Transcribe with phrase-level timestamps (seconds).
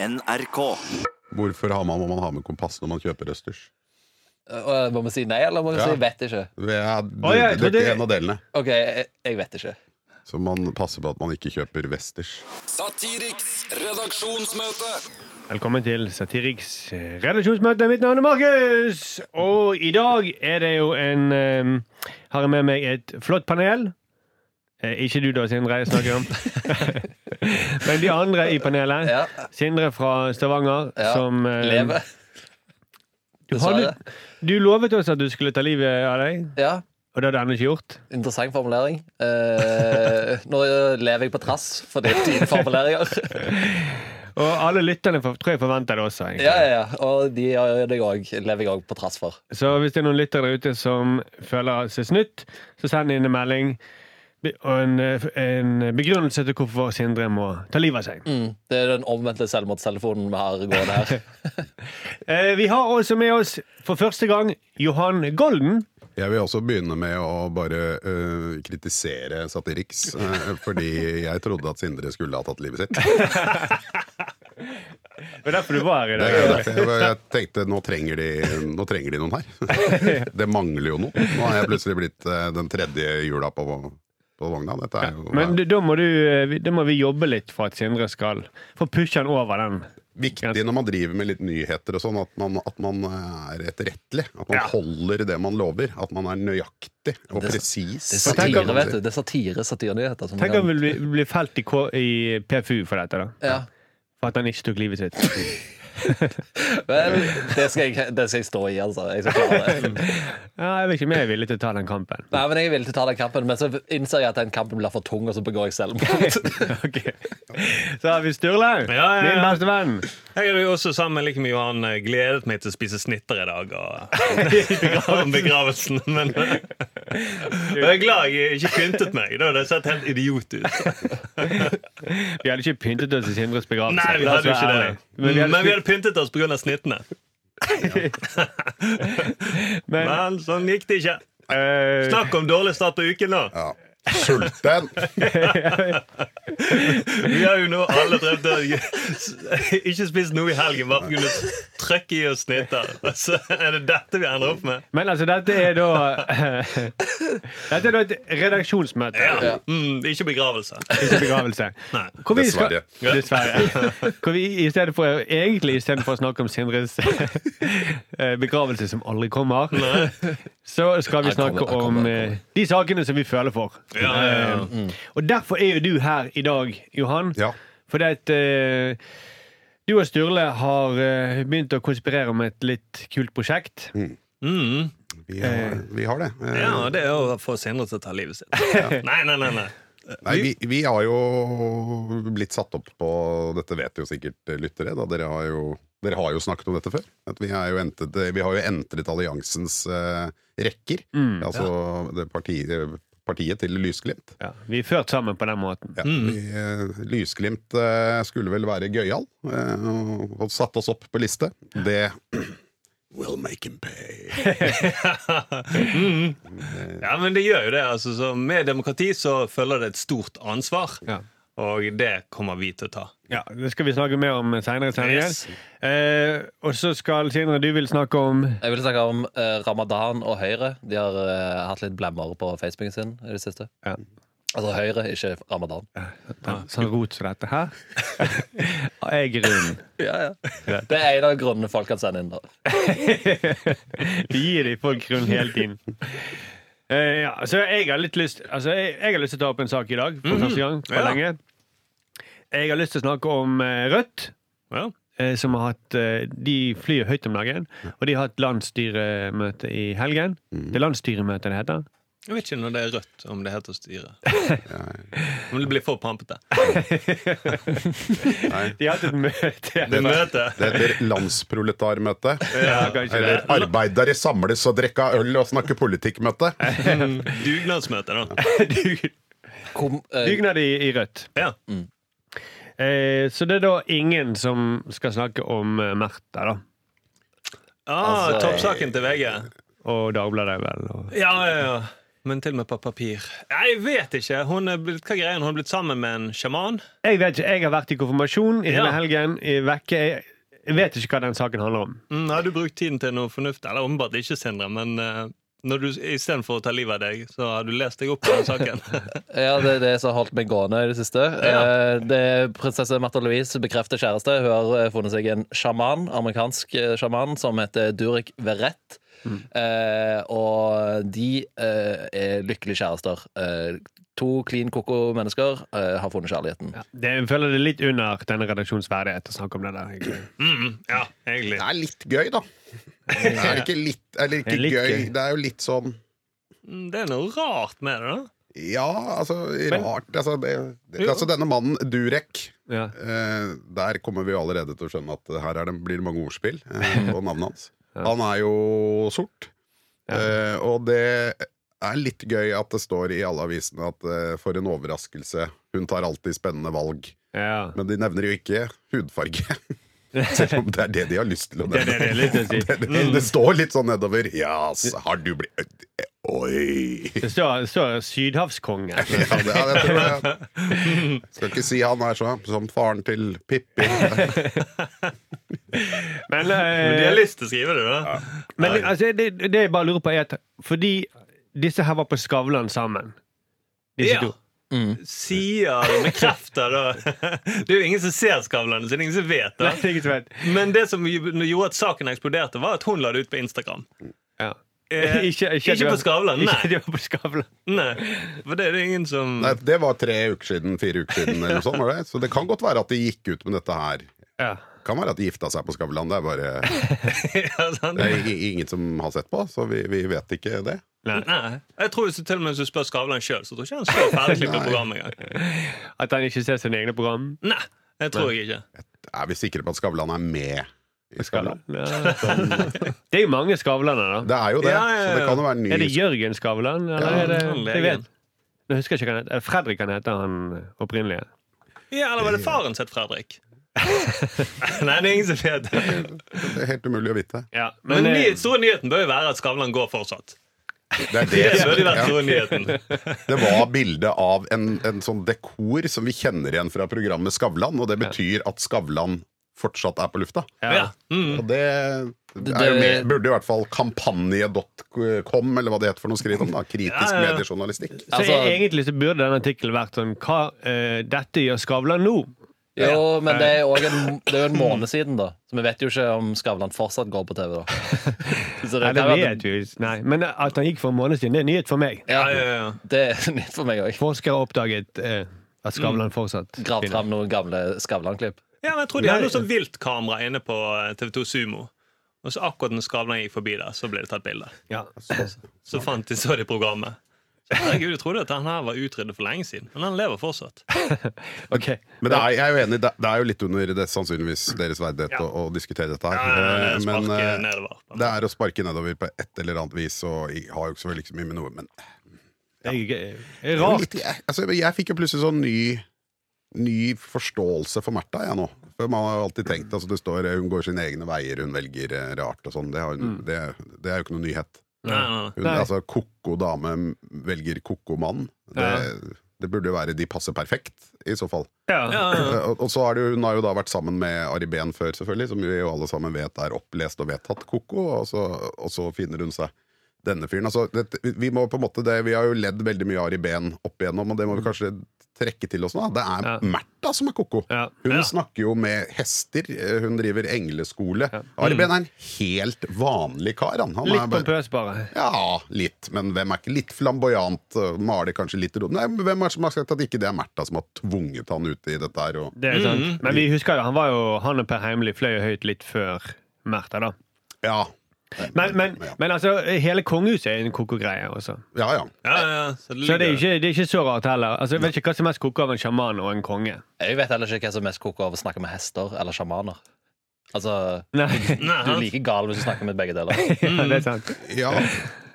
[0.00, 0.58] NRK.
[1.34, 3.64] Hvorfor har man, må man ha med kompass når man kjøper østers?
[4.48, 5.88] Og Må man si nei, eller må man Ja.
[5.90, 6.44] si vet ikke?
[6.56, 8.38] Det er, oh, ja, det, det er en av delene.
[8.56, 9.74] OK, jeg, jeg vet ikke.
[10.28, 12.30] Så man passer på at man ikke kjøper Westers.
[12.68, 14.90] Satiriks redaksjonsmøte.
[15.50, 16.72] Velkommen til Satiriks
[17.24, 17.88] redaksjonsmøte.
[17.88, 19.20] Mitt navn er Markus.
[19.34, 21.76] Og i dag er det jo en um,
[22.32, 23.88] Har jeg med meg et flott panel.
[24.84, 26.28] Eh, ikke du da, Sindre, jeg snakker om.
[27.86, 29.08] Men de andre i panelet.
[29.10, 29.24] Ja,
[29.54, 31.12] Sindre fra Stavanger, ja.
[31.16, 32.02] som eh, Leve.
[33.48, 33.80] Du, har,
[34.44, 36.74] du, lovet oss at du skulle ta livet av deg, Ja,
[37.16, 37.96] og det har du ennå ikke gjort.
[38.12, 39.00] interessant formulering.
[39.24, 40.60] Eh, nå
[41.00, 43.08] lever jeg på trass for dine formuleringer.
[44.38, 46.28] Og alle lytterne tror jeg forventer det også.
[46.28, 46.44] egentlig.
[46.46, 46.98] Ja, ja, ja.
[47.02, 47.48] Og de
[47.90, 48.42] det.
[48.46, 49.40] Lever jeg òg på trass for.
[49.50, 52.44] Så hvis det er noen lyttere der ute som føler seg snytt,
[52.78, 53.74] så send inn en melding
[54.46, 58.26] og en, eh, en begrunnelse til hvorfor Sindre må ta livet av seg.
[58.28, 61.18] Mm, det er den omvendte selvmordstelefonen vi har gående her.
[62.28, 63.54] Eh, vi har også med oss
[63.86, 65.78] for første gang Johan Golden.
[66.18, 70.90] Jeg vil også begynne med å bare uh, kritisere Satiriks, uh, fordi
[71.24, 72.98] jeg trodde at Sindre skulle ha tatt livet sitt.
[75.18, 76.34] Det er derfor du var her i dag.
[76.34, 79.48] Det, det, jeg, jeg tenkte nå trenger, de, nå trenger de noen her.
[80.42, 81.14] Det mangler jo noe.
[81.14, 83.64] Nå har jeg plutselig blitt uh, den tredje jula på,
[84.38, 84.76] på vogna.
[84.80, 87.66] Dette er jo Men da må, du, eh, vi- da må vi jobbe litt for
[87.66, 88.44] at Sindre skal
[88.78, 89.80] få pushe han over den.
[90.18, 94.24] viktig når man driver med litt nyheter og sånn, at man, at man er etterrettelig.
[94.34, 94.66] At man Ja.
[94.72, 95.92] holder det man lover.
[95.96, 98.10] At man er nøyaktig og presis.
[98.10, 99.00] Det er satire, vet du.
[99.00, 100.36] Det er satire, satirenyheter.
[100.36, 103.28] Tenk om vi vil bli, bli felt i, K i PFU for dette, da.
[103.46, 103.58] Ja.
[104.20, 105.14] For at han ikke tok livet sitt.
[106.88, 107.16] Vel,
[107.54, 109.08] det skal, jeg, det skal jeg stå i, altså.
[109.14, 110.06] Jeg skal klare det.
[110.58, 112.24] Ja, jeg vet ikke om jeg er villig til å ta den kampen.
[112.34, 114.40] Nei, men Jeg er villig til å ta den kampen, men så innser jeg at
[114.40, 116.38] den kampen blir for tung, og så begår jeg selvmord.
[116.86, 117.14] okay.
[118.02, 119.28] Så har vi Sturle, Ja, ja, ja.
[119.28, 119.94] min beste venn.
[120.38, 123.40] Jeg er jo også sammen like mye Johan eh, gledet meg til å spise snitter
[123.42, 123.72] i dag.
[123.74, 126.00] Og begravelsen.
[126.06, 129.34] Men jeg er glad jeg ikke pyntet meg.
[129.40, 130.64] Da hadde jeg sett helt idiot ut.
[131.38, 134.02] Vi hadde ikke pyntet oss i Sindres begravelse.
[134.02, 134.96] Nei, vi hadde jo ikke det.
[135.18, 136.58] Men vi hadde, Men vi hadde pyntet oss pga.
[136.58, 137.00] snittene.
[139.90, 141.16] men, Men sånn gikk det ikke.
[141.50, 143.42] eh, Snakk om dårlig start på uken, da.
[143.54, 143.68] Ja.
[144.14, 144.88] Sulten!
[147.28, 148.62] Vi har jo nå alle drevet og
[149.88, 151.30] ikke spist noe i helgen bare kunne
[151.80, 152.84] trykke i oss snitter.
[153.04, 154.78] Og så er det dette vi ender opp med.
[154.96, 155.88] men altså, dette er da
[157.70, 159.54] Dette er da et redaksjonsmøte, Ja.
[159.68, 160.74] Mm, ikke begravelse.
[161.02, 161.64] ikke begravelse.
[161.96, 162.06] Nei.
[162.24, 163.52] Hvor skal- Dessverre.
[164.22, 169.28] Hvor vi i stedet for, egentlig istedenfor å snakke om Sindres eh, begravelse som aldri
[169.32, 169.66] kommer,
[170.66, 173.72] så skal vi snakke om eh, de sakene som vi føler for.
[174.02, 174.60] Ja, ja, ja.
[174.84, 177.32] Eh, Og derfor er jo du her i dag, Johan.
[177.38, 177.52] Ja.
[177.88, 179.10] Fordi at eh,
[179.88, 183.88] du og Sturle har eh, begynt å konspirere om et litt kult prosjekt.
[183.94, 184.90] Mm.
[185.28, 186.30] Vi har, vi har det.
[186.44, 188.48] Eh, Ja, det er å få Sindre til å ta livet sitt.
[189.08, 189.68] Nei, nei, nei, nei.
[190.24, 191.16] Nei, vi, vi har jo
[192.32, 193.08] blitt satt opp på
[193.58, 194.94] Dette vet jo sikkert lyttere.
[194.96, 195.04] Da.
[195.10, 195.64] Dere, har jo,
[196.04, 197.04] dere har jo snakket om dette før.
[197.28, 200.30] At vi, er jo entret, vi har jo entret alliansens eh,
[200.64, 201.04] rekker.
[201.12, 201.68] Mm, altså
[202.16, 202.72] det partiet,
[203.28, 204.36] partiet til Lysglimt.
[204.40, 205.92] Ja, vi er ført sammen på den måten.
[205.98, 209.90] Ja, vi, eh, Lysglimt eh, skulle vel være gøyal, eh,
[210.38, 211.52] og, satt oss opp på liste.
[211.74, 212.08] Det
[213.18, 214.28] Will make him pay.
[215.96, 216.34] mm.
[217.00, 217.80] Ja, men det gjør jo det.
[217.80, 220.98] Altså, så med demokrati så følger det et stort ansvar.
[221.08, 221.22] Ja.
[221.58, 223.02] Og det kommer vi til å ta.
[223.32, 224.92] Ja, Det skal vi snakke mer om senere.
[225.10, 225.40] Yes.
[225.82, 230.22] Eh, og så skal Sindre, du vil snakke om Jeg vil snakke om eh, ramadan
[230.22, 230.76] og Høyre.
[230.86, 233.66] De har eh, hatt litt blemmer på Facebooken sin i det siste.
[233.84, 233.96] Ja.
[234.56, 235.84] Altså Høyre, ikke ramadan.
[236.72, 237.74] sånn rot som dette her.
[239.08, 239.74] Jeg er grunnen.
[240.00, 240.78] Ja, ja.
[240.88, 242.30] Det er en av grunnene folk kan sende inn.
[242.32, 242.40] da
[244.32, 245.76] Vi gir de folk grunn hele tiden.
[246.88, 249.48] Eh, ja, så jeg har litt lyst Altså, jeg, jeg har lyst til å ta
[249.52, 251.02] opp en sak i dag, for første gang på Ja.
[251.10, 251.34] lenge.
[252.54, 254.30] Jeg har lyst til å snakke om eh, Rødt.
[254.72, 254.86] Ja.
[255.20, 257.66] eh, Som har hatt eh, De flyr høyt om dagen,
[257.98, 260.38] og de har hatt landsstyremøte i helgen.
[260.52, 261.86] Det er landsstyremøte det heter.
[262.28, 264.10] Jeg vet ikke når det er rødt, om det heter styre.
[265.54, 266.36] Om det blir for pampete.
[268.76, 269.84] De har hatt et møte.
[269.88, 270.42] Det møte.
[270.58, 272.34] det heter landsproletarmøte.
[272.60, 273.38] Ja, Eller det.
[273.54, 276.50] arbeidere samles og drikker øl og snakker politikkmøte.
[277.00, 278.26] Mm, Dugnadsmøte, da.
[280.28, 281.30] Dugnad i, i Rødt.
[281.38, 281.54] Ja.
[282.78, 286.56] Eh, så det er da ingen som skal snakke om eh, Märtha, da.
[287.88, 289.24] Ah, Altså, Toppsaken til VG.
[289.88, 290.88] Og Dagbladet, vel.
[290.94, 291.14] Og...
[291.16, 291.78] Ja, ja, ja.
[292.28, 293.24] Men til og med på papir.
[293.48, 294.42] Jeg vet ikke.
[294.44, 295.40] Hun er blitt, hva er greien?
[295.40, 296.80] Hun er blitt sammen med en sjaman?
[297.06, 298.96] Jeg vet ikke, jeg har vært i konfirmasjon i hele Ja.
[298.98, 299.38] helgen.
[299.40, 300.00] I vekke.
[300.10, 300.24] Jeg,
[300.68, 301.94] jeg vet ikke hva den saken handler om.
[302.12, 303.70] Mm, har du brukt tiden til noe fornuftig?
[303.70, 305.30] Eller åpenbart ikke, Sindre, men uh,
[305.66, 308.34] når du istedenfor å ta livet av deg, så har du lest deg opp på
[308.36, 308.82] den saken.
[309.38, 311.24] Ja, det er det som har holdt meg gående i det siste.
[311.42, 311.58] Ja.
[311.64, 314.38] Eh, Det er Prinsesse Märtha Louise bekrefter kjæreste.
[314.44, 318.98] Hun har eh, funnet seg en sjaman, amerikansk eh, sjaman som heter Durek Verrett.
[319.28, 323.24] Eh, og de eh, er lykkelige kjærester.
[323.38, 323.78] Eh,
[324.18, 326.72] to clean coco mennesker eh, har funnet kjærligheten.
[326.92, 329.92] Det, jeg føler det er litt under denne redaksjons verdighet å snakke om det der.
[329.94, 330.18] egentlig.
[330.42, 331.58] Mm, ja, egentlig.
[331.60, 332.42] Det er litt gøy, da.
[333.08, 334.90] Det er ikke litt, eller ikke Det er litt gøy.
[334.90, 335.06] gøy.
[335.14, 335.94] Det er jo litt sånn
[336.68, 338.26] Mm, Det er noe rart med det, da.
[338.74, 338.86] Ja,
[339.22, 339.34] altså
[339.70, 340.08] Men- rart.
[340.12, 340.50] Altså, det,
[340.92, 341.12] det, Jo.
[341.14, 342.90] altså denne mannen, Durek Ja.
[342.92, 346.04] eh, Der kommer vi jo allerede til å skjønne at her er det, blir det
[346.04, 347.70] mange ordspill eh, på navnet hans.
[347.96, 349.48] Han er jo sort.
[350.12, 351.34] Eh, og det
[351.84, 355.86] er litt gøy at det står i alle avisene at uh, for en overraskelse, hun
[355.90, 357.10] tar alltid spennende valg.
[357.36, 357.70] Ja.
[357.76, 359.44] Men de nevner jo ikke hudfarge.
[360.32, 362.14] Selv om det er det de har lyst til å Det er nevne.
[362.16, 362.60] det det det, si.
[362.64, 364.30] Det, det, det står litt sånn nedover.
[364.36, 364.70] Ja,
[365.04, 365.76] har du blitt
[366.28, 367.08] Oi!
[367.14, 368.92] Det står, det står sydhavskonge.
[368.98, 371.20] Ja, det, ja, det tror jeg.
[371.36, 373.86] Skal ikke si han er sånn som faren til Pippi.
[375.68, 375.78] Men,
[376.32, 378.18] Men de eh, har lyst til å skrive det, da.
[378.60, 380.92] men altså, det, det jeg bare lurer på, er at fordi
[381.60, 383.12] disse her var på Skavlan sammen
[383.98, 384.20] Disse Ja.
[384.28, 384.34] to.
[385.08, 386.92] Sier, bekrefter, da.
[387.66, 389.80] Det er jo ingen som ser Skavlan, så det er ingen som vet Nei, det.
[389.82, 390.32] det er ikke vet.
[390.54, 393.86] Men det som gjorde at saken eksploderte, var at hun la det ut på Instagram.
[394.40, 394.52] Ja.
[394.92, 396.52] Eh, Ikke, ikke ikke, på Skavlan, nei.
[396.54, 397.48] Ikke det var på Skavlan.
[397.68, 397.88] Nei,
[398.44, 401.42] for det er det ingen som Nei, det var tre uker siden, fire uker siden,
[401.42, 401.98] eller noe sånt, det?
[402.08, 404.04] Så det kan godt være at de gikk ut med dette her.
[404.40, 404.52] Ja.
[404.88, 406.08] Kan være at de gifta seg på Skavlan.
[406.08, 406.52] Det er bare
[407.44, 407.98] ja, sant?
[408.00, 410.78] det er ingen som har sett på, så vi, vi vet ikke det.
[411.08, 411.18] Nei.
[411.28, 411.58] Nei.
[411.84, 413.90] Jeg tror til og med hvis du spør Skavlan sjøl, så tror jeg ikke han
[413.92, 414.64] står ferdigklippet Nei.
[414.64, 415.52] program engang.
[416.02, 417.28] At han ikke ser sine egne program.
[417.46, 417.60] Nei,
[418.02, 418.86] det tror jeg ikke.
[419.12, 420.74] Er vi sikre på at Skavlan er med
[421.18, 421.62] i Skavlan?
[421.72, 421.86] Ja,
[422.20, 422.42] sånn.
[422.52, 424.20] Det er jo mange Skavlaner, da.
[424.28, 425.08] Det er jo det, Ja, ja, ja.
[425.08, 426.88] så det kan jo være ny Er det Jørgen Skavlan?
[426.90, 427.40] Eller Ja, er det,
[427.76, 428.08] jeg vet.
[428.68, 429.44] Nå husker jeg ikke hva han heter.
[429.46, 430.34] Fredrik han heter han
[430.84, 431.24] opprinnelige.
[431.94, 433.38] Ja, Eller var det faren sitt Fredrik?
[434.86, 435.82] Nei, det er ingen som vet det.
[436.32, 437.44] Det er helt umulig å vite.
[437.54, 440.36] Ja, Men men, ny, eh, store nyheten bør jo være at Skavlan går fortsatt.
[440.98, 442.68] Det, er Det det, bør jo være store nyheten.
[443.30, 447.80] det var bilde av en, en sånn dekor som vi kjenner igjen fra programmet Skavlan,
[447.80, 449.20] og det betyr at Skavlan
[449.58, 450.44] fortsatt er på lufta.
[450.62, 450.88] ja.
[451.10, 451.40] Mm.
[451.40, 451.62] Og det,
[452.38, 456.62] med, burde i hvert fall kampanje.com, eller hva det heter for noe skrive om, da.
[456.68, 457.96] Kritisk Ja, ja, mediejournalistikk.
[458.04, 462.20] Så Altså- egentlig så burde denne artikkelen vært sånn Hva uh, dette gjør Skavlan nå?
[462.78, 465.30] Jo, men det er jo en, det er jo en måned siden, da.
[465.50, 467.78] Så vi vet jo ikke om Skavlan fortsatt går på TV, da.
[468.70, 469.80] Så Nei, det vet vi ikke.
[469.82, 472.04] Nei, Men at han gikk for en måned siden, det er nyhet for meg.
[472.10, 473.98] Ja, Ja, ja, det er nytt for meg også.
[474.02, 475.24] Forskere har oppdaget eh,
[475.66, 478.38] at Skavlan fortsatt Gravd fram noen gamle Skavlan-klipp.
[478.62, 481.66] ja, men jeg tror de hadde noe sånn viltkamera inne på eh, TV2 Sumo.
[482.26, 484.48] Og så akkurat når Skavlan gikk forbi der, så ble det tatt bilde.
[484.74, 484.84] Ja.
[485.64, 486.98] Så fant de så det programmet.
[487.48, 490.64] Herregud, jeg trodde at han her var utryddet for lenge siden, men han lever fortsatt.
[491.56, 491.68] Ok.
[492.02, 494.44] Men det er, jeg er jo enig, det, det er jo litt under det, sannsynligvis
[494.58, 495.22] deres verdighet Ja.
[495.24, 496.18] å, å diskutere dette her.
[496.20, 497.78] Ja, det ja, Eh, men eh, nedover.
[498.02, 500.84] det er å sparke nedover på et eller annet vis, og jeg har jo ikke
[500.84, 501.70] så veldig mye med noe, men
[502.66, 502.72] ja.
[502.72, 503.84] er, det er Det er jo rart.
[503.86, 505.58] litt, jeg, altså, jeg fikk jo plutselig sånn ny
[506.56, 508.46] Ny forståelse for Märtha, jeg nå.
[508.80, 511.52] For Man har jo alltid tenkt altså det står Hun går sine egne veier, hun
[511.52, 512.70] velger eh, rart og sånn.
[512.72, 513.18] Det, mm.
[513.28, 513.36] det,
[513.84, 514.60] det er jo ikke noe nyhet.
[514.86, 515.30] Nei, nei, nei.
[515.36, 515.56] Hun, Nei.
[515.58, 516.74] altså Koko dame
[517.26, 518.28] velger koko mann.
[518.54, 519.16] Det, Ja.
[519.42, 520.74] det burde jo være de passer perfekt,
[521.06, 521.46] i så fall.
[521.70, 521.80] Ja.
[521.90, 522.40] Ja, ja.
[522.52, 524.72] Og, og så har det, jo- hun har jo da vært sammen med Ari Behn
[524.72, 528.24] før, selvfølgelig, som vi jo alle sammen vet er opplest og vedtatt koko, og så,
[528.58, 529.50] og så finner hun seg
[530.06, 530.46] denne fyren.
[530.46, 530.86] Altså, det,
[531.18, 533.82] vi må på en måte det, vi har jo ledd veldig mye Ari Behn opp
[533.82, 534.70] igjennom, og det må vi kanskje
[535.18, 535.88] trekke til oss nå.
[535.94, 536.34] Det er Ja.
[536.40, 537.44] Märtha som er koko.
[537.50, 537.68] Ja.
[537.84, 538.02] Hun Ja.
[538.06, 541.08] snakker jo med hester, eh, hun driver engleskole.
[541.12, 541.20] Ja.
[541.22, 541.28] Mm.
[541.48, 543.74] Arben er en helt vanlig kar, han.
[543.74, 544.88] han Litt er bare, pompøs, bare.
[544.94, 547.56] ja, litt, men hvem er ikke litt flamboyant?
[547.56, 548.72] øh, Maler kanskje litt rom.
[548.72, 551.28] Nei, Hvem er det som har sagt at ikke det er Märtha som har tvunget
[551.28, 552.16] han ut i dette her?
[552.22, 553.02] Og, Det er sant.
[553.02, 556.00] Men vi husker jo, han var jo Han og Per Heimli fløy høyt litt før
[556.46, 556.92] Märtha, da.
[557.44, 557.64] ja.
[558.34, 558.94] Men, men, ja.
[558.98, 561.34] men altså, hele kongehuset er en koko-greie også.
[561.58, 561.82] ja, ja.
[562.08, 564.38] Ja, ja, så det Så det er, ikke, det er ikke så rart heller.
[564.40, 566.54] Altså, jeg vet ikke hva som er mest koko av en sjaman og en konge.
[566.80, 569.12] Jeg vet heller ikke hva som er mest koko av å snakke med hester eller
[569.16, 569.58] sjamaner.
[570.36, 570.54] Altså,
[570.96, 571.08] Nei,
[571.40, 573.16] du er like gal hvis du snakker med begge deler.
[573.44, 574.14] ja, det er sant.
[574.42, 574.54] ja.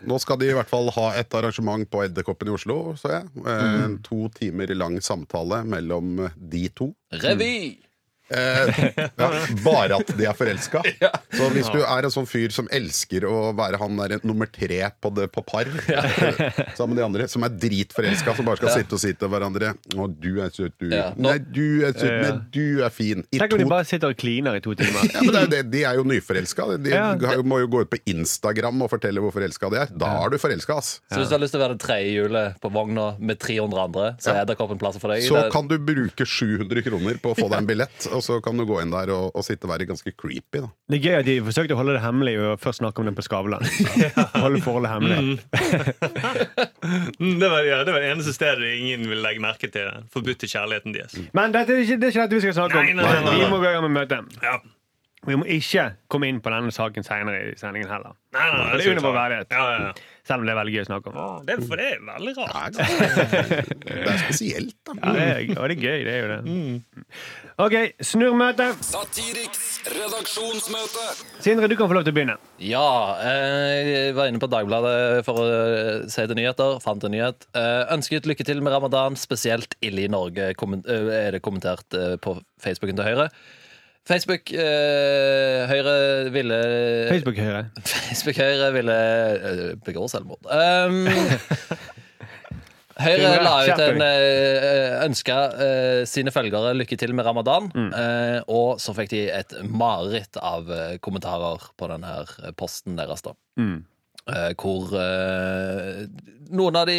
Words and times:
Nå 0.03 0.17
skal 0.19 0.37
de 0.41 0.49
i 0.51 0.55
hvert 0.57 0.67
fall 0.67 0.89
ha 0.97 1.05
et 1.15 1.33
arrangement 1.37 1.85
på 1.89 2.01
Edderkoppen 2.03 2.49
i 2.49 2.53
Oslo, 2.53 2.77
så 2.99 3.11
jeg. 3.13 3.27
Eh, 3.45 3.83
En 3.85 3.97
to 4.03 4.27
timer 4.35 4.73
lang 4.75 4.97
samtale 5.01 5.61
mellom 5.69 6.27
de 6.35 6.65
to. 6.75 6.89
Revy! 7.23 7.77
Eh, 8.29 8.79
ja, 9.19 9.27
bare 9.65 9.97
at 9.99 10.13
de 10.17 10.25
er 10.25 10.33
forelska. 10.37 10.79
Så 11.35 11.49
hvis 11.53 11.67
du 11.73 11.81
er 11.83 12.05
en 12.07 12.13
sånn 12.13 12.27
fyr 12.29 12.53
som 12.55 12.69
elsker 12.73 13.25
å 13.27 13.51
være 13.57 13.77
han 13.81 13.97
der 13.99 14.15
nummer 14.23 14.47
tre 14.49 14.79
på, 15.03 15.11
det, 15.17 15.27
på 15.35 15.43
par 15.45 15.67
sammen 16.77 16.95
med 16.95 17.01
de 17.01 17.05
andre, 17.05 17.27
som 17.29 17.43
er 17.45 17.53
dritforelska, 17.59 18.35
som 18.37 18.47
bare 18.47 18.61
skal 18.61 18.73
sitte 18.79 18.95
og 18.97 19.01
si 19.03 19.11
til 19.13 19.29
hverandre 19.31 19.73
'Å, 19.93 20.07
du 20.19 20.39
er 20.41 20.49
søt, 20.55 20.73
du'. 20.81 20.89
Ja. 20.93 21.11
Nei, 21.19 21.35
du 21.39 21.83
er 21.85 21.93
søt, 21.93 22.15
men 22.23 22.39
du 22.53 22.81
er 22.85 22.89
fin. 22.93 23.23
I 23.31 23.39
Tenk 23.43 23.53
om 23.57 23.61
de 23.63 23.67
bare 23.69 23.85
sitter 23.87 24.13
og 24.13 24.17
kliner 24.17 24.57
i 24.57 24.63
to 24.63 24.73
timer. 24.79 25.03
ja, 25.13 25.21
men 25.21 25.33
det 25.35 25.41
er, 25.43 25.47
det, 25.51 25.61
De 25.73 25.83
er 25.83 25.99
jo 25.99 26.03
nyforelska. 26.07 26.67
De 26.83 26.89
Ja. 26.95 27.13
må 27.43 27.59
jo 27.61 27.67
gå 27.67 27.81
ut 27.85 27.89
på 27.91 27.99
Instagram 28.09 28.81
og 28.85 28.89
fortelle 28.93 29.21
hvor 29.23 29.33
forelska 29.35 29.69
de 29.73 29.81
er. 29.83 29.93
Da 29.93 30.09
er 30.23 30.29
du 30.33 30.37
forelska, 30.41 30.77
ass. 30.79 30.99
Så 31.11 31.19
hvis 31.21 31.29
du 31.29 31.35
har 31.37 31.43
lyst 31.43 31.53
til 31.55 31.61
å 31.61 31.65
være 31.67 31.77
det 31.77 31.83
tredje 31.85 32.11
hjulet 32.15 32.59
på 32.63 32.71
vogna 32.73 33.11
med 33.19 33.39
300 33.39 33.83
andre, 33.83 34.15
så 34.21 34.33
er 34.33 34.41
Edderkoppen 34.45 34.79
plassen 34.81 35.01
for 35.03 35.13
deg. 35.13 35.23
Så 35.27 35.45
kan 35.53 35.67
du 35.67 35.77
bruke 35.77 36.25
700 36.25 36.81
kroner 36.87 37.19
på 37.21 37.33
å 37.33 37.37
få 37.37 37.49
deg 37.49 37.59
en 37.63 37.69
billett, 37.69 38.09
og 38.13 38.21
så 38.25 38.37
kan 38.43 38.57
du 38.59 38.65
gå 38.69 38.77
inn 38.83 38.91
der 38.93 39.09
og, 39.15 39.31
og 39.35 39.43
sitte 39.45 39.65
og 39.67 39.71
være 39.73 39.87
ganske 39.89 40.13
creepy. 40.15 40.61
da 40.63 40.69
Det 40.91 40.99
er 40.99 41.03
gøy 41.07 41.15
at 41.19 41.27
de 41.27 41.35
forsøkte 41.47 41.75
å 41.75 41.79
holde 41.79 41.95
det 41.97 42.03
hemmelig 42.05 42.35
og 42.39 42.59
først 42.63 42.81
snakke 42.83 43.01
om 43.03 43.09
det 43.09 43.15
på 43.17 43.25
Skavlan. 43.25 43.65
Holde 44.43 44.61
forholdet 44.65 44.91
hemmelig. 44.93 45.39
Mm, 47.19 47.39
Det 47.39 47.49
var, 47.49 47.59
ja, 47.67 47.79
det 47.83 47.93
var 47.95 47.99
det 48.03 48.11
eneste 48.11 48.33
stedet 48.35 48.73
ingen 48.77 49.07
ville 49.09 49.23
legge 49.23 49.41
merke 49.43 49.67
til 49.71 49.87
den 49.89 50.07
forbudte 50.13 50.47
kjærligheten 50.49 50.95
deres. 50.95 51.17
Men 51.33 51.53
dette 51.55 51.73
er 51.75 51.83
ikke, 51.83 51.97
det 52.01 52.09
er 52.09 52.15
ikke 52.15 52.23
dette 52.27 52.39
vi 52.39 52.45
skal 52.47 52.57
snakke 52.59 52.79
om. 52.79 52.85
Nei, 52.85 52.95
nei, 52.97 53.03
nei, 53.09 53.21
nei, 53.27 53.35
Vi 53.43 53.51
må 53.51 53.59
gå 53.63 53.69
i 53.69 53.73
gang 53.75 53.85
med 53.87 53.95
møtet. 54.01 54.39
Ja. 54.43 54.57
Vi 55.23 55.37
må 55.39 55.45
ikke 55.47 55.85
komme 56.11 56.27
inn 56.27 56.41
på 56.43 56.51
denne 56.51 56.71
saken 56.75 57.05
senere 57.07 57.37
i 57.53 57.53
sendingen 57.59 57.91
heller. 57.91 58.17
Nei, 58.35 58.43
nei, 58.43 58.57
nei, 58.59 58.73
Det 58.77 58.85
er 58.87 58.95
under 58.97 59.05
vår 59.07 59.15
verdighet. 59.19 59.55
Ja, 59.55 59.67
ja, 59.71 59.85
ja. 59.87 60.12
Selv 60.23 60.39
om 60.39 60.45
det 60.47 60.53
er 60.53 60.57
veldig 60.61 60.73
gøy 60.77 60.81
å 60.83 60.87
snakke 60.87 61.11
om. 61.11 61.15
Ja, 61.19 61.31
Det 61.43 61.53
er, 61.57 61.63
for 61.67 61.75
det 61.81 61.87
er 61.91 62.03
veldig 62.07 62.33
Det 62.33 62.43
rart. 62.47 62.77
er, 62.79 63.65
det 63.83 63.95
er 64.07 64.21
spesielt, 64.21 64.75
da. 64.87 64.93
Ja, 65.01 65.11
det 65.17 65.23
er, 65.25 65.41
og 65.59 65.65
det 65.67 65.75
er 65.75 65.81
gøy, 65.83 66.03
det 66.07 66.13
er 66.13 66.21
jo 66.21 66.29
det. 66.31 66.39
OK, 67.65 67.75
snurrmøte. 68.07 68.67
Satiriks 68.87 69.65
redaksjonsmøte. 69.93 71.03
Sindre, 71.43 71.67
du 71.67 71.75
kan 71.79 71.91
få 71.91 71.97
lov 71.97 72.05
til 72.07 72.13
å 72.13 72.17
begynne. 72.17 72.37
Ja, 72.63 72.85
eh, 73.19 73.89
jeg 73.89 74.15
var 74.15 74.31
inne 74.31 74.39
på 74.41 74.47
Dagbladet 74.53 75.25
for 75.27 75.43
å 75.43 75.49
se 76.09 76.23
etter 76.23 76.39
nyheter. 76.39 76.79
Fant 76.83 77.03
en 77.03 77.13
nyhet. 77.13 77.43
Eh, 77.59 77.83
Ønsket 77.97 78.29
lykke 78.31 78.47
til 78.47 78.63
med 78.63 78.71
ramadan, 78.77 79.19
spesielt 79.19 79.75
ille 79.83 80.05
i 80.07 80.11
Norge, 80.11 80.53
eh, 80.55 81.03
er 81.19 81.35
det 81.35 81.43
kommentert 81.43 81.99
på 82.23 82.37
Facebooken 82.63 82.95
til 82.95 83.11
Høyre. 83.11 83.27
Facebook 84.07 84.51
eh, 84.51 85.63
Høyre 85.69 85.93
ville 86.35 86.57
Facebook-Høyre. 87.09 87.61
Facebook 87.93 88.39
Høyre 88.41 88.69
ville 88.75 88.97
eh, 88.97 89.65
begå 89.85 90.07
selvmord. 90.11 90.43
Um, 90.53 91.07
Høyre 93.03 93.29
la 93.41 93.53
ut 93.65 93.79
en 93.81 94.03
eh, 94.05 94.99
ønska 95.07 95.37
eh, 95.65 96.01
sine 96.05 96.29
følgere 96.35 96.75
lykke 96.77 96.97
til 97.01 97.15
med 97.17 97.25
ramadan. 97.25 97.71
eh, 97.73 98.37
og 98.53 98.77
så 98.83 98.93
fikk 98.93 99.09
de 99.15 99.23
et 99.33 99.55
mareritt 99.65 100.37
av 100.37 100.69
eh, 100.69 100.99
kommentarer 101.01 101.71
på 101.79 101.89
denne 101.89 102.11
her 102.11 102.53
posten 102.59 102.99
deres. 102.99 103.25
da 103.25 103.33
Mm. 103.57 103.83
Eh, 104.31 104.53
hvor 104.55 104.93
eh, 104.95 106.05
noen 106.55 106.77
av 106.79 106.87
de 106.87 106.93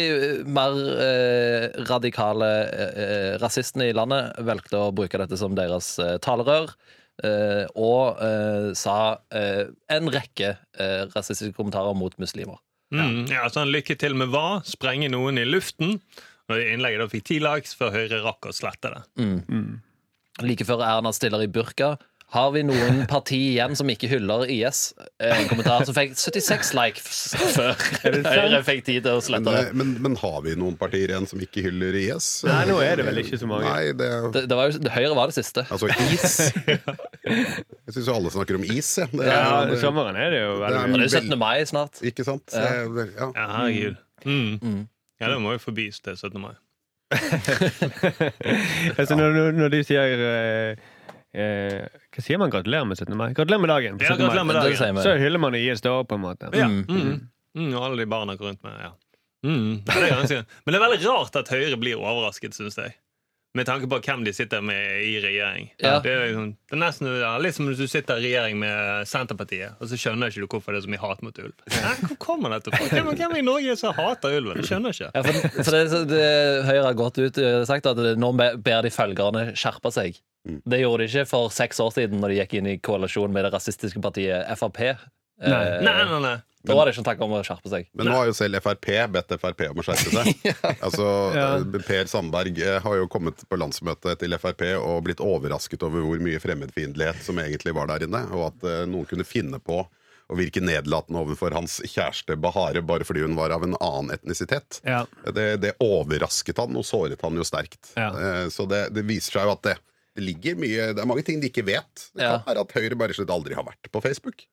mer 0.45 0.75
eh, 1.01 1.63
radikale 1.89 2.49
eh, 2.69 3.31
rasistene 3.41 3.87
i 3.89 3.95
landet 3.97 4.37
valgte 4.45 4.77
å 4.77 4.91
bruke 4.93 5.17
dette 5.17 5.39
som 5.41 5.55
deres 5.57 5.95
eh, 5.97 6.19
talerør. 6.21 6.75
eh, 7.23 7.63
og 7.79 8.21
eh, 8.21 8.67
sa 8.77 9.17
eh, 9.33 9.65
en 9.89 10.11
rekke 10.13 10.51
eh, 10.77 11.01
rasistiske 11.15 11.55
kommentarer 11.57 11.97
mot 11.97 12.13
muslimer. 12.21 12.61
Mm, 12.93 13.25
ja, 13.31 13.47
sånn, 13.49 13.71
lykke 13.73 13.95
til 13.97 14.13
med 14.13 14.29
hva? 14.29 14.61
Sprenge 14.67 15.09
noen 15.09 15.41
i 15.41 15.47
luften? 15.49 15.97
Og 16.51 16.61
Innlegget 16.61 17.01
da 17.01 17.07
fikk 17.09 17.23
ti 17.31 17.39
likes 17.41 17.73
før 17.73 17.95
Høyre 17.95 18.19
rakk 18.21 18.45
å 18.51 18.53
slette 18.53 18.91
det. 18.93 19.01
Like 20.45 20.67
før 20.67 20.83
Erna 20.85 21.09
stiller 21.15 21.41
i 21.41 21.49
burka. 21.49 21.95
Har 22.33 22.49
vi 22.51 22.63
noen 22.65 23.03
parti 23.07 23.37
igjen 23.53 23.75
som 23.77 23.87
ikke 23.87 24.07
hyller 24.11 24.47
IS? 24.49 24.93
Eh, 25.21 25.29
En 25.43 25.47
kommentar 25.47 25.85
som 25.85 25.93
fikk 25.95 26.15
76 26.17 26.71
likes 26.75 27.19
før 27.53 27.75
Høyre 28.25 28.59
fikk 28.65 28.81
tid 28.87 29.03
til 29.05 29.11
å 29.19 29.21
slette 29.23 29.53
det. 29.53 29.69
men, 29.77 29.93
men 30.03 30.15
har 30.19 30.41
vi 30.43 30.55
noen 30.59 30.75
partier 30.79 31.13
igjen 31.13 31.27
som 31.29 31.39
ikke 31.39 31.61
hyller 31.67 31.95
IS? 32.01 32.43
Nei, 32.49 32.65
nå 32.67 32.79
er 32.83 32.97
det 32.99 33.05
vel 33.07 33.21
ikke 33.21 33.37
så 33.39 33.47
mange. 33.47 33.69
Nei, 33.69 33.93
det 33.95 34.09
Det, 34.35 34.43
det 34.51 34.57
var 34.57 34.71
jo, 34.73 34.81
Høyre 34.97 35.13
var 35.15 35.31
det 35.31 35.37
siste. 35.37 35.63
Altså 35.69 35.87
is. 36.11 36.51
Jeg 37.25 37.93
syns 37.93 38.09
jo 38.09 38.15
alle 38.17 38.33
snakker 38.33 38.57
om 38.59 38.65
is, 38.73 38.89
Ja. 38.99 39.05
Det, 39.13 39.29
Ja, 39.29 39.45
det- 39.69 39.79
sommeren 39.85 40.17
er 40.19 40.29
det 40.33 40.41
jo 40.41 40.51
Det 40.57 40.65
veldig 40.65 40.81
er- 40.81 40.97
det 40.97 41.13
er 41.13 41.29
17. 41.29 41.39
mai 41.39 41.63
snart. 41.65 42.01
Ikke 42.01 42.25
sant? 42.27 42.49
Ja. 42.51 42.83
Det- 42.97 43.11
ja. 43.15 43.31
Ja, 43.37 43.47
herregud. 43.59 43.97
Mm. 44.25 44.87
Ja, 45.21 45.29
det 45.31 45.39
må 45.45 45.53
jo 45.55 45.59
forbys 45.61 46.01
til 46.01 46.17
17. 46.17 46.41
mai. 46.41 46.55
altså, 48.97 49.15
når, 49.15 49.51
når- 49.55 49.69
de 49.71 49.83
sier 49.85 50.25
eh, 50.25 50.75
eh, 51.35 52.01
Hva 52.15 52.23
sier 52.23 52.41
man? 52.41 52.51
Gratulerer 52.53 52.87
med 52.89 52.97
17. 52.99 53.15
mai? 53.19 53.29
Gratulerer 53.37 53.63
med 53.63 53.73
dagen. 53.73 54.01
Ja, 54.01 54.15
gratulerer 54.15 54.47
med 54.49 54.59
dagen. 54.61 55.01
Så 55.03 55.15
hyller 55.19 55.41
man 55.43 55.55
IS 55.59 55.83
da, 55.85 55.97
på 56.03 56.17
en 56.19 56.25
måte. 56.25 56.51
Ja. 56.55 56.67
Mm. 56.71 56.85
Mm. 56.89 57.23
Mm, 57.55 57.71
og 57.77 57.85
alle 57.85 58.03
de 58.03 58.11
barna 58.11 58.35
går 58.35 58.51
rundt 58.51 58.63
med 58.67 58.75
ja. 58.83 58.91
mm. 59.47 59.81
det 59.87 59.95
er 59.95 60.09
ganske. 60.17 60.43
Men 60.65 60.73
det 60.73 60.79
er 60.79 60.85
veldig 60.89 61.01
rart 61.07 61.37
at 61.39 61.51
Høyre 61.53 61.79
blir 61.79 62.01
overrasket, 62.01 62.57
syns 62.57 62.79
jeg. 62.81 62.97
Med 63.55 63.63
tanke 63.69 63.87
på 63.87 64.01
hvem 64.03 64.25
de 64.25 64.33
sitter 64.35 64.59
med 64.59 65.05
i 65.07 65.13
regjering. 65.23 65.69
Ja. 65.79 66.01
Det, 66.03 66.11
er 66.11 66.25
liksom, 66.27 66.49
det 66.67 66.75
er 66.75 66.79
nesten 66.81 67.07
ja, 67.21 67.29
litt 67.39 67.55
som 67.55 67.69
hvis 67.69 67.79
du 67.79 67.87
sitter 67.87 68.19
i 68.19 68.25
regjering 68.25 68.59
med 68.59 69.07
Senterpartiet, 69.07 69.77
og 69.79 69.87
så 69.87 69.95
skjønner 69.99 70.27
ikke 70.27 70.43
du 70.43 70.47
hvorfor 70.51 70.75
det 70.75 70.81
er 70.81 70.83
så 70.89 70.91
mye 70.91 70.99
hat 70.99 71.23
mot 71.23 71.39
ulv. 71.39 71.53
Hæ, 71.71 71.93
Hvor 72.01 72.19
kommer 72.25 72.51
dette 72.51 72.73
fra? 72.75 72.89
Hvem, 72.91 73.13
hvem 73.15 73.37
i 73.39 73.45
Norge 73.47 73.77
som 73.79 73.95
hater 73.95 74.35
ulven? 74.41 74.59
Jeg 74.59 74.67
skjønner 74.73 74.97
ikke. 74.97 75.07
Ja, 75.15 75.23
for, 75.23 75.55
for 75.61 75.71
det, 75.71 76.01
det, 76.11 76.27
Høyre 76.67 76.83
har 76.89 76.99
gått 76.99 77.21
ut 77.23 77.39
og 77.47 77.63
sagt 77.71 77.87
at 77.93 78.03
det- 78.03 78.17
nå 78.19 78.33
ber 78.35 78.83
de 78.83 78.91
følgerne 78.91 79.45
skjerpe 79.55 79.93
seg. 79.95 80.19
Mm. 80.45 80.61
Det 80.65 80.79
gjorde 80.81 81.03
de 81.03 81.09
ikke 81.09 81.27
for 81.29 81.49
seks 81.53 81.79
år 81.81 81.93
siden, 81.95 82.19
når 82.21 82.33
de 82.33 82.41
gikk 82.41 82.53
inn 82.59 82.67
i 82.69 82.77
koalisjon 82.83 83.31
med 83.33 83.47
det 83.47 83.53
rasistiske 83.55 84.01
partiet 84.03 84.45
Frp. 84.59 84.81
Eh, 84.85 84.97
Nei. 85.41 85.63
Nei, 85.83 85.95
nei, 86.05 86.19
nei. 86.29 86.35
Da 86.65 86.73
var 86.73 86.87
det 86.89 86.95
ikke 86.95 87.03
takk 87.05 87.19
om 87.21 87.33
å 87.37 87.39
skjerpe 87.45 87.69
seg. 87.69 87.83
Men 87.93 88.07
nå 88.09 88.13
har 88.17 88.25
jo 88.25 88.33
selv 88.33 88.57
Frp 88.65 88.87
bedt 89.13 89.33
Frp 89.41 89.59
om 89.69 89.81
å 89.81 89.85
skjerpe 89.85 90.13
seg. 90.15 90.29
Altså, 90.85 91.09
Ja. 91.35 91.49
Per 91.85 92.07
Sandberg 92.09 92.57
eh, 92.61 92.79
har 92.81 92.95
jo 92.97 93.09
kommet 93.11 93.43
på 93.49 93.59
landsmøtet 93.61 94.17
til 94.23 94.33
Frp 94.41 94.63
og 94.79 95.03
blitt 95.05 95.21
overrasket 95.21 95.85
over 95.85 96.01
hvor 96.07 96.23
mye 96.25 96.41
fremmedfiendtlighet 96.41 97.21
som 97.25 97.37
egentlig 97.43 97.75
var 97.77 97.91
der 97.93 98.07
inne, 98.07 98.23
og 98.33 98.47
at 98.47 98.65
uh, 98.65 98.81
noen 98.89 99.05
kunne 99.09 99.27
finne 99.27 99.59
på 99.61 99.83
å 100.25 100.37
virke 100.39 100.57
nedlatende 100.65 101.21
overfor 101.21 101.53
hans 101.53 101.77
kjæreste 101.85 102.33
Bahare 102.41 102.81
bare 102.81 103.05
fordi 103.05 103.21
hun 103.21 103.35
var 103.37 103.53
av 103.53 103.61
en 103.67 103.75
annen 103.77 104.15
etnisitet. 104.15 104.79
Ja. 104.81 105.03
Det, 105.37 105.51
det 105.61 105.75
overrasket 105.85 106.57
han 106.63 106.73
og 106.81 106.85
såret 106.87 107.21
han 107.21 107.37
jo 107.37 107.45
sterkt. 107.45 107.91
Ja. 107.93 108.07
Eh, 108.09 108.47
Så 108.49 108.65
det, 108.65 108.87
det 108.95 109.03
viser 109.05 109.37
seg 109.37 109.45
jo 109.45 109.53
at 109.53 109.61
det, 109.69 109.75
det 110.15 110.23
ligger 110.23 110.55
mye 110.55 110.93
Det 110.95 111.01
er 111.03 111.05
mange 111.09 111.23
ting 111.27 111.41
de 111.41 111.49
ikke 111.49 111.65
vet. 111.67 112.09
Det 112.15 112.23
Ja. 112.23 112.37
kan 112.39 112.55
være 112.55 112.61
at 112.65 112.71
Høyre 112.77 112.95
bare 112.97 113.13
slett 113.17 113.29
aldri 113.33 113.53
har 113.55 113.63
vært 113.67 113.91
på 113.91 114.01
Facebook. 114.01 114.45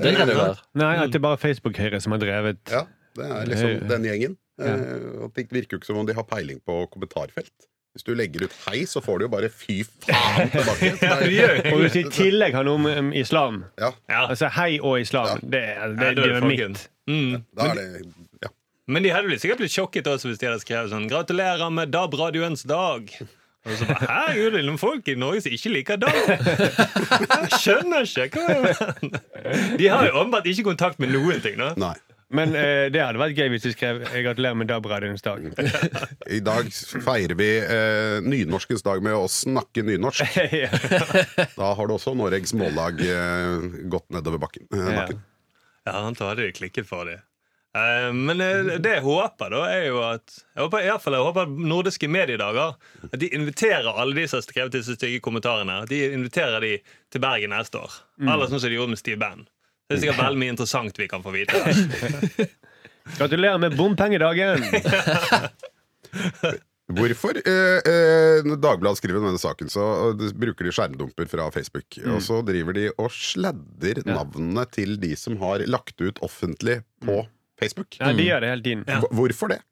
Det 0.00 0.16
kan 0.16 0.28
det 0.28 0.36
være. 0.36 0.56
Nei, 0.74 0.94
at 0.96 1.10
det 1.12 1.16
er 1.20 1.26
bare 1.26 1.36
Facebook-Høyre 1.36 2.00
som 2.00 2.12
har 2.12 2.20
drevet 2.22 2.58
Ja, 2.70 2.84
det 3.16 3.26
er 3.26 3.44
liksom 3.50 3.88
den 3.88 4.04
gjengen. 4.08 4.36
Ja. 4.60 4.76
Eh, 4.76 5.22
og 5.24 5.34
Det 5.34 5.48
virker 5.50 5.76
jo 5.76 5.78
ikke 5.80 5.86
som 5.86 5.96
om 5.98 6.06
de 6.06 6.14
har 6.14 6.22
peiling 6.24 6.60
på 6.66 6.86
kommentarfelt. 6.92 7.52
Hvis 7.92 8.04
du 8.06 8.14
legger 8.14 8.44
ut 8.44 8.52
'hei', 8.52 8.86
så 8.86 9.00
får 9.02 9.18
du 9.18 9.24
jo 9.24 9.28
bare 9.28 9.48
'fy 9.50 9.82
faen' 9.82 10.50
tilbake. 10.54 11.32
Jo 11.34 11.74
Og 11.74 11.80
hvis 11.82 11.92
de 11.92 12.00
i 12.00 12.10
tillegg 12.14 12.52
har 12.54 12.62
noe 12.64 12.78
med 12.78 12.98
um, 12.98 13.12
islam 13.12 13.64
Ja. 13.78 13.90
Altså 14.08 14.48
hei 14.48 14.78
og 14.80 15.00
islam. 15.00 15.26
Ja. 15.26 15.34
Det, 15.42 15.62
er- 15.76 15.88
det, 15.96 16.06
er 16.06 16.14
det 16.14 16.24
det 16.24 16.36
er 16.36 16.46
mitt. 16.46 16.88
Mm. 17.08 17.44
da 17.56 17.62
er 17.70 17.74
det 17.74 18.12
ja. 18.44 18.48
Men 18.86 19.02
de 19.02 19.10
hadde 19.10 19.38
sikkert 19.38 19.58
blitt 19.58 19.72
sjokket 19.74 20.06
også 20.06 20.28
hvis 20.30 20.38
de 20.38 20.46
hadde 20.46 20.60
skrevet 20.62 20.90
sånn 20.90 21.08
'Gratulerer 21.10 21.70
med 21.72 21.90
DAB-radioens 21.90 22.64
dag'. 22.64 23.10
Og 23.68 23.74
så 23.76 23.84
bare, 23.90 24.20
er 24.32 24.54
det 24.54 24.62
noen 24.64 24.78
folk 24.80 25.08
i 25.12 25.16
Norge 25.20 25.42
som 25.44 25.52
ikke 25.52 25.72
liker 25.74 25.98
Dag? 26.00 26.16
Jeg 26.16 27.50
skjønner 27.60 28.06
ikke. 28.08 28.40
Hva 28.40 28.70
er? 28.70 29.74
De 29.76 29.90
har 29.92 30.06
jo 30.08 30.14
åpenbart 30.22 30.48
ikke 30.48 30.64
kontakt 30.70 31.02
med 31.02 31.12
noen 31.12 31.42
ting. 31.44 31.58
da 31.60 31.74
Nei. 31.80 31.92
Men 32.30 32.52
eh, 32.54 32.86
det 32.94 33.00
hadde 33.02 33.18
vært 33.18 33.34
gøy 33.34 33.48
hvis 33.50 33.64
du 33.64 33.72
skrev 33.74 34.04
'Gratulerer 34.06 34.54
med 34.54 34.68
DAB-radioens 34.70 35.24
dag'. 35.24 35.48
I 36.30 36.38
dag 36.46 36.68
feirer 37.02 37.34
vi 37.34 37.48
eh, 37.58 38.20
nynorskens 38.22 38.84
dag 38.86 39.02
med 39.02 39.16
å 39.18 39.24
snakke 39.26 39.82
nynorsk. 39.82 40.38
ja. 40.62 40.70
Da 41.58 41.72
har 41.74 41.90
du 41.90 41.96
også 41.96 42.14
Noregs 42.14 42.54
Mållag 42.54 43.02
eh, 43.02 43.66
gått 43.90 44.06
nedover 44.14 44.38
bakken. 44.46 44.68
Eh, 44.70 44.78
Ja. 44.78 45.00
bakken. 45.02 45.20
Ja, 45.88 45.96
han 46.04 46.14
hadde 46.14 46.44
det 46.46 46.54
klikket 46.60 46.86
for 46.86 47.08
dem. 47.10 47.18
Eh, 47.76 48.08
men 48.12 48.40
det 48.82 48.94
jeg 48.96 49.02
håper, 49.04 49.52
da, 49.52 49.60
er 49.70 49.84
jo 49.86 50.00
at 50.02 50.32
Jeg 50.56 50.64
håper, 50.64 50.82
i 50.82 50.94
fall, 50.98 51.14
jeg 51.14 51.26
håper 51.28 51.44
at 51.46 51.52
nordiske 51.70 52.08
mediedager 52.10 52.72
At 53.06 53.14
de 53.22 53.28
inviterer 53.30 53.86
alle 53.94 54.16
de 54.16 54.24
som 54.26 54.40
har 54.40 54.46
skrevet 54.48 54.74
disse 54.74 54.96
stygge 54.98 55.20
kommentarene 55.22 55.76
At 55.84 55.92
de 55.92 56.00
inviterer 56.08 56.58
de 56.64 56.72
til 57.14 57.22
Bergen 57.22 57.54
neste 57.54 57.78
år. 57.78 57.94
Eller 58.22 58.50
sånn 58.50 58.62
som 58.62 58.70
de 58.70 58.76
gjorde 58.78 58.94
med 58.96 59.00
Steve 59.00 59.18
Band. 59.22 59.46
Det 59.90 59.96
er 59.96 60.02
sikkert 60.04 60.20
veldig 60.22 60.38
mye 60.38 60.52
interessant 60.54 60.98
vi 60.98 61.08
kan 61.10 61.22
få 61.24 61.32
vite. 61.34 61.58
Gratulerer 63.18 63.58
med 63.58 63.74
bompengedagen! 63.78 64.62
Hvorfor? 66.90 67.38
Eh, 67.46 67.78
eh, 67.86 68.46
Dagbladet 68.58 68.98
skriver 68.98 69.18
om 69.18 69.26
denne 69.28 69.42
saken, 69.42 69.70
så 69.70 69.82
bruker 70.14 70.66
de 70.66 70.74
skjermdumper 70.74 71.26
fra 71.30 71.48
Facebook. 71.54 71.98
Og 72.06 72.22
så 72.22 72.40
driver 72.46 72.74
de 72.78 72.88
og 72.96 73.10
sladder 73.14 74.02
navnene 74.06 74.64
til 74.70 74.94
de 75.02 75.14
som 75.18 75.38
har 75.42 75.66
lagt 75.70 75.98
ut 76.02 76.22
offentlig 76.26 76.80
på 77.02 77.22
Facebook. 77.60 78.00
Ja, 78.00 78.12
de 78.16 78.26
gjør 78.30 78.44
det 78.46 78.52
hele 78.54 78.66
tiden. 78.66 78.84
Ja. 78.88 79.00
Hvorfor 79.10 79.54
det? 79.56 79.62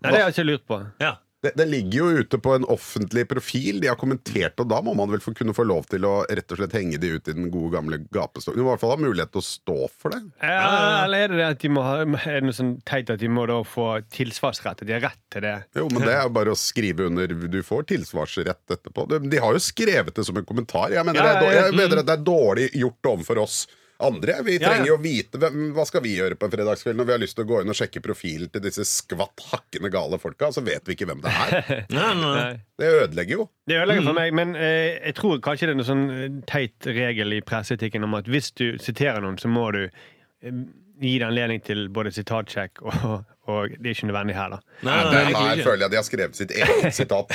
Nei, 0.00 0.10
det 0.14 0.16
har 0.22 0.30
jeg 0.30 0.38
ikke 0.38 0.48
lurt 0.52 0.68
på. 0.70 0.84
Ja. 1.02 1.16
Det, 1.40 1.54
det 1.56 1.64
ligger 1.70 1.94
jo 2.02 2.20
ute 2.20 2.36
på 2.44 2.50
en 2.52 2.66
offentlig 2.68 3.22
profil. 3.30 3.78
De 3.80 3.88
har 3.88 3.96
kommentert, 3.96 4.58
og 4.60 4.66
da 4.68 4.82
må 4.84 4.92
man 4.92 5.08
vel 5.08 5.22
få, 5.24 5.32
kunne 5.32 5.54
få 5.56 5.64
lov 5.64 5.86
til 5.88 6.04
å 6.04 6.18
rett 6.28 6.52
og 6.52 6.58
slett 6.60 6.74
henge 6.76 6.98
de 7.00 7.14
ut 7.14 7.30
i 7.32 7.32
den 7.32 7.46
gode 7.52 7.70
gamle 7.78 7.96
gapestokken. 8.12 8.60
I 8.60 8.66
hvert 8.66 8.82
fall 8.82 8.92
ha 8.92 8.98
mulighet 9.00 9.32
til 9.32 9.40
å 9.40 9.46
stå 9.46 9.76
for 10.02 10.12
det. 10.12 10.18
Ja, 10.44 11.06
eller 11.06 11.24
er 11.24 11.32
det 11.32 11.38
det 11.40 11.46
at 11.54 11.62
de 11.64 11.70
må 11.72 11.86
ha 11.86 11.94
Er 12.04 12.42
det 12.42 12.42
noe 12.44 12.56
sånn 12.58 12.74
teit 12.84 13.08
at 13.14 13.22
de 13.24 13.32
må 13.32 13.46
da 13.48 13.56
få 13.64 13.86
tilsvarsrett? 14.12 14.84
At 14.84 14.90
de 14.90 14.96
har 14.98 15.04
rett 15.08 15.22
til 15.32 15.46
det? 15.48 15.54
Jo, 15.80 15.88
men 15.88 16.04
det 16.04 16.12
er 16.18 16.26
jo 16.28 16.34
bare 16.36 16.52
å 16.52 16.60
skrive 16.60 17.08
under. 17.08 17.32
Du 17.56 17.60
får 17.64 17.88
tilsvarsrett 17.94 18.76
etterpå. 18.76 19.08
De, 19.14 19.22
de 19.32 19.40
har 19.40 19.56
jo 19.56 19.64
skrevet 19.64 20.12
det 20.20 20.28
som 20.28 20.36
en 20.36 20.44
kommentar. 20.52 20.92
Jeg 20.92 21.08
mener, 21.08 21.24
Ja, 21.24 21.38
det, 21.40 21.40
er, 21.40 21.46
dår- 21.48 21.58
jeg 21.70 21.78
mener 21.80 22.02
at 22.04 22.10
det 22.12 22.18
er 22.20 22.26
dårlig 22.28 22.68
gjort 22.84 23.12
overfor 23.14 23.40
oss 23.46 23.62
andre. 24.06 24.40
Vi 24.46 24.58
trenger 24.58 24.80
trenger 24.80 24.88
ja. 24.88 24.94
jo 24.94 24.98
vite 25.02 25.40
hvem, 25.40 25.70
hva 25.76 25.84
skal 25.88 26.02
vi 26.04 26.14
gjøre 26.16 26.36
på 26.38 26.48
en 26.48 26.54
fredagskveld 26.54 26.98
når 26.98 27.08
vi 27.08 27.14
har 27.14 27.22
lyst 27.22 27.36
til 27.38 27.46
å 27.46 27.50
gå 27.50 27.60
inn 27.62 27.72
og 27.72 27.78
sjekke 27.78 28.02
profilen 28.04 28.50
til 28.52 28.64
disse 28.64 28.86
skvatt 28.88 29.44
hakkende 29.50 29.92
gale 29.92 30.20
folka, 30.22 30.50
så 30.54 30.64
vet 30.66 30.88
vi 30.88 30.96
ikke 30.96 31.08
hvem 31.10 31.24
det 31.24 31.32
er. 31.32 31.56
Nei, 31.96 32.10
nei. 32.20 32.44
Det 32.80 32.90
ødelegger 33.04 33.36
jo. 33.36 33.48
Det 33.68 33.78
ødelegger 33.78 34.06
for 34.08 34.18
meg, 34.18 34.34
men 34.36 34.54
eh, 34.58 34.98
jeg 34.98 35.16
tror 35.18 35.40
kanskje 35.44 35.68
det 35.68 35.74
er 35.74 35.82
en 35.82 35.88
sånn 35.90 36.06
eh, 36.14 36.28
teit 36.50 36.88
regel 36.88 37.36
i 37.36 37.42
presseetikken 37.44 38.06
om 38.06 38.16
at 38.18 38.30
hvis 38.30 38.52
du 38.56 38.66
siterer 38.82 39.20
noen, 39.24 39.38
så 39.40 39.50
må 39.52 39.68
du 39.76 39.82
eh, 39.86 40.62
gi 41.00 41.16
det 41.20 41.26
anledning 41.28 41.62
til 41.64 41.88
både 41.92 42.12
sitatsjekk 42.14 42.82
og, 42.86 43.28
og 43.50 43.74
Det 43.76 43.90
er 43.90 43.96
ikke 43.98 44.08
nødvendig 44.10 44.36
her, 44.38 44.54
da. 44.54 44.58
Nei, 44.80 44.94
nei, 44.94 45.04
nei, 45.04 45.10
her 45.10 45.26
egentlig 45.30 45.58
ikke. 45.60 45.66
føler 45.70 45.82
jeg 45.86 45.90
de 45.94 45.98
har 46.00 46.06
skrevet 46.06 46.38
sitt 46.38 46.52
eget 46.56 46.94
sitat. 47.00 47.34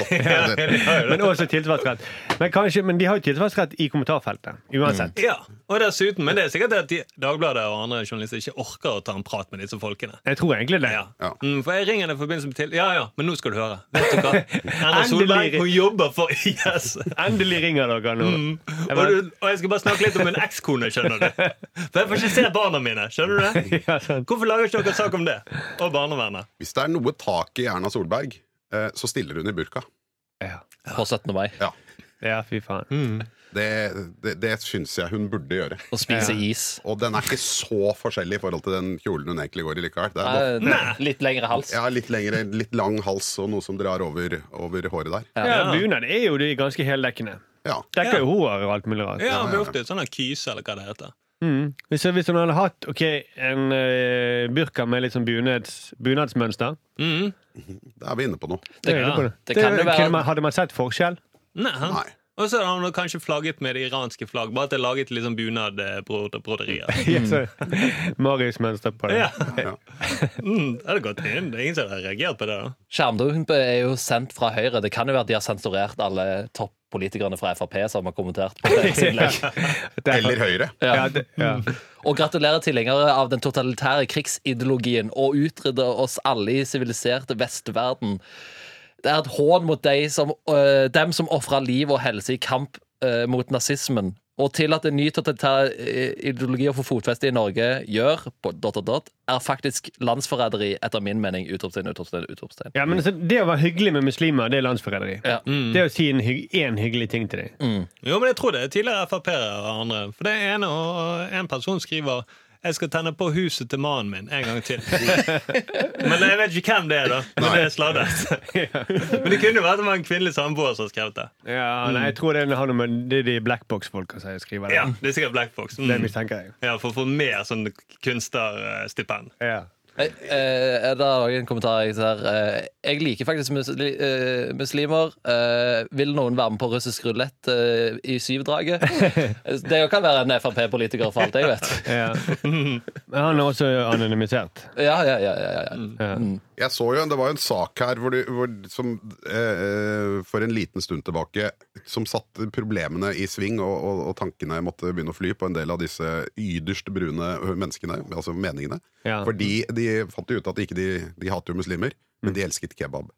Men 1.09 1.21
også 1.27 1.45
tilsvarsrett. 1.51 2.05
Men, 2.39 2.51
kanskje, 2.55 2.83
men 2.87 2.97
de 3.01 3.05
har 3.09 3.19
jo 3.19 3.25
tilsvarsrett 3.27 3.75
i 3.81 3.87
kommentarfeltet. 3.93 4.57
Uansett. 4.75 5.19
Ja, 5.23 5.35
og 5.69 5.79
dessuten, 5.81 6.25
men 6.25 6.37
det 6.37 6.45
er 6.47 6.53
sikkert 6.53 6.73
det 6.73 6.79
at 6.83 6.89
de, 6.91 6.99
Dagbladet 7.21 7.63
og 7.69 7.83
andre 7.85 8.01
journalister 8.05 8.39
ikke 8.41 8.55
orker 8.61 8.97
å 8.99 9.03
ta 9.05 9.15
en 9.17 9.23
prat 9.25 9.49
med 9.53 9.61
disse 9.63 9.77
folkene. 9.81 10.17
Jeg 10.27 10.39
tror 10.39 10.55
egentlig 10.57 10.81
det. 10.83 10.91
Ja. 10.95 11.05
Ja. 11.21 11.31
Mm, 11.43 11.61
for 11.65 11.77
jeg 11.77 11.87
ringer 11.89 12.11
i 12.13 12.17
forbindelse 12.19 12.49
med 12.51 12.57
til 12.59 12.75
Ja, 12.75 12.87
ja, 12.97 13.05
men 13.17 13.29
nå 13.29 13.35
skal 13.39 13.55
du 13.55 13.59
høre. 13.61 13.77
Vet 13.95 14.11
du 14.11 14.21
hva? 14.25 14.33
Erna 14.85 15.03
Solberg 15.09 15.57
hun 15.59 15.69
jobber 15.71 16.11
for 16.15 16.33
IS. 16.49 16.95
Endelig 17.15 17.61
ringer 17.65 17.91
dere 17.95 18.15
nå. 18.19 18.29
Mm. 18.35 18.51
Jeg 18.67 18.91
Og, 18.91 18.99
bare- 18.99 19.15
du, 19.15 19.31
og 19.41 19.49
jeg 19.51 19.61
skal 19.61 19.73
bare 19.75 19.83
snakke 19.85 20.05
litt 20.07 20.19
om 20.21 20.27
min 20.29 20.39
ekskone, 20.45 20.91
skjønner 20.93 21.21
du. 21.23 21.27
For 21.85 22.01
jeg 22.01 22.09
får 22.11 22.21
ikke 22.23 22.33
se 22.35 22.45
barna 22.55 22.81
mine. 22.83 23.07
skjønner 23.13 23.39
du 23.39 23.45
det? 23.45 23.81
Ja, 23.87 23.97
sant. 24.03 24.25
Hvorfor 24.29 24.49
lager 24.49 24.69
ikke 24.69 24.83
dere 24.85 24.97
sak 24.97 25.15
om 25.17 25.25
det? 25.27 25.37
Og 25.81 25.91
barnevernet. 26.05 26.47
Hvis 26.61 26.73
det 26.77 26.85
er 26.85 26.93
noe 26.95 27.11
tak 27.19 27.59
i 27.59 27.67
Erna 27.71 27.89
Solberg, 27.93 28.37
eh, 28.73 28.89
så 28.95 29.09
stiller 29.11 29.41
hun 29.41 29.49
i 29.49 29.55
burka. 29.57 29.83
Ja. 30.43 30.61
På 30.95 31.05
17. 31.05 31.33
mai. 31.33 31.49
Ja. 31.59 31.71
ja, 32.21 32.43
fy 32.45 32.61
faen. 32.61 32.85
Mm. 32.93 33.23
Det, 33.55 33.65
det, 34.19 34.33
det 34.43 34.49
syns 34.59 34.91
jeg 34.99 35.07
hun 35.13 35.29
burde 35.31 35.55
gjøre. 35.55 35.77
Å 35.95 35.97
spise 36.01 36.33
is. 36.43 36.63
Og 36.83 36.97
den 36.99 37.15
er 37.15 37.23
ikke 37.23 37.37
så 37.39 37.93
forskjellig 37.95 38.35
i 38.35 38.41
forhold 38.43 38.65
til 38.65 38.73
den 38.75 38.89
kjolen 38.99 39.31
hun 39.31 39.39
egentlig 39.39 39.63
går 39.63 39.79
i 39.79 39.85
likevel. 39.85 40.11
Det 40.11 40.25
er 40.25 40.59
bare, 40.59 40.73
Eh, 40.75 40.99
Litt 41.07 41.23
lengre 41.23 41.47
hals. 41.47 41.71
ja, 41.71 41.85
litt 41.87 42.09
lengre, 42.11 42.41
litt 42.51 42.75
lang 42.75 42.97
hals 43.05 43.29
og 43.39 43.47
noe 43.53 43.63
som 43.63 43.77
drar 43.79 44.03
over, 44.03 44.41
over 44.59 44.89
håret 44.91 45.13
der. 45.13 45.29
Ja, 45.39 45.71
Bunad 45.71 46.03
er 46.03 46.25
jo 46.27 46.35
de 46.41 46.49
ganske 46.59 46.83
heldekkende. 46.83 47.37
Ja. 47.65 47.79
Dekker 47.95 48.19
jo 48.21 48.27
hår 48.33 48.65
og 48.67 48.73
alt 48.75 48.91
mulig 48.91 49.07
rart. 49.07 49.23
Ja, 49.23 49.31
ja, 49.31 49.39
vi 49.47 49.55
ja. 49.55 49.61
har 49.61 49.63
ofte 49.69 49.85
sånn 49.87 50.03
her 50.03 50.11
kyse, 50.11 50.51
eller 50.51 50.61
hva 50.67 50.75
det 50.81 50.89
heter. 50.91 51.15
Mm. 51.45 51.71
Hvis, 51.93 52.03
hvis 52.17 52.31
hun 52.31 52.39
hadde 52.41 52.57
hatt 52.57 52.87
okay, 52.91 53.21
en 53.37 53.67
uh, 53.69 54.49
burka 54.55 54.87
med 54.89 55.05
litt 55.05 55.13
sånn 55.15 55.27
bunads, 55.29 55.93
bunadsmønster 56.01 56.75
Mm. 56.97 57.33
Da 58.01 58.11
er 58.11 58.15
vi 58.19 58.23
inne 58.27 58.37
på 58.39 58.47
noe. 58.51 58.59
Det, 58.83 58.93
er 58.93 59.01
jeg 59.03 59.15
på 59.15 59.23
det. 59.25 59.31
det 59.47 59.55
kan 59.57 59.73
jo 59.75 59.81
kunne 59.83 59.89
være 59.91 60.11
man, 60.11 60.23
Hadde 60.27 60.43
man 60.43 60.53
sett 60.55 60.71
forskjell? 60.75 61.17
Nei. 61.59 61.73
Nei. 61.79 62.05
Og 62.35 62.49
så 62.51 62.59
har 62.59 62.81
hun 62.81 62.91
kanskje 62.91 63.21
flagget 63.23 63.61
med 63.63 63.77
det 63.77 63.85
iranske 63.87 64.27
flagg. 64.27 64.49
Bare 64.55 64.67
at 64.67 64.73
det 64.73 64.75
er 64.75 64.83
laget 64.83 65.11
liksom 65.15 65.37
bunadbroderier. 65.39 66.89
Mm. 67.07 67.27
så- 67.31 67.45
Marius-mønster 68.25 68.91
på 68.91 69.07
det. 69.11 69.21
Ja. 69.21 69.29
Ja. 69.59 69.73
Mm, 70.43 70.77
det 70.81 70.87
hadde 70.89 71.03
gått 71.05 71.21
inn. 71.23 71.51
Det 71.53 71.59
er 71.59 71.63
ingen 71.69 71.77
som 71.79 71.91
har 71.93 72.03
reagert 72.03 72.39
på 72.41 72.49
det. 72.49 72.57
da 72.59 72.73
Skjermdump 72.91 73.53
er 73.55 73.79
jo 73.85 73.95
sendt 73.99 74.35
fra 74.35 74.51
Høyre. 74.55 74.81
Det 74.83 74.91
kan 74.91 75.07
jo 75.07 75.15
være 75.15 75.27
at 75.27 75.31
de 75.31 75.37
har 75.37 75.45
sensurert 75.45 75.99
alle 76.03 76.27
toppolitikerne 76.95 77.37
fra 77.37 77.53
Frp 77.55 77.75
som 77.89 78.05
har 78.05 78.13
kommentert 78.15 78.59
på 78.61 78.71
deres 78.75 79.01
innlegg. 79.03 79.39
Eller 80.05 80.39
Høyre. 80.39 80.69
Ja. 80.81 80.95
Ja, 80.95 81.07
det, 81.09 81.25
ja. 81.37 81.59
Og 82.05 82.17
gratulerer 82.17 82.61
tilhengere 82.63 83.11
av 83.11 83.29
den 83.29 83.41
totalitære 83.41 84.05
krigsideologien 84.07 85.11
og 85.15 85.35
utrydde 85.35 85.83
oss 85.83 86.19
alle 86.23 86.61
i 86.61 86.65
siviliserte 86.65 87.37
vestverden. 87.37 88.19
Det 89.03 89.11
er 89.11 89.21
et 89.21 89.33
hån 89.35 89.65
mot 89.65 89.81
de 89.83 90.09
som, 90.09 90.33
øh, 90.49 90.87
dem 90.89 91.11
som 91.11 91.29
ofra 91.29 91.59
liv 91.59 91.91
og 91.91 92.01
helse 92.01 92.33
i 92.33 92.41
kamp 92.41 92.77
øh, 93.03 93.27
mot 93.29 93.51
nazismen. 93.51 94.15
Og 94.41 94.49
til 94.51 94.75
at 94.75 94.83
en 94.83 94.97
ny 94.97 95.05
totalitær 95.15 95.69
øh, 95.71 96.09
ideologi 96.27 96.65
å 96.67 96.73
få 96.75 96.83
fotfeste 96.83 97.29
i 97.29 97.33
Norge 97.35 97.67
gjør, 97.87 98.25
på 98.43 98.51
dot, 98.51 98.75
dot, 98.75 98.87
dot, 98.89 99.11
er 99.31 99.39
faktisk 99.39 99.87
landsforræderi, 100.03 100.73
etter 100.83 100.99
min 101.01 101.21
mening. 101.23 101.47
Utropstein, 101.55 101.87
utropstein, 101.87 102.25
utropstein. 102.29 102.73
ja, 102.75 102.83
men 102.85 102.99
altså, 102.99 103.13
Det 103.15 103.39
å 103.41 103.47
være 103.47 103.63
hyggelig 103.63 103.93
med 103.95 104.07
muslimer, 104.09 104.51
det 104.51 104.59
er 104.59 104.67
landsforræderi. 104.67 105.15
Ja. 105.23 105.39
Det 105.45 105.85
å 105.85 105.91
si 105.93 106.09
en, 106.11 106.19
hygg, 106.25 106.49
en 106.65 106.77
hyggelig 106.81 107.07
ting 107.15 107.29
til 107.31 107.45
dem. 107.45 107.85
Jo, 108.03 108.19
men 108.19 108.33
jeg 108.33 108.39
tror 108.41 108.57
det 108.57 108.65
er 108.65 108.73
tidligere 108.75 109.07
Frp-ere 109.13 109.53
og 109.61 109.69
andre. 109.85 110.01
For 110.17 110.27
det 110.27 110.35
ene 110.51 110.67
og 110.67 111.31
en 111.39 111.47
person 111.55 111.79
skriver 111.79 112.27
jeg 112.65 112.75
skal 112.79 112.89
tenne 112.89 113.11
på 113.13 113.27
huset 113.35 113.69
til 113.69 113.79
mannen 113.79 114.09
min 114.09 114.29
en 114.33 114.43
gang 114.47 114.61
til. 114.65 114.81
Men 116.09 116.23
jeg 116.25 116.37
vet 116.39 116.55
ikke 116.59 116.73
hvem 116.73 116.89
det 116.89 116.97
er, 117.03 117.11
da. 117.13 117.19
Men 117.37 117.47
det 117.53 117.61
er 117.67 117.73
sladdet. 117.73 118.25
Men 119.21 119.29
det 119.31 119.39
kunne 119.43 119.59
jo 119.61 119.65
vært 119.65 119.81
det 119.81 119.85
var 119.87 119.99
en 119.99 120.07
kvinnelig 120.07 120.33
samboer 120.37 120.73
som 120.79 120.89
skrev 120.89 121.13
det. 121.17 121.27
Ja, 121.49 121.67
nei, 121.93 122.07
jeg 122.09 122.17
tror 122.19 122.33
det 122.33 122.45
er, 122.47 122.87
Det 123.11 123.19
er 123.21 123.27
de 123.29 123.37
blackbox-folka 123.45 124.19
som 124.23 124.39
skriver 124.41 124.73
det. 124.73 124.79
Ja, 124.79 124.87
Det 125.01 125.11
er 125.11 125.17
sikkert 125.19 125.35
Blackbox. 125.37 125.77
Det 125.77 125.85
Mm. 125.95 126.01
mistenker 126.01 126.35
jeg. 126.41 126.53
Ja, 126.63 126.77
For 126.77 126.89
å 126.89 126.93
få 126.93 127.05
mer 127.05 127.43
sånn 127.45 127.67
kunstnerstipend. 128.03 129.31
Ja. 129.41 129.65
Eh, 129.95 130.89
har 130.89 130.97
det 130.99 131.07
er 131.07 131.35
en 131.39 131.47
kommentar 131.47 131.85
jeg 131.85 131.95
ser. 131.95 132.19
Eh, 132.27 132.67
jeg 132.83 133.01
liker 133.03 133.27
faktisk 133.27 133.53
musli 133.55 133.91
eh, 133.95 134.51
muslimer. 134.57 135.13
Eh, 135.23 135.87
vil 135.95 136.11
noen 136.17 136.35
være 136.35 136.55
med 136.55 136.61
på 136.61 136.69
russisk 136.73 137.07
rulett 137.07 137.51
eh, 137.51 137.95
i 138.03 138.17
syvdraget? 138.19 138.83
det 139.71 139.81
kan 139.91 140.03
være 140.03 140.25
en 140.25 140.35
Frp-politiker, 140.43 141.13
for 141.15 141.27
alt 141.27 141.39
jeg 141.39 141.51
vet. 141.53 141.71
Ja. 141.95 142.09
Men 142.43 142.81
han 143.13 143.39
er 143.39 143.45
også 143.45 143.67
anonymisert. 143.87 144.65
Ja, 144.75 144.97
ja, 145.07 145.15
ja, 145.21 145.33
ja, 145.39 145.51
ja. 145.63 146.15
Mm. 146.19 146.41
Jeg 146.55 146.71
så 146.71 146.87
jo, 146.95 147.03
Det 147.07 147.17
var 147.19 147.29
jo 147.29 147.35
en 147.35 147.41
sak 147.41 147.81
her 147.83 147.99
hvor 147.99 148.13
du, 148.13 148.19
hvor, 148.31 148.51
som, 148.71 148.95
eh, 149.27 149.61
eh, 149.65 150.15
for 150.27 150.43
en 150.43 150.53
liten 150.55 150.83
stund 150.83 151.03
tilbake 151.07 151.51
som 151.87 152.07
satte 152.07 152.49
problemene 152.55 153.11
i 153.15 153.27
sving, 153.29 153.59
og, 153.63 153.75
og, 153.75 154.03
og 154.09 154.17
tankene 154.19 154.61
måtte 154.65 154.91
begynne 154.91 155.13
å 155.13 155.17
fly 155.17 155.33
på 155.37 155.49
en 155.49 155.55
del 155.57 155.71
av 155.71 155.81
disse 155.81 156.11
yderst 156.39 156.91
brune 156.95 157.31
menneskene, 157.55 158.01
altså 158.11 158.35
meningene. 158.35 158.79
Ja. 159.05 159.21
Fordi 159.27 159.65
de 159.75 159.84
fant 160.13 160.31
jo 160.31 160.39
ut 160.39 160.49
at 160.51 160.61
ikke 160.63 160.77
de, 160.77 160.87
de 161.21 161.31
hater 161.31 161.53
jo 161.53 161.59
muslimer, 161.61 161.95
men 162.25 162.35
de 162.35 162.43
elsket 162.45 162.75
kebab. 162.77 163.11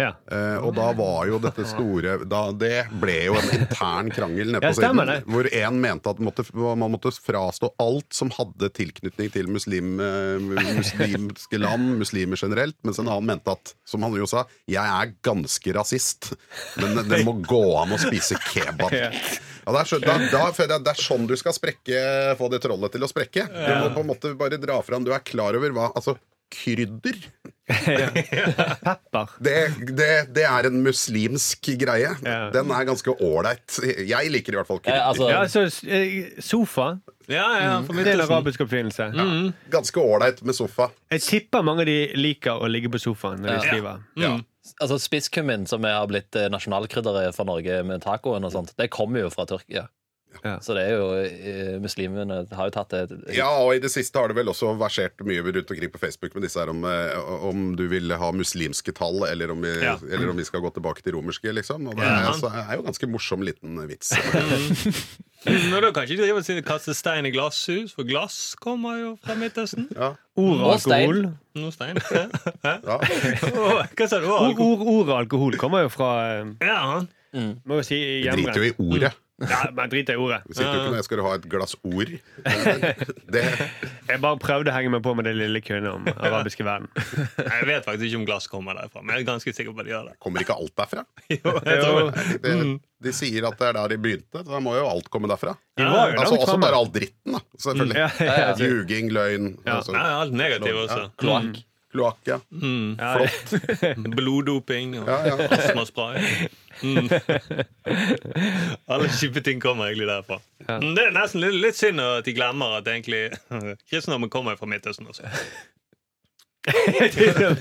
Ja. 0.00 0.10
Uh, 0.30 0.66
og 0.66 0.74
da 0.78 0.88
var 0.96 1.28
jo 1.28 1.40
dette 1.42 1.66
store 1.68 2.16
da, 2.28 2.42
Det 2.56 2.86
ble 3.02 3.16
jo 3.28 3.36
en 3.38 3.50
intern 3.58 4.10
krangel 4.14 4.54
nede 4.54 4.62
på 4.64 4.78
siden. 4.78 5.12
Hvor 5.30 5.48
en 5.60 5.80
mente 5.82 6.14
at 6.14 6.22
måtte, 6.24 6.46
man 6.54 6.94
måtte 6.94 7.12
frastå 7.14 7.72
alt 7.82 8.08
som 8.16 8.32
hadde 8.34 8.70
tilknytning 8.76 9.30
til 9.34 9.50
muslim, 9.52 9.98
eh, 10.02 10.40
muslimske 10.40 11.60
land, 11.60 11.94
muslimer 12.00 12.40
generelt. 12.40 12.76
Mens 12.86 13.00
en 13.02 13.08
annen 13.10 13.28
mente 13.34 13.52
at, 13.52 13.74
som 13.88 14.02
han 14.06 14.16
jo 14.16 14.28
sa, 14.30 14.46
jeg 14.70 14.80
er 14.80 15.14
ganske 15.26 15.76
rasist. 15.76 16.32
Men 16.80 17.02
det 17.10 17.22
må 17.26 17.36
gå 17.44 17.62
an 17.80 17.94
å 17.96 18.00
spise 18.00 18.38
kebab. 18.50 18.94
Ja. 18.96 19.12
Ja, 19.66 19.74
det, 19.74 19.80
er 19.80 19.88
så, 19.90 19.98
da, 20.02 20.16
da, 20.32 20.78
det 20.80 20.92
er 20.92 20.98
sånn 20.98 21.26
du 21.28 21.36
skal 21.38 21.54
sprekke, 21.54 22.00
få 22.40 22.48
det 22.52 22.62
trollet 22.64 22.94
til 22.96 23.04
å 23.04 23.10
sprekke. 23.10 23.44
Du 23.44 23.70
må 23.76 23.90
på 23.94 24.02
en 24.02 24.08
måte 24.08 24.32
bare 24.38 24.58
dra 24.60 24.80
fram 24.82 25.04
Du 25.04 25.12
er 25.14 25.22
klar 25.24 25.56
over 25.58 25.74
hva 25.76 25.90
Altså, 25.94 26.16
krydder 26.50 27.16
Pepper. 27.70 29.28
det, 29.38 29.54
det, 29.94 30.08
det 30.34 30.42
er 30.48 30.66
en 30.66 30.80
muslimsk 30.82 31.68
greie. 31.78 32.10
Den 32.54 32.72
er 32.74 32.86
ganske 32.88 33.14
ålreit. 33.22 33.76
Jeg 34.08 34.32
liker 34.34 34.56
i 34.56 34.58
hvert 34.58 34.66
fall 34.70 34.80
Eh, 34.80 34.84
krydder. 34.88 35.04
altså, 35.06 35.28
Ja, 35.30 35.40
altså, 35.44 35.86
eh, 35.86 36.40
sofa. 36.42 36.88
Ja, 37.30 37.44
ja, 37.62 37.76
for 37.86 37.94
min 37.94 38.06
en 38.10 38.20
arabisk 38.26 38.64
oppfinnelse. 38.66 39.10
Ganske 39.70 40.02
ålreit 40.02 40.42
med 40.42 40.54
sofa. 40.58 40.90
Jeg 41.14 41.22
tipper 41.28 41.62
mange 41.62 41.84
av 41.86 41.90
de 41.92 41.98
liker 42.18 42.58
å 42.58 42.66
ligge 42.70 42.90
på 42.90 42.98
sofaen 42.98 43.38
når 43.44 43.60
de 43.60 43.68
skriver. 43.68 44.02
Ja. 44.18 44.32
altså 44.82 44.98
Spisskummin, 44.98 45.66
som 45.70 45.84
har 45.86 46.06
blitt 46.10 46.34
eh, 46.36 46.48
nasjonalkrydderet 46.50 47.34
for 47.38 47.46
Norge 47.48 47.82
med 47.86 48.02
tacoen 48.02 48.44
og 48.44 48.52
sånt, 48.52 48.74
det 48.78 48.90
kommer 48.90 49.20
jo 49.24 49.30
fra 49.30 49.46
Tyrkia. 49.46 49.86
Ja. 50.44 50.54
Så 50.64 50.72
det 50.76 50.84
er 50.88 50.94
jo 50.96 51.08
eh, 51.20 51.74
Muslimene 51.82 52.40
har 52.56 52.68
jo 52.70 52.72
tatt 52.72 52.94
det 52.94 53.34
ja, 53.36 53.48
og 53.60 53.74
i 53.76 53.80
det 53.82 53.90
siste 53.92 54.16
har 54.20 54.30
det 54.30 54.36
vel 54.38 54.48
også 54.52 54.70
versert 54.80 55.20
mye 55.26 55.42
rundt 55.42 55.70
omkring 55.74 55.90
på 55.92 56.00
Facebook 56.00 56.34
med 56.36 56.46
disse 56.46 56.60
her 56.62 56.70
om, 56.72 56.84
eh, 56.86 57.18
om 57.50 57.64
du 57.76 57.82
vil 57.90 58.12
ha 58.16 58.30
muslimske 58.32 58.94
tall, 58.96 59.24
eller 59.28 59.50
om 59.52 59.60
vi, 59.66 59.72
Ja. 59.82 59.96
eller 60.10 60.30
om 60.30 60.36
vi 60.40 60.44
skal 60.48 60.62
gå 60.64 60.70
tilbake 60.76 61.02
til 61.02 61.14
romerske, 61.18 61.52
liksom. 61.52 61.88
Og 61.90 61.96
det 61.98 62.04
Ja. 62.06 62.30
er, 62.30 62.38
så 62.38 62.48
er 62.52 62.76
jo 62.78 62.86
ganske 62.86 63.10
morsom 63.10 63.42
liten 63.42 63.76
vits. 63.90 64.14
Men 65.46 65.72
og 65.72 65.82
da 65.86 65.90
kan 65.96 66.04
ikke 66.04 66.18
de 66.20 66.26
drive 66.26 66.42
og 66.60 66.64
kaste 66.68 66.92
stein 66.94 67.24
i 67.24 67.30
glasshus, 67.32 67.94
for 67.96 68.04
glass 68.04 68.54
kommer 68.60 68.98
jo 69.00 69.12
fra 69.24 69.34
Midtøsten. 69.40 69.86
Ja. 69.96 70.10
Ord 70.36 70.60
og 70.60 70.74
alkohol. 70.76 71.22
Noe 71.56 71.72
stein. 71.72 71.96
Hæ? 71.96 72.26
Ja. 72.64 72.98
Hva 73.00 74.08
sa 74.08 74.20
du? 74.20 74.28
Ord, 74.28 74.50
alkohol. 74.50 74.76
ord, 74.76 74.86
ord 74.92 75.08
og 75.08 75.16
alkohol 75.22 75.56
kommer 75.60 75.86
jo 75.86 75.92
fra 75.92 76.10
ja. 76.28 76.52
Ja, 76.60 77.00
Må 77.64 77.80
jo 77.80 77.86
si 77.86 77.96
Vi 78.24 78.28
driter 78.28 78.60
jo 78.60 78.68
i 78.68 78.74
ordet. 78.84 79.12
Ja, 79.40 79.60
men 79.72 79.88
drit 79.88 80.10
i 80.12 80.16
ordet. 80.20 80.42
Sitter 80.50 80.66
jo 80.68 80.80
ikke 80.82 80.90
når 80.92 80.98
jeg 81.00 81.06
skal 81.06 81.22
ha 81.24 81.30
et 81.38 81.46
glass 81.52 81.76
ord. 81.86 82.10
Det, 83.30 83.42
Jeg 84.10 84.20
bare 84.20 84.38
prøvde 84.42 84.68
å 84.72 84.74
henge 84.74 84.90
meg 84.92 85.02
på 85.06 85.14
med 85.16 85.24
det 85.28 85.32
lille 85.38 85.62
kønnet 85.64 85.92
om 85.94 86.04
arabiske 86.12 86.66
verden. 86.66 86.90
Jeg 87.38 87.68
vet 87.70 87.86
faktisk 87.86 88.06
ikke 88.10 88.20
om 88.20 88.26
glass 88.28 88.50
kommer 88.52 88.76
derfra, 88.76 89.00
men 89.04 89.14
jeg 89.16 89.24
er 89.24 89.28
ganske 89.30 89.54
sikker 89.56 89.72
på 89.72 89.80
at 89.80 89.88
de 89.88 89.94
gjør 89.94 90.10
det. 90.10 90.14
kommer 90.20 90.44
ikke 90.44 90.56
alt 90.60 90.74
derfra? 90.82 91.06
Jo, 91.36 91.54
jeg 91.64 91.80
tror 91.86 92.10
det. 92.10 92.26
Det, 92.44 92.54
de 93.00 93.14
sier 93.16 93.46
at 93.48 93.56
det 93.56 93.70
er 93.70 93.78
der 93.78 93.94
de 93.94 94.00
begynte, 94.04 94.42
så 94.44 94.50
da 94.52 94.60
må 94.60 94.74
jo 94.76 94.84
alt 94.90 95.08
komme 95.14 95.30
derfra. 95.30 95.54
Ja, 95.80 95.88
Altså 96.10 96.36
Også 96.36 96.58
bare 96.60 96.76
all 96.76 96.90
dritten, 96.92 97.38
da. 97.38 97.40
Selvfølgelig. 97.64 97.96
Ja, 97.96 98.10
ja, 98.20 98.36
ja. 98.44 98.52
Ljuging, 98.60 99.08
løgn, 99.16 99.50
Ja. 99.64 99.78
altså, 99.80 99.96
Nei, 99.96 100.06
alt 100.20 100.36
negativt 100.36 100.82
også. 100.84 101.02
Kloakk. 101.22 101.62
kloakk. 101.96 102.20
Ja. 102.28 102.36
Ja, 103.00 103.14
Bloddoping 104.20 104.98
og 105.00 105.08
Ja, 105.08 105.16
ja. 105.32 105.48
astmaspray. 105.56 106.20
Mm. 106.82 107.08
Alle 108.92 109.08
kjipe 109.14 109.42
ting 109.44 109.60
kommer 109.62 109.90
egentlig 109.90 110.08
derfra. 110.10 110.38
Ja. 110.66 110.78
Det 110.80 111.04
er 111.08 111.12
nesten 111.16 111.42
litt, 111.44 111.58
litt 111.62 111.76
synd 111.78 112.00
at 112.04 112.24
de 112.28 112.34
glemmer 112.36 112.78
at 112.80 112.88
egentlig 112.88 113.26
kristendommen 113.90 114.30
kommer 114.32 114.56
fra 114.60 114.66
Midtøsten 114.70 115.06
også. 115.10 115.28
Det 116.60 116.76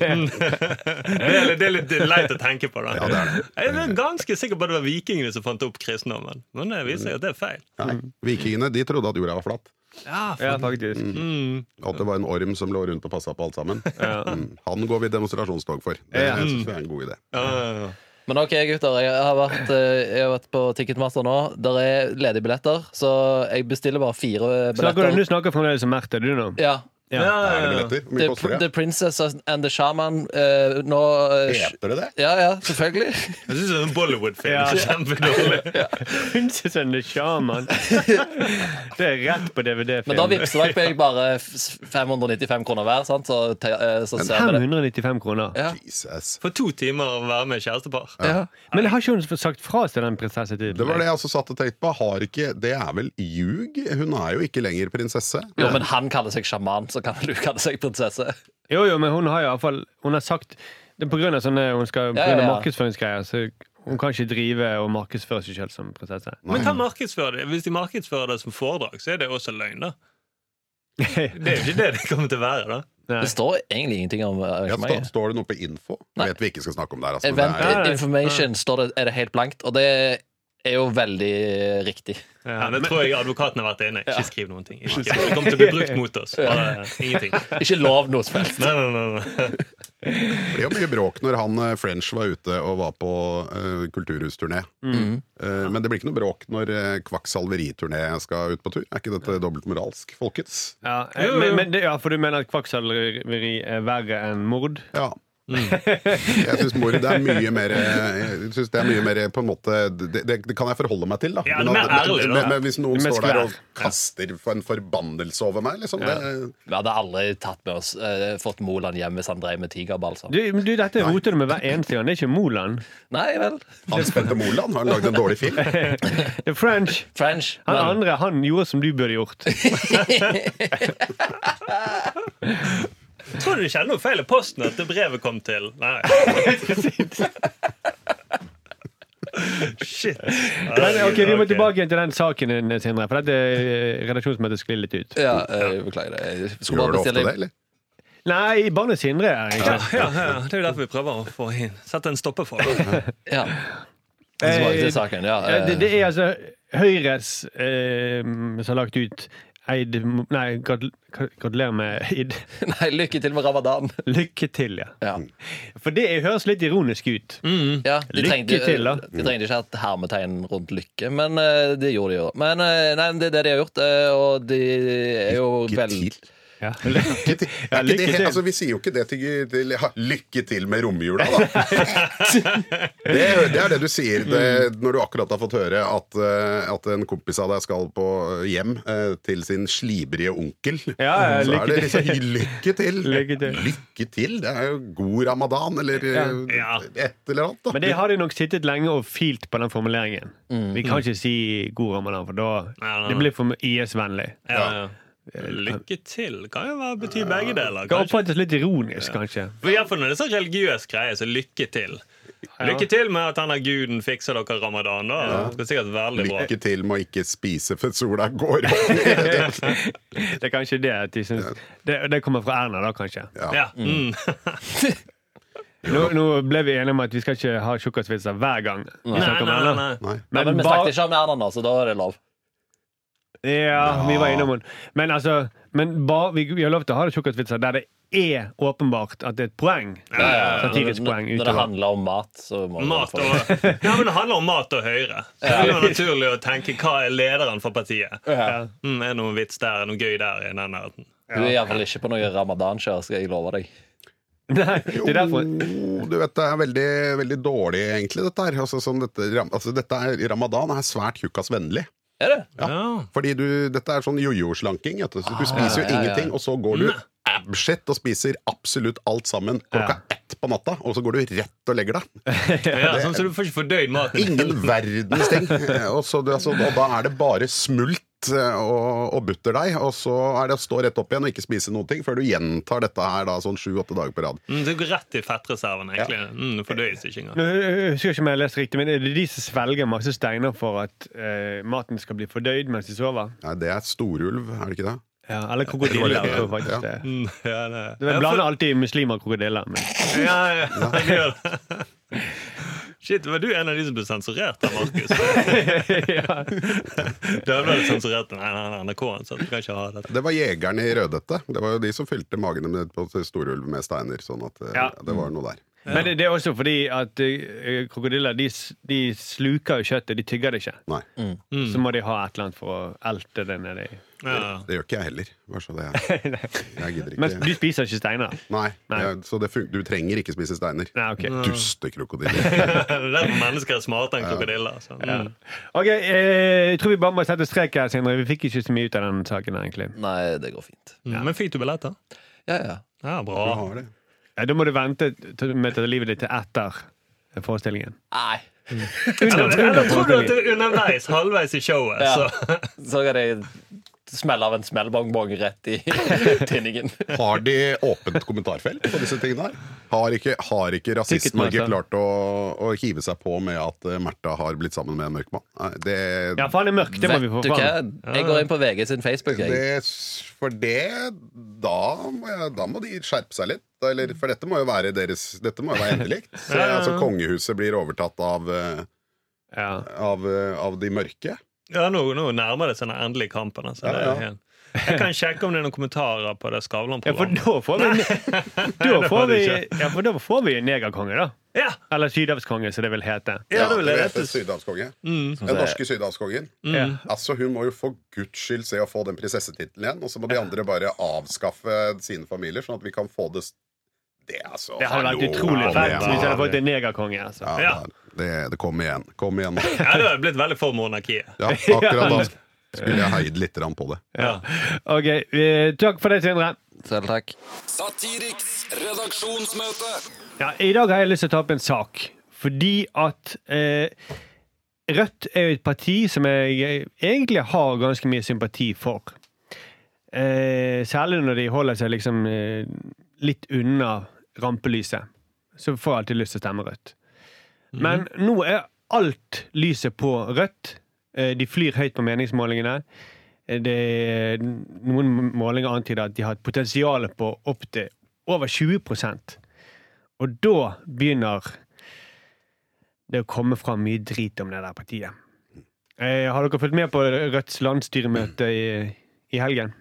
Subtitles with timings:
[0.04, 2.82] er, det er litt leit å tenke på.
[2.84, 3.44] da Ja, det er det.
[3.56, 6.42] Jeg er ganske sikker på at det var vikingene som fant opp kristendommen.
[6.58, 7.62] Men det viser seg at det er feil.
[7.80, 7.96] Nei,
[8.28, 9.72] vikingene de trodde at jorda var flatt.
[10.04, 11.00] Ja, ja, faktisk.
[11.02, 11.64] Mm.
[11.82, 13.80] Og at det var en orm som lå rundt og passa på alt sammen.
[13.96, 14.20] Ja.
[14.28, 14.44] Mm.
[14.68, 15.96] Han går vi demonstrasjonstog for.
[16.14, 16.36] Det Ja.
[16.44, 17.16] synes jeg er en god idé.
[17.34, 17.90] Ja, ja, ja.
[18.30, 19.00] Men ok, gutter.
[19.02, 21.38] Jeg har vært, eh, jeg har vært på Ticketmaster nå.
[21.58, 23.10] Der er ledige billetter, så
[23.50, 24.84] jeg bestiller bare fire billetter.
[24.86, 26.52] Snakker du, du snakker fremdeles om Märtha, du nå?
[26.62, 26.76] Ja.
[27.10, 27.24] Ja.
[27.26, 27.88] Ja, Er det ja, ja.
[27.90, 28.28] billetter?
[28.30, 28.70] Hvor The, the?
[28.70, 30.20] Princess and the Shaman.
[30.34, 31.00] eh, nå
[31.34, 32.10] eh, Heter det det?
[32.22, 33.08] Ja, ja, selvfølgelig.
[33.50, 34.54] Jeg syns det er en Bollywood-film.
[34.54, 34.66] Ja.
[34.84, 35.88] Kjempedårlig.
[36.34, 37.66] Princess and the Shaman.
[39.00, 40.10] Det er rett på DVD-film.
[40.12, 43.30] Men da vippser dere meg bare f- 595 kroner hver, sant?
[43.30, 44.62] Så, te, eh, så ser vi det.
[44.68, 45.52] 595 kroner.
[45.58, 45.72] Ja.
[45.86, 46.36] Jesus.
[46.44, 48.16] For to timer å være med kjærestepar.
[48.22, 48.46] Ja.
[48.76, 50.78] Men har ikke hun sagt fra seg den prinsessetittelen?
[50.80, 51.94] Det var det jeg også satt og tenkte på.
[52.00, 53.80] Har ikke, det er vel ljug?
[54.00, 55.42] Hun er jo ikke lenger prinsesse.
[55.60, 58.28] Jo, men han kaller seg sjaman, så kan du kalle seg prinsesse.
[58.70, 60.54] Jo, jo, men hun har i hvert fall Hun har sagt
[61.00, 62.54] det er på grunn av sånne Hun skal på Ja, grunn av ja, ja.
[62.58, 63.46] markedsføringsgreier, så
[63.88, 66.34] hun kan ikke drive og markedsføre seg selv som prinsesse.
[66.46, 67.46] Men hva markedsfører de?
[67.50, 69.94] Hvis de markedsfører det som foredrag, så er det også løgn, da.
[71.00, 72.80] Det er jo ikke det det kommer til å være, da.
[73.10, 73.22] Nei.
[73.24, 74.76] Det står egentlig ingenting om Ja,
[75.08, 75.96] står, det noe på info?
[76.20, 76.28] Nei.
[76.28, 77.18] Jeg vet vi ikke skal snakke om det her.
[77.18, 79.86] Altså, Event det er, information står det, er det helt blankt, og det
[80.68, 81.36] er jo veldig
[81.88, 82.18] riktig.
[82.44, 84.02] Ja, det tror jeg advokaten har vært inne.
[84.08, 84.80] Ikke skriv noen ting.
[84.82, 85.22] Ikke skriv.
[85.22, 86.34] Det kommer til å bli brukt mot oss.
[86.40, 87.36] Bare ingenting.
[87.64, 88.60] Ikke lov noe som helst.
[88.64, 89.50] Nei, nei, nei, nei.
[90.00, 93.14] det ble jo mye bråk når han eh, French var ute og var på
[93.52, 94.64] uh, kulturhusturné.
[94.84, 95.16] Mm.
[95.44, 98.88] Uh, men det blir ikke noe bråk når uh, Kvakksalveriturné skal ut på tur.
[98.88, 100.62] Er ikke dette dobbeltmoralsk, folkets?
[100.86, 104.80] Ja, men, men det, ja, for du mener at kvakksalveri er verre enn mord?
[104.96, 105.12] Ja.
[105.50, 109.78] Jeg syns det er mye mer Jeg synes det er mye mer på en måte
[109.96, 111.44] Det, det, det kan jeg forholde meg til, da.
[111.50, 115.46] Ja, men, at- ærlig, men, men hvis noen står der og kaster for en forbannelse
[115.48, 116.16] over meg, liksom det,
[116.68, 120.18] Vi hadde aldri tatt med oss uh, fått Moland hjem hvis han drev med tigerball.
[120.20, 120.30] Så.
[120.34, 122.08] Du, du, dette roter du med hver eneste gang.
[122.08, 122.82] Det er ikke Moland.
[123.16, 123.58] Nei vel.
[123.94, 125.58] Hans Petter Moland har lagd en dårlig film.
[126.50, 127.06] Er French.
[127.18, 127.56] French.
[127.68, 129.46] Han andre han gjorde som du burde gjort.
[133.38, 135.70] Tror du det skjedde noe feil i posten at brevet kom til?
[135.80, 136.02] Nei.
[139.86, 140.18] Shit.
[140.78, 143.06] Men, ok, Vi må tilbake igjen til den saken din, Sindre.
[143.12, 145.18] For dette eh, redaksjonsmøtet sklir litt ut.
[145.20, 146.24] ja, jeg beklager det.
[146.26, 147.56] Jeg skulle Gjør du ofte bestille det, eller?
[148.30, 150.08] Nei, bare Sindre Ja, ja, ja,
[150.44, 153.04] det er jo derfor vi prøver å få inn sette en stopper for det.
[153.38, 153.46] Ja.
[154.40, 155.26] Det, saken.
[155.28, 156.30] Ja, det, eh, det er altså
[156.80, 159.26] Høyres eh, som har lagt ut
[159.70, 159.98] Eid
[160.34, 162.34] Nei, gratulerer med id.
[162.74, 163.92] Nei, lykke til med ramadan.
[164.10, 164.90] Lykke til, ja.
[165.06, 165.16] Ja.
[165.82, 167.40] For det høres litt ironisk ut.
[167.86, 168.96] Ja, de Lykke trengte, til, da.
[169.06, 172.28] De trengte ikke hatt et hermetegn rundt lykke, men eh, det gjorde de jo.
[172.40, 174.62] Men eh, nei, det er det de har gjort, eh, og de
[175.30, 176.20] er jo til.
[176.60, 176.74] Ja.
[176.84, 177.48] Lykke til.
[177.72, 178.26] Ja, lykke til.
[178.28, 181.64] altså, vi sier jo ikke det til, til ja, Lykke til med romjula, da.
[183.06, 184.42] det, det er det du sier det,
[184.82, 188.08] når du akkurat har fått høre at, eh, at en kompis av deg skal på
[188.50, 190.82] hjem eh, til sin slibrige onkel.
[191.00, 193.02] Ja, ja, Så er det liksom lykke til.
[193.16, 193.60] Lykke til.
[193.70, 194.38] Lykke til.
[194.44, 196.80] Det er jo god ramadan, eller eh, Ja.
[197.08, 197.64] et eller annet.
[197.66, 197.74] Da.
[197.76, 200.34] Men det har de nok sittet lenge og filt på den formuleringen.
[200.50, 201.36] Vi kan ikke si
[201.78, 203.10] god ramadan, for da Nei, nei, nei.
[203.14, 204.28] det blir for IS-vennlig.
[204.50, 204.88] Ja, ja.
[205.34, 207.84] Lykke til kan jo være, bety begge deler.
[207.86, 208.06] Det kan Kanskje.
[208.08, 209.50] oppfattes litt ironisk, kanskje.
[209.62, 212.00] For i når det er sånn religiøs greie, så lykke til.
[212.64, 215.12] Lykke til med at denne guden fikser dere ramadan.
[215.12, 216.42] da Det er sikkert veldig bra.
[216.46, 219.62] Lykke til med å ikke spise før sola går opp.
[220.40, 221.46] Det er kanskje det at de syns
[221.86, 223.28] det, det kommer fra Erna, da, kanskje.
[223.36, 223.50] Ja.
[223.54, 223.68] Ja.
[223.78, 224.14] Mm.
[225.90, 228.82] Nå, nå ble vi enige om at vi skal ikke ha tjukkasvitser hver gang.
[229.08, 229.92] Nei, nei, nei, nei.
[230.04, 230.16] Nei.
[230.20, 232.18] ja, Men vi snakket ikke om Erna så da er det lov.
[233.48, 234.64] Ja, vi var innom den.
[235.00, 237.86] Men altså men ba, vi, vi har lov til å ha det tjukkasvitser der det
[238.10, 239.92] er åpenbart at det er et poeng.
[240.10, 243.52] Satirisk Når, poeng når det handler om mat, så må Mat og,
[243.86, 245.22] ja, men Det handler om mat og Høyre.
[245.38, 248.18] Så det er naturlig å tenke hva er lederen for partiet.
[248.26, 248.66] Ja.
[248.82, 250.42] Mm, er det noen vits der, er det noe gøy der?
[250.42, 251.10] i den nærheten?
[251.30, 253.70] Du er iallfall ikke på noe ramadanskjør, skal jeg love deg.
[254.58, 255.44] Nei, det er Jo,
[256.10, 256.90] du vet, det er veldig,
[257.22, 258.58] veldig dårlig, egentlig, dette her.
[258.66, 261.86] Altså, sånn dette, altså, dette er, Ramadan er svært tjukkasvennlig.
[262.20, 262.40] Er det?
[262.60, 262.80] Ja.
[263.16, 265.00] Fordi du, dette er sånn jojo-slanking.
[265.08, 266.00] Du Så du spiser jo ja, ja, ja.
[266.02, 266.90] ingenting, og så går du
[267.30, 271.72] abshit og spiser absolutt alt sammen klokka ett på natta, og så går du rett
[271.72, 272.10] og legger deg.
[272.84, 274.20] Ja, sånn, så du får ikke fordøyd maten.
[274.24, 275.48] Ingen verdens ting.
[275.96, 280.14] Og, så, altså, og da er det bare smult eh, og, og butterdeig, og så
[280.42, 282.84] er det å stå rett opp igjen og ikke spise noen ting før du gjentar
[282.84, 284.42] dette her da sånn sju-åtte dager på rad.
[284.52, 286.20] Mm, det går rett i fettreserven, egentlig.
[286.36, 287.44] Mm, det fordøyes ikke engang.
[287.46, 290.16] Jeg husker ikke om jeg har lest riktig, men er det de som svelger masse
[290.20, 293.32] steiner for at eh, maten skal bli fordøyd mens de sover?
[293.46, 294.98] Nei, det er storulv, er det ikke det?
[295.30, 296.24] Ja, eller krokodiller.
[296.26, 296.90] tror faktisk det.
[296.90, 297.04] er.
[297.06, 299.68] Mm, ja, det, Du blander alltid muslimer og krokodiller.
[299.70, 299.84] Men.
[300.26, 300.68] Ja, ja,
[301.14, 301.84] ja.
[303.02, 305.10] Shit, var du en av de som ble sensurert av Markus?
[306.20, 306.36] ja.
[307.48, 310.12] Dagbladet sensurerte nei, nei, nei, NRK-en, så du kan ikke ha dette.
[310.14, 311.40] Det var jegerne i Rødhette.
[311.48, 314.20] Det var jo de som fylte magene med, på storulv med steiner.
[314.26, 314.90] Sånn at eh, Ja.
[315.00, 315.64] det var noe der.
[315.86, 320.18] Men det, det er også fordi at eh, krokodiller de, s- de sluker jo kjøttet,
[320.20, 320.74] de tygger det ikke.
[320.92, 321.00] Nei,
[321.72, 323.86] Så må de ha et eller annet for å elte det nedi.
[324.20, 324.58] Ja.
[324.68, 325.30] det gjør ikke jeg heller.
[325.48, 326.40] Bare så det er.
[326.84, 327.46] Jeg gidder Men ikke.
[327.48, 328.34] du spiser ikke steiner?
[328.52, 328.98] Nei, Nei.
[329.06, 330.90] jeg- så det fun du trenger ikke spise steiner.
[331.00, 331.24] Nei, ok.
[331.48, 332.36] Dustekrokodiller.
[332.50, 334.82] Det er derfor mennesker er smartere enn krokodiller.
[334.84, 334.98] Så.
[335.00, 335.30] Mm.
[335.80, 338.18] Ok, eh, Jeg tror vi bare må sette strek her, Sindre.
[338.20, 339.56] Vi fikk ikke så mye ut av den saken.
[339.64, 340.98] egentlig Nei, det går fint.
[341.08, 341.22] Mm.
[341.30, 341.96] Men fikk du billetter?
[342.52, 342.78] Ja, ja.
[343.00, 343.48] Ja, Du bra.
[343.56, 343.86] har det.
[344.40, 345.12] Ja, Da må du vente
[345.54, 346.80] med å ta livet ditt til etter
[347.46, 347.94] forestillingen.
[348.16, 348.40] Nei.
[348.70, 348.90] Under,
[349.26, 352.04] Eller under tror du at det er underveis, halvveis i showet?
[352.06, 352.28] Ja.
[352.30, 352.58] Så.
[352.92, 353.40] Så er jeg
[354.18, 355.78] smelle av en smellbongbong rett i
[356.50, 356.90] tinningen.
[357.20, 359.60] Har de åpent kommentarfelt på disse tingene her?
[359.90, 362.04] Har ikke, har ikke Rasist-Norge klart å,
[362.62, 365.46] å hive seg på med at eh, Märtha har blitt sammen med en mørk mann?
[365.86, 365.98] Det,
[366.38, 367.00] Ja, for han er mørk.
[367.02, 367.90] Det må vi få fram.
[368.14, 369.42] Jeg går inn på VG sin Facebook.
[369.42, 369.50] Jeg.
[369.50, 370.78] det For det
[371.64, 371.80] da
[372.12, 373.66] må, jeg, da må de skjerpe seg litt.
[373.86, 376.24] Eller, for dette må jo være deres Dette må jo være endelig.
[376.36, 378.82] Så, altså, kongehuset blir overtatt av, eh,
[379.58, 381.38] av, eh, av de mørke.
[381.74, 383.68] Ja, nå, nå nærmer det seg den endelige kampen.
[383.70, 383.86] Altså.
[383.86, 384.16] Ja, ja.
[384.28, 387.40] helt- Jeg kan sjekke om det er noen kommentarer på det Skavlan-programmet.
[387.42, 389.38] Ja, for Da får vi,
[389.82, 391.30] ja, for da får vi en negerkonge, da.
[391.58, 393.40] Ja, Eller sydhavskonge, som det vil hete.
[393.50, 394.92] ja, det vil hete sydhavskonge.
[395.02, 395.32] Mm.
[395.42, 396.50] Den norske sydhavskongen.
[396.64, 397.00] Mm.
[397.10, 400.22] Altså, Hun må jo for guds skyld se å få den prinsessetittelen igjen, og så
[400.22, 403.48] må de andre bare avskaffe sine familier, sånn at vi kan få det
[404.30, 404.78] Det altså.
[404.80, 407.24] Det hadde vært utrolig fett hvis jeg hadde fått en negerkonge.
[407.30, 407.48] Altså.
[407.48, 407.80] Ja, Ja.
[408.20, 409.04] Det, det kom igjen.
[409.16, 409.58] Kom igjen.
[409.80, 411.30] Ja, det hadde blitt veldig for monarkiet.
[411.40, 412.24] Ja, akkurat da
[412.78, 414.00] skulle jeg heid litt på det.
[414.20, 414.34] Ja.
[414.86, 415.08] Ok,
[415.82, 416.52] Takk for det, Sindre.
[416.86, 417.34] Selv takk.
[417.68, 419.94] Satiriks redaksjonsmøte.
[420.40, 422.06] Ja, I dag har jeg lyst til å ta opp en sak.
[422.40, 423.90] Fordi at eh,
[424.90, 429.12] Rødt er jo et parti som jeg egentlig har ganske mye sympati for.
[430.14, 432.64] Eh, særlig når de holder seg liksom eh,
[433.22, 434.00] litt unna
[434.44, 435.08] rampelyset.
[435.60, 436.94] Så får jeg alltid lyst til å stemme Rødt.
[437.74, 440.80] Men nå er alt lyset på Rødt.
[441.18, 442.82] Eh, de flyr høyt på meningsmålingene.
[443.50, 443.78] Eh, Det,
[444.42, 447.90] noen målinger antyder at de har et potensial på opptil
[448.30, 449.38] over 20%
[450.22, 451.42] Og da begynner
[453.10, 455.14] det å komme fram mye drit om det der partiet.
[455.98, 458.66] Eh, har dere fulgt med på Rødts landsstyremøte i,
[459.34, 459.74] i helgen?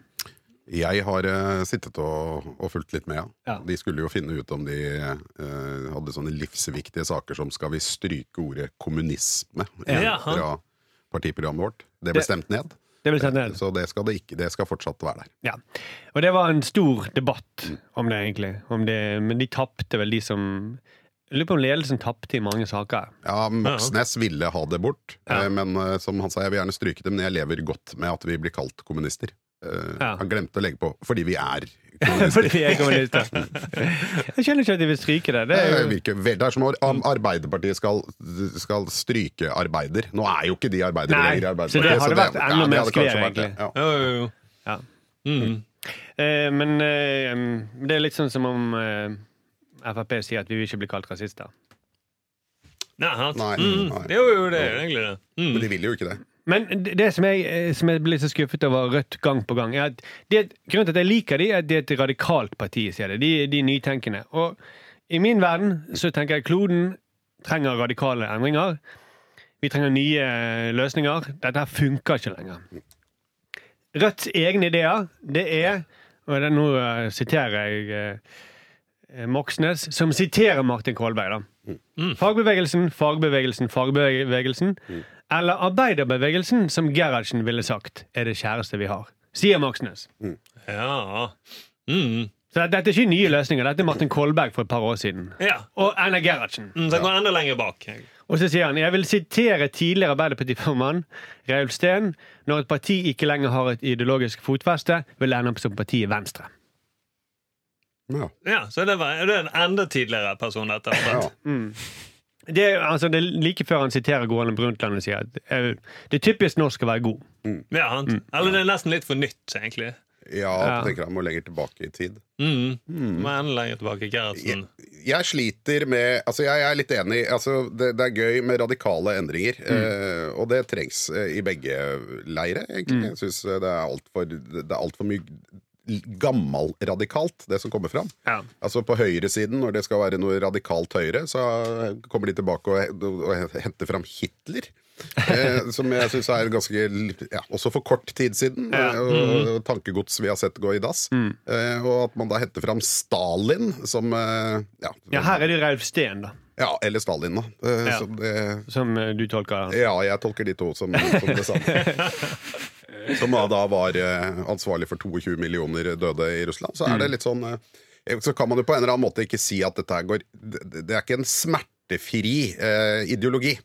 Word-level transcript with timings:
Jeg 0.69 1.01
har 1.07 1.25
uh, 1.25 1.63
sittet 1.65 1.97
og, 2.03 2.45
og 2.59 2.71
fulgt 2.73 2.93
litt 2.93 3.07
med. 3.09 3.31
Ja. 3.49 3.59
De 3.65 3.77
skulle 3.81 4.03
jo 4.05 4.11
finne 4.13 4.37
ut 4.37 4.51
om 4.53 4.67
de 4.67 4.77
uh, 5.01 5.87
hadde 5.95 6.13
sånne 6.13 6.33
livsviktige 6.35 7.07
saker 7.09 7.39
som 7.39 7.53
skal 7.55 7.73
vi 7.73 7.81
stryke 7.81 8.43
ordet 8.45 8.71
kommunisme 8.83 9.65
Ja. 9.89 10.19
fra 10.21 10.59
partiprogrammet 11.15 11.65
vårt. 11.65 11.87
Det 12.05 12.13
ble 12.13 12.23
stemt 12.27 12.51
ned, 12.53 12.75
Det 13.03 13.15
ble 13.15 13.21
stemt 13.23 13.39
ned. 13.39 13.57
så 13.57 13.71
det 13.73 13.87
skal, 13.89 14.05
det 14.05 14.19
ikke, 14.21 14.37
det 14.37 14.51
skal 14.53 14.69
fortsatt 14.69 15.01
være 15.03 15.23
der. 15.25 15.31
Ja. 15.49 15.55
Og 16.13 16.21
det 16.23 16.35
var 16.37 16.53
en 16.53 16.61
stor 16.67 17.09
debatt 17.17 17.65
om 17.97 18.11
det, 18.13 18.21
egentlig. 18.27 18.53
Om 18.69 18.85
det, 18.85 18.99
men 19.25 19.41
de 19.41 19.49
tapte 19.49 19.99
vel, 19.99 20.13
de 20.13 20.21
som 20.21 20.43
Jeg 21.29 21.43
lurer 21.43 21.49
på 21.51 21.57
om 21.59 21.61
ledelsen 21.61 21.99
tapte 22.01 22.39
i 22.39 22.41
mange 22.45 22.65
saker. 22.69 23.09
Ja, 23.25 23.49
Moxnes 23.53 24.15
ville 24.21 24.49
ha 24.53 24.63
det 24.65 24.79
bort, 24.81 25.19
eh, 25.29 25.49
men 25.53 25.77
som 26.01 26.21
han 26.25 26.33
sa, 26.33 26.41
jeg 26.45 26.55
vil 26.55 26.61
gjerne 26.63 26.73
stryke 26.77 27.05
det, 27.05 27.13
men 27.13 27.25
jeg 27.27 27.35
lever 27.37 27.61
godt 27.69 27.97
med 28.01 28.09
at 28.15 28.25
vi 28.25 28.39
blir 28.41 28.53
kalt 28.55 28.81
kommunister. 28.89 29.33
Eh, 29.64 29.97
Ja. 30.01 30.16
Han 30.21 30.29
glemte 30.31 30.61
å 30.61 30.62
legge 30.62 30.79
på 30.79 30.94
'fordi 31.05 31.25
vi 31.27 31.35
er 31.35 31.66
Fordi 32.31 32.49
kommunister'. 32.49 32.53
vi 32.53 32.62
er 32.62 32.75
kommunister. 32.79 33.25
Jeg 34.37 34.44
skjønner 34.47 34.62
ikke 34.62 34.73
at 34.75 34.79
de 34.79 34.87
vil 34.87 34.97
stryke 35.01 35.33
det. 35.35 35.49
Det 35.51 35.57
er 35.59 35.81
jo, 35.83 35.88
virker 35.90 36.14
vel- 36.14 36.38
det 36.38 36.47
er 36.47 36.51
som 36.55 36.62
om 36.62 37.03
Arbeiderpartiet 37.03 37.75
skal, 37.77 38.03
skal 38.57 38.87
stryke 38.87 39.51
arbeider. 39.51 40.07
Nå 40.14 40.23
er 40.23 40.47
jo 40.47 40.55
ikke 40.55 40.71
de 40.71 40.85
arbeidere 40.87 41.18
lenger 41.18 41.35
i 41.35 41.40
så 41.40 41.83
det 41.83 41.90
Arbeiderpartiet. 41.90 42.03
hadde 42.03 42.21
vært 42.23 42.53
enda 42.53 42.64
det 42.64 42.71
mer 42.71 42.85
skvier, 42.87 43.16
egentlig. 43.18 43.51
Ja. 43.59 43.71
Jo, 43.75 43.88
jo, 43.99 44.11
jo. 44.21 44.31
ja. 44.66 44.79
Mm. 45.27 45.62
Eh, 46.18 46.51
men 46.55 46.81
eh, 46.81 47.35
det 47.87 47.97
er 47.97 48.01
litt 48.01 48.14
sånn 48.14 48.31
som 48.31 48.47
om 48.47 48.75
eh, 48.75 49.16
Frp 49.94 50.23
sier 50.23 50.40
at 50.40 50.49
vi 50.49 50.55
vil 50.55 50.66
ikke 50.66 50.79
bli 50.79 50.87
kalt 50.90 51.07
rasister. 51.11 51.51
Nei? 52.99 53.33
Nei, 53.35 53.57
Mm. 53.59 53.88
nei. 53.90 54.07
Jo, 54.11 54.23
jo, 54.35 54.51
det 54.51 54.59
er 54.59 54.71
jo 54.73 54.79
egentlig 54.83 55.03
det. 55.07 55.18
Men 55.37 55.53
Mm. 55.55 55.61
de 55.61 55.68
vil 55.68 55.83
jo 55.83 55.92
ikke 55.94 56.09
det. 56.11 56.18
Men 56.49 56.67
det 56.83 57.11
som 57.15 57.27
jeg, 57.29 57.45
eh, 57.45 57.73
som 57.77 57.91
jeg 57.93 58.03
blir 58.05 58.21
så 58.21 58.31
skuffet 58.33 58.65
over 58.65 58.93
Rødt 58.95 59.21
gang 59.25 59.43
på 59.47 59.57
gang, 59.59 59.75
er 59.77 59.91
at 59.91 60.03
det, 60.33 60.49
grunnen 60.71 60.89
til 60.89 60.97
at 60.97 61.03
jeg 61.03 61.11
liker 61.11 61.41
de, 61.41 61.51
er 61.53 61.63
at 61.63 61.69
de 61.69 61.77
er 61.77 61.85
et 61.85 61.99
radikalt 62.01 62.57
parti, 62.59 62.89
sier 62.95 63.13
det. 63.13 63.21
De, 63.21 63.33
de 63.53 63.63
nytenkende. 63.63 64.25
Og 64.33 64.57
i 65.11 65.21
min 65.21 65.43
verden 65.45 65.83
så 65.95 66.11
tenker 66.11 66.39
jeg 66.39 66.49
kloden 66.49 66.97
trenger 67.45 67.79
radikale 67.79 68.29
endringer. 68.33 68.79
Vi 69.61 69.69
trenger 69.69 69.93
nye 69.93 70.23
eh, 70.23 70.75
løsninger. 70.75 71.33
Dette 71.43 71.59
her 71.59 71.71
funker 71.71 72.21
ikke 72.21 72.35
lenger. 72.37 72.63
Rødts 73.99 74.29
egne 74.35 74.69
ideer, 74.71 75.09
det 75.23 75.47
er 75.65 75.83
Og 76.29 76.41
det, 76.41 76.51
nå 76.53 76.67
eh, 76.77 77.07
siterer 77.11 77.55
jeg 77.57 77.89
eh, 77.97 79.27
Moxnes, 79.27 79.89
som 79.97 80.13
siterer 80.13 80.63
Martin 80.63 80.95
Kolberg. 80.95 81.31
da. 81.31 81.39
Fagbevegelsen, 82.17 82.91
fagbevegelsen, 82.91 83.69
fagbevegelsen. 83.69 84.77
Eller 85.31 85.53
arbeiderbevegelsen, 85.69 86.69
som 86.73 86.89
Gerhardsen 86.95 87.45
ville 87.47 87.63
sagt, 87.63 88.07
er 88.15 88.25
det 88.25 88.37
kjæreste 88.41 88.79
vi 88.81 88.89
har. 88.89 89.09
Sier 89.37 89.59
Moxnes. 89.59 90.09
Ja. 90.69 91.29
Mm. 91.89 92.29
Så 92.49 92.63
Så 92.63 92.67
dette 92.73 92.91
er 92.91 92.97
ikke 92.97 93.11
nye 93.11 93.29
løsninger. 93.29 93.65
Dette 93.65 93.85
er 93.85 93.87
Martin 93.87 94.09
Kolberg 94.09 94.55
for 94.55 94.65
et 94.65 94.69
par 94.69 94.81
år 94.81 94.97
siden. 94.97 95.33
Ja. 95.41 95.59
Og 95.77 95.93
Einar 96.01 96.21
Gerhardsen. 96.25 96.73
Mm, 96.75 96.89
så 96.91 96.97
jeg 96.97 97.03
går 97.05 97.19
enda 97.19 97.31
lenger 97.31 97.57
bak. 97.61 97.85
Og 98.29 98.39
så 98.39 98.49
sier 98.49 98.67
han 98.67 98.77
jeg 98.77 98.93
vil 98.93 99.05
sitere 99.05 99.69
tidligere 99.69 100.11
Arbeiderpartiformann 100.17 101.05
Reulf 101.49 101.71
Steen. 101.71 102.15
Når 102.47 102.59
et 102.65 102.69
parti 102.69 103.03
ikke 103.13 103.29
lenger 103.29 103.53
har 103.53 103.71
et 103.75 103.83
ideologisk 103.83 104.41
fotfeste, 104.43 105.03
vil 105.19 105.31
det 105.31 105.39
ende 105.39 105.53
opp 105.53 105.61
som 105.61 105.77
partiet 105.77 106.09
Venstre. 106.09 106.49
Ja. 108.09 108.29
Ja, 108.49 108.61
Så 108.73 108.85
det, 108.88 108.97
var, 109.01 109.21
det 109.29 109.35
er 109.37 109.47
en 109.47 109.55
enda 109.71 109.85
tidligere 109.90 110.37
person, 110.40 110.68
dette. 110.73 110.94
Ja. 110.97 111.23
Det 112.49 112.64
er, 112.64 112.81
altså, 112.81 113.11
det 113.12 113.18
er 113.21 113.27
like 113.44 113.64
før 113.68 113.83
han 113.85 113.92
siterer 113.92 114.25
Gålen 114.31 114.57
Brundtland 114.57 114.97
og 114.97 115.05
sier 115.05 115.21
at 115.27 115.40
eh, 115.53 115.75
det 116.09 116.16
er 116.23 116.27
typisk 116.31 116.57
norsk 116.57 116.85
å 116.87 116.88
være 116.88 117.05
god. 117.05 117.25
Ja, 117.77 117.88
han, 117.92 118.23
Eller 118.33 118.55
det 118.55 118.62
er 118.62 118.71
nesten 118.71 118.94
litt 118.94 119.05
for 119.05 119.21
nytt, 119.21 119.42
egentlig. 119.59 119.90
ja, 120.33 120.55
jeg 120.64 120.87
tenker 120.87 121.07
han 121.11 121.14
må 121.16 121.23
lenger 121.25 121.44
tilbake 121.51 121.85
i 121.85 121.92
tid. 121.92 122.16
Mm. 122.40 122.79
Må 123.21 123.29
enda 123.35 123.53
lenger 123.59 123.83
tilbake. 123.83 124.09
Gerhardsen. 124.12 124.64
Jeg 125.05 125.25
sliter 125.29 125.85
med 125.88 126.23
Altså, 126.29 126.44
jeg 126.47 126.64
er 126.71 126.77
litt 126.81 126.92
enig. 126.97 127.21
Altså, 127.33 127.59
det, 127.68 127.92
det 128.01 128.07
er 128.09 128.16
gøy 128.16 128.40
med 128.49 128.61
radikale 128.64 129.18
endringer. 129.21 129.61
Eh, 129.68 130.27
og 130.33 130.49
det 130.53 130.64
trengs 130.73 131.05
eh, 131.12 131.35
i 131.37 131.44
begge 131.44 131.77
leire, 132.25 132.64
egentlig. 132.73 133.12
Jeg 133.12 133.21
syns 133.27 133.42
det 133.44 133.61
er 133.68 133.83
altfor 133.85 134.29
Det 134.33 134.73
alt 134.77 135.01
mye 135.05 135.21
gammalradikalt, 136.22 137.46
det 137.48 137.61
som 137.62 137.70
kommer 137.72 137.88
fram. 137.92 138.09
Ja. 138.29 138.40
Altså 138.64 138.83
På 138.87 138.96
høyresiden, 138.98 139.61
når 139.62 139.79
det 139.79 139.85
skal 139.87 140.03
være 140.05 140.18
noe 140.20 140.38
radikalt 140.42 140.92
høyre, 140.98 141.24
så 141.31 141.40
kommer 142.09 142.31
de 142.31 142.37
tilbake 142.38 142.74
og, 142.74 143.03
og 143.05 143.57
henter 143.62 143.88
fram 143.90 144.07
Hitler. 144.09 144.68
Eh, 145.31 145.68
som 145.70 145.87
jeg 145.94 146.11
syns 146.11 146.27
er 146.35 146.48
ganske 146.51 146.81
ja, 147.31 147.38
Også 147.55 147.70
for 147.70 147.85
kort 147.87 148.11
tid 148.18 148.35
siden. 148.35 148.72
Ja. 148.74 148.88
Og, 148.98 149.12
og 149.53 149.59
tankegods 149.68 150.16
vi 150.18 150.27
har 150.27 150.35
sett 150.40 150.59
gå 150.59 150.72
i 150.74 150.81
dass. 150.83 151.05
Eh, 151.14 151.85
og 151.87 152.09
at 152.09 152.16
man 152.18 152.27
da 152.33 152.40
henter 152.42 152.64
fram 152.64 152.81
Stalin 152.83 153.70
som 153.87 154.11
eh, 154.11 154.57
ja, 154.83 154.90
Ja, 155.14 155.22
her 155.29 155.44
er 155.46 155.53
det 155.53 155.61
Ralf 155.62 155.87
Steen, 155.87 156.24
da. 156.27 156.33
ja, 156.59 156.72
eller 156.83 156.98
Stalin, 157.05 157.38
da. 157.38 157.44
Eh, 157.62 157.92
som 158.01 158.18
Som 158.74 158.98
eh, 158.98 159.12
du 159.14 159.22
tolker 159.31 159.70
ja, 159.79 159.94
jeg 160.09 160.18
tolker 160.27 160.51
de 160.51 160.57
to 160.59 160.72
som, 160.74 160.90
som 160.98 161.31
det 161.31 161.46
samme. 161.46 161.79
Som 163.19 163.37
da 163.51 163.61
var 163.71 163.97
eh, 163.97 164.41
ansvarlig 164.51 164.89
for 164.91 165.01
22 165.01 165.37
millioner 165.41 165.95
døde 165.97 166.29
i 166.37 166.45
Russland. 166.49 166.77
Så 166.79 166.89
er 166.89 166.99
det 167.01 167.11
litt 167.13 167.25
sånn 167.27 167.45
eh, 167.49 168.19
Så 168.25 168.35
kan 168.37 168.51
man 168.51 168.61
jo 168.61 168.67
på 168.69 168.77
en 168.77 168.83
eller 168.83 168.95
annen 168.95 169.07
måte 169.07 169.25
ikke 169.27 169.41
si 169.41 169.63
at 169.67 169.79
dette 169.79 169.95
her 169.95 170.07
går 170.09 170.27
Det, 170.33 170.85
er 170.89 171.01
ikke 171.03 171.21
en 171.21 171.29
smertefri 171.29 172.37
eh, 172.55 173.09
ideologi. 173.15 173.57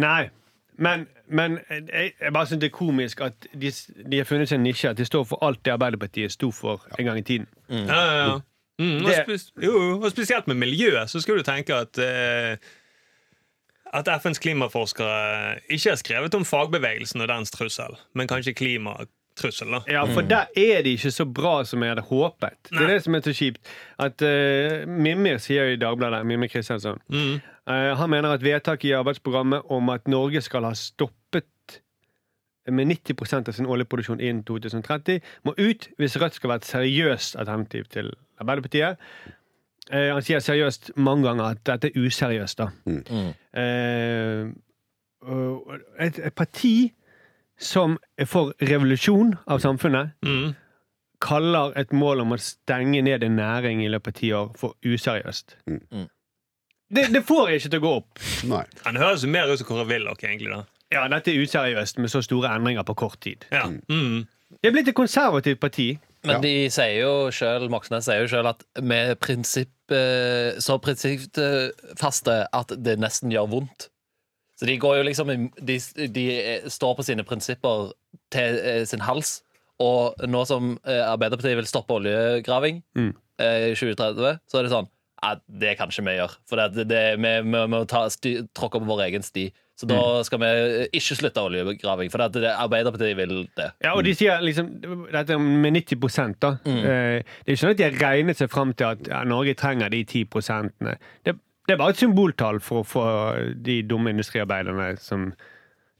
Nei, 0.00 0.30
men, 0.80 1.06
men 1.28 1.58
jeg, 1.68 2.14
jeg 2.16 2.32
bare 2.32 2.48
syns 2.48 2.62
det 2.62 2.70
er 2.70 2.76
komisk 2.76 3.20
at 3.24 3.50
de, 3.52 3.72
de 4.06 4.22
har 4.22 4.28
funnet 4.28 4.50
seg 4.50 4.60
en 4.60 4.66
nisje. 4.66 4.94
At 4.94 5.00
de 5.00 5.08
står 5.08 5.26
for 5.28 5.44
alt 5.44 5.60
det 5.66 5.74
Arbeiderpartiet 5.74 6.34
sto 6.34 6.52
for 6.54 6.86
en 6.98 7.10
gang 7.10 7.20
i 7.20 7.26
tiden. 7.26 7.50
Ja, 7.68 8.00
ja, 8.00 8.16
ja. 8.22 8.40
Mm, 8.80 9.02
og, 9.04 9.12
spes 9.12 9.50
jo, 9.62 9.74
og 10.00 10.08
spesielt 10.10 10.46
med 10.48 10.56
miljøet, 10.58 11.10
så 11.10 11.20
skulle 11.20 11.42
du 11.42 11.46
tenke 11.46 11.76
at 11.76 11.98
eh, 12.00 12.70
At 13.92 14.08
FNs 14.22 14.38
klimaforskere 14.40 15.58
ikke 15.68 15.90
har 15.90 15.98
skrevet 16.00 16.34
om 16.38 16.44
fagbevegelsen 16.48 17.20
og 17.20 17.28
dens 17.28 17.50
trussel, 17.52 17.92
men 18.16 18.28
kanskje 18.30 18.54
klimatrussel. 18.56 19.68
da 19.74 19.80
Ja, 19.92 20.04
for 20.08 20.22
der 20.24 20.46
er 20.56 20.82
det 20.82 20.94
ikke 20.96 21.10
så 21.12 21.26
bra 21.28 21.58
som 21.68 21.82
jeg 21.84 21.90
hadde 21.92 22.06
håpet. 22.08 22.56
Det 22.70 22.80
er 22.80 22.86
det 22.94 23.02
som 23.04 23.14
er 23.14 23.20
så 23.26 23.34
kjipt. 23.36 23.60
At 24.00 24.22
uh, 24.24 24.88
Mimir 24.88 25.36
sier 25.44 25.74
i 25.74 25.76
Dagbladet, 25.76 26.24
Mimir 26.26 26.48
Kristiansson, 26.48 26.98
Mm. 27.08 27.40
uh, 27.68 27.92
han 28.00 28.10
mener 28.10 28.32
at 28.32 28.42
vedtaket 28.42 28.88
i 28.88 28.96
arbeidsprogrammet 28.96 29.62
om 29.70 29.88
at 29.92 30.08
Norge 30.08 30.40
skal 30.40 30.64
ha 30.64 30.72
stoppet 30.72 31.44
med 32.70 32.86
90% 32.86 33.48
av 33.48 33.52
sin 33.56 33.66
oljeproduksjon 33.66 34.20
innen 34.22 34.44
2030, 34.46 35.20
må 35.44 35.52
ut 35.58 35.88
hvis 35.98 36.16
Rødt 36.16 36.34
skal 36.38 36.48
være 36.52 36.62
et 36.62 36.68
seriøst 36.70 37.36
alternativ 37.36 37.84
til 37.90 38.12
Arbeiderpartiet. 38.40 38.96
Eh, 39.90 40.12
han 40.14 40.22
sier 40.22 40.38
seriøst 40.40 40.92
mange 40.96 41.26
ganger 41.26 41.44
at 41.56 41.62
dette 41.66 41.90
er 41.90 41.98
useriøst, 42.06 42.58
da. 42.58 42.68
Eh, 43.54 44.46
et, 46.06 46.18
et 46.18 46.34
parti 46.34 46.92
som 47.62 47.98
er 48.18 48.26
for 48.26 48.52
revolusjon 48.62 49.34
av 49.46 49.60
samfunnet, 49.62 50.10
Mm. 50.24 50.54
kaller 51.20 51.72
et 51.78 51.92
mål 51.92 52.20
om 52.20 52.32
å 52.32 52.38
stenge 52.38 53.02
ned 53.02 53.22
en 53.22 53.36
næring 53.36 53.84
i 53.84 53.88
løpet 53.88 54.08
av 54.08 54.12
ti 54.20 54.30
år 54.32 54.48
for 54.58 54.74
useriøst. 54.84 55.56
Mm. 55.68 56.08
Det, 56.90 57.04
det 57.14 57.22
får 57.24 57.48
jeg 57.48 57.60
ikke 57.60 57.70
til 57.70 57.78
å 57.80 57.82
gå 57.84 57.92
opp. 58.00 58.18
Nei. 58.50 58.64
Han 58.84 58.96
høres 58.96 59.22
jo 59.22 59.28
mer 59.30 59.46
ut 59.52 59.58
som 59.58 59.66
Kåre 59.68 59.86
Willoch, 59.88 60.18
egentlig. 60.24 60.50
da 60.50 60.64
Ja, 60.92 61.06
dette 61.08 61.30
er 61.30 61.40
useriøst 61.44 61.98
med 61.98 62.10
så 62.10 62.20
store 62.22 62.50
endringer 62.56 62.82
på 62.82 62.94
kort 62.94 63.20
tid. 63.20 63.44
ja. 63.52 63.66
mm. 63.88 64.26
Det 64.62 64.68
er 64.68 64.72
blitt 64.74 64.88
et 64.88 64.94
konservativt 64.94 65.60
parti. 65.60 65.98
Men 66.24 66.36
Ja. 66.36 66.40
de 66.40 66.70
sier 66.70 67.00
jo 67.00 67.30
selv, 67.34 67.68
Moxnes 67.70 68.04
sier 68.06 68.20
jo 68.22 68.28
selv 68.30 68.46
at 68.52 68.62
er 68.78 69.14
prinsipp, 69.18 69.72
eh, 69.90 70.54
så 70.62 70.76
prinsippfaste 70.78 72.36
at 72.54 72.74
det 72.82 72.98
nesten 73.02 73.32
gjør 73.32 73.48
vondt. 73.50 73.88
Så 74.60 74.66
de 74.68 74.76
går 74.78 75.00
jo 75.00 75.06
liksom 75.08 75.32
De, 75.58 75.78
de 76.14 76.26
eh, 76.38 76.68
står 76.70 76.94
på 76.98 77.04
sine 77.06 77.24
prinsipper 77.26 77.90
til 78.30 78.58
eh, 78.62 78.84
sin 78.86 79.00
hals. 79.02 79.40
Og 79.82 80.14
nå 80.30 80.44
som 80.46 80.76
eh, 80.86 81.02
Arbeiderpartiet 81.08 81.56
vil 81.58 81.66
stoppe 81.66 81.96
oljegraving 81.98 82.82
Mm. 82.94 83.14
eh, 83.40 83.72
i 83.72 83.74
2030, 83.74 84.38
så 84.46 84.58
er 84.58 84.62
det 84.68 84.70
sånn 84.74 84.88
ja, 85.22 85.36
Det 85.48 85.76
kan 85.78 85.88
ikke 85.90 86.04
vi 86.06 86.16
gjøre. 86.18 86.36
For 86.50 86.56
det, 86.58 86.86
det, 86.90 87.02
vi, 87.18 87.34
vi 87.46 87.66
må 87.70 87.84
ta, 87.86 88.04
sti, 88.10 88.36
tråkke 88.54 88.80
på 88.82 88.88
vår 88.88 89.04
egen 89.08 89.22
sti. 89.22 89.48
Så 89.82 89.88
da 89.90 90.00
skal 90.26 90.38
vi 90.42 90.50
ikke 90.94 91.16
slutte 91.18 91.42
oljegraving. 91.42 92.10
For 92.12 92.22
det, 92.22 92.42
det, 92.44 92.52
Arbeiderpartiet 92.54 93.16
vil 93.18 93.36
det. 93.58 93.70
Ja, 93.82 93.94
og 93.96 94.04
de 94.06 94.14
sier 94.14 94.42
liksom 94.44 94.68
dette 95.10 95.38
med 95.42 95.74
90 95.80 96.36
da. 96.38 96.52
Mm. 96.62 96.82
Det 96.82 96.92
er 96.92 97.24
ikke 97.48 97.62
sånn 97.64 97.74
at 97.74 97.80
de 97.80 97.88
har 97.88 97.98
regnet 98.02 98.38
seg 98.38 98.52
fram 98.52 98.74
til 98.78 98.92
at 98.94 99.08
ja, 99.10 99.24
Norge 99.26 99.56
trenger 99.58 99.90
de 99.90 100.04
10 100.04 100.28
prosentene. 100.30 100.94
Det, 101.26 101.34
det 101.66 101.74
er 101.74 101.80
bare 101.82 101.96
et 101.96 102.02
symboltall 102.04 102.62
for 102.62 102.82
å 102.82 102.86
få 102.86 103.06
de 103.58 103.80
dumme 103.86 104.14
industriarbeiderne 104.14 104.92
som 105.02 105.32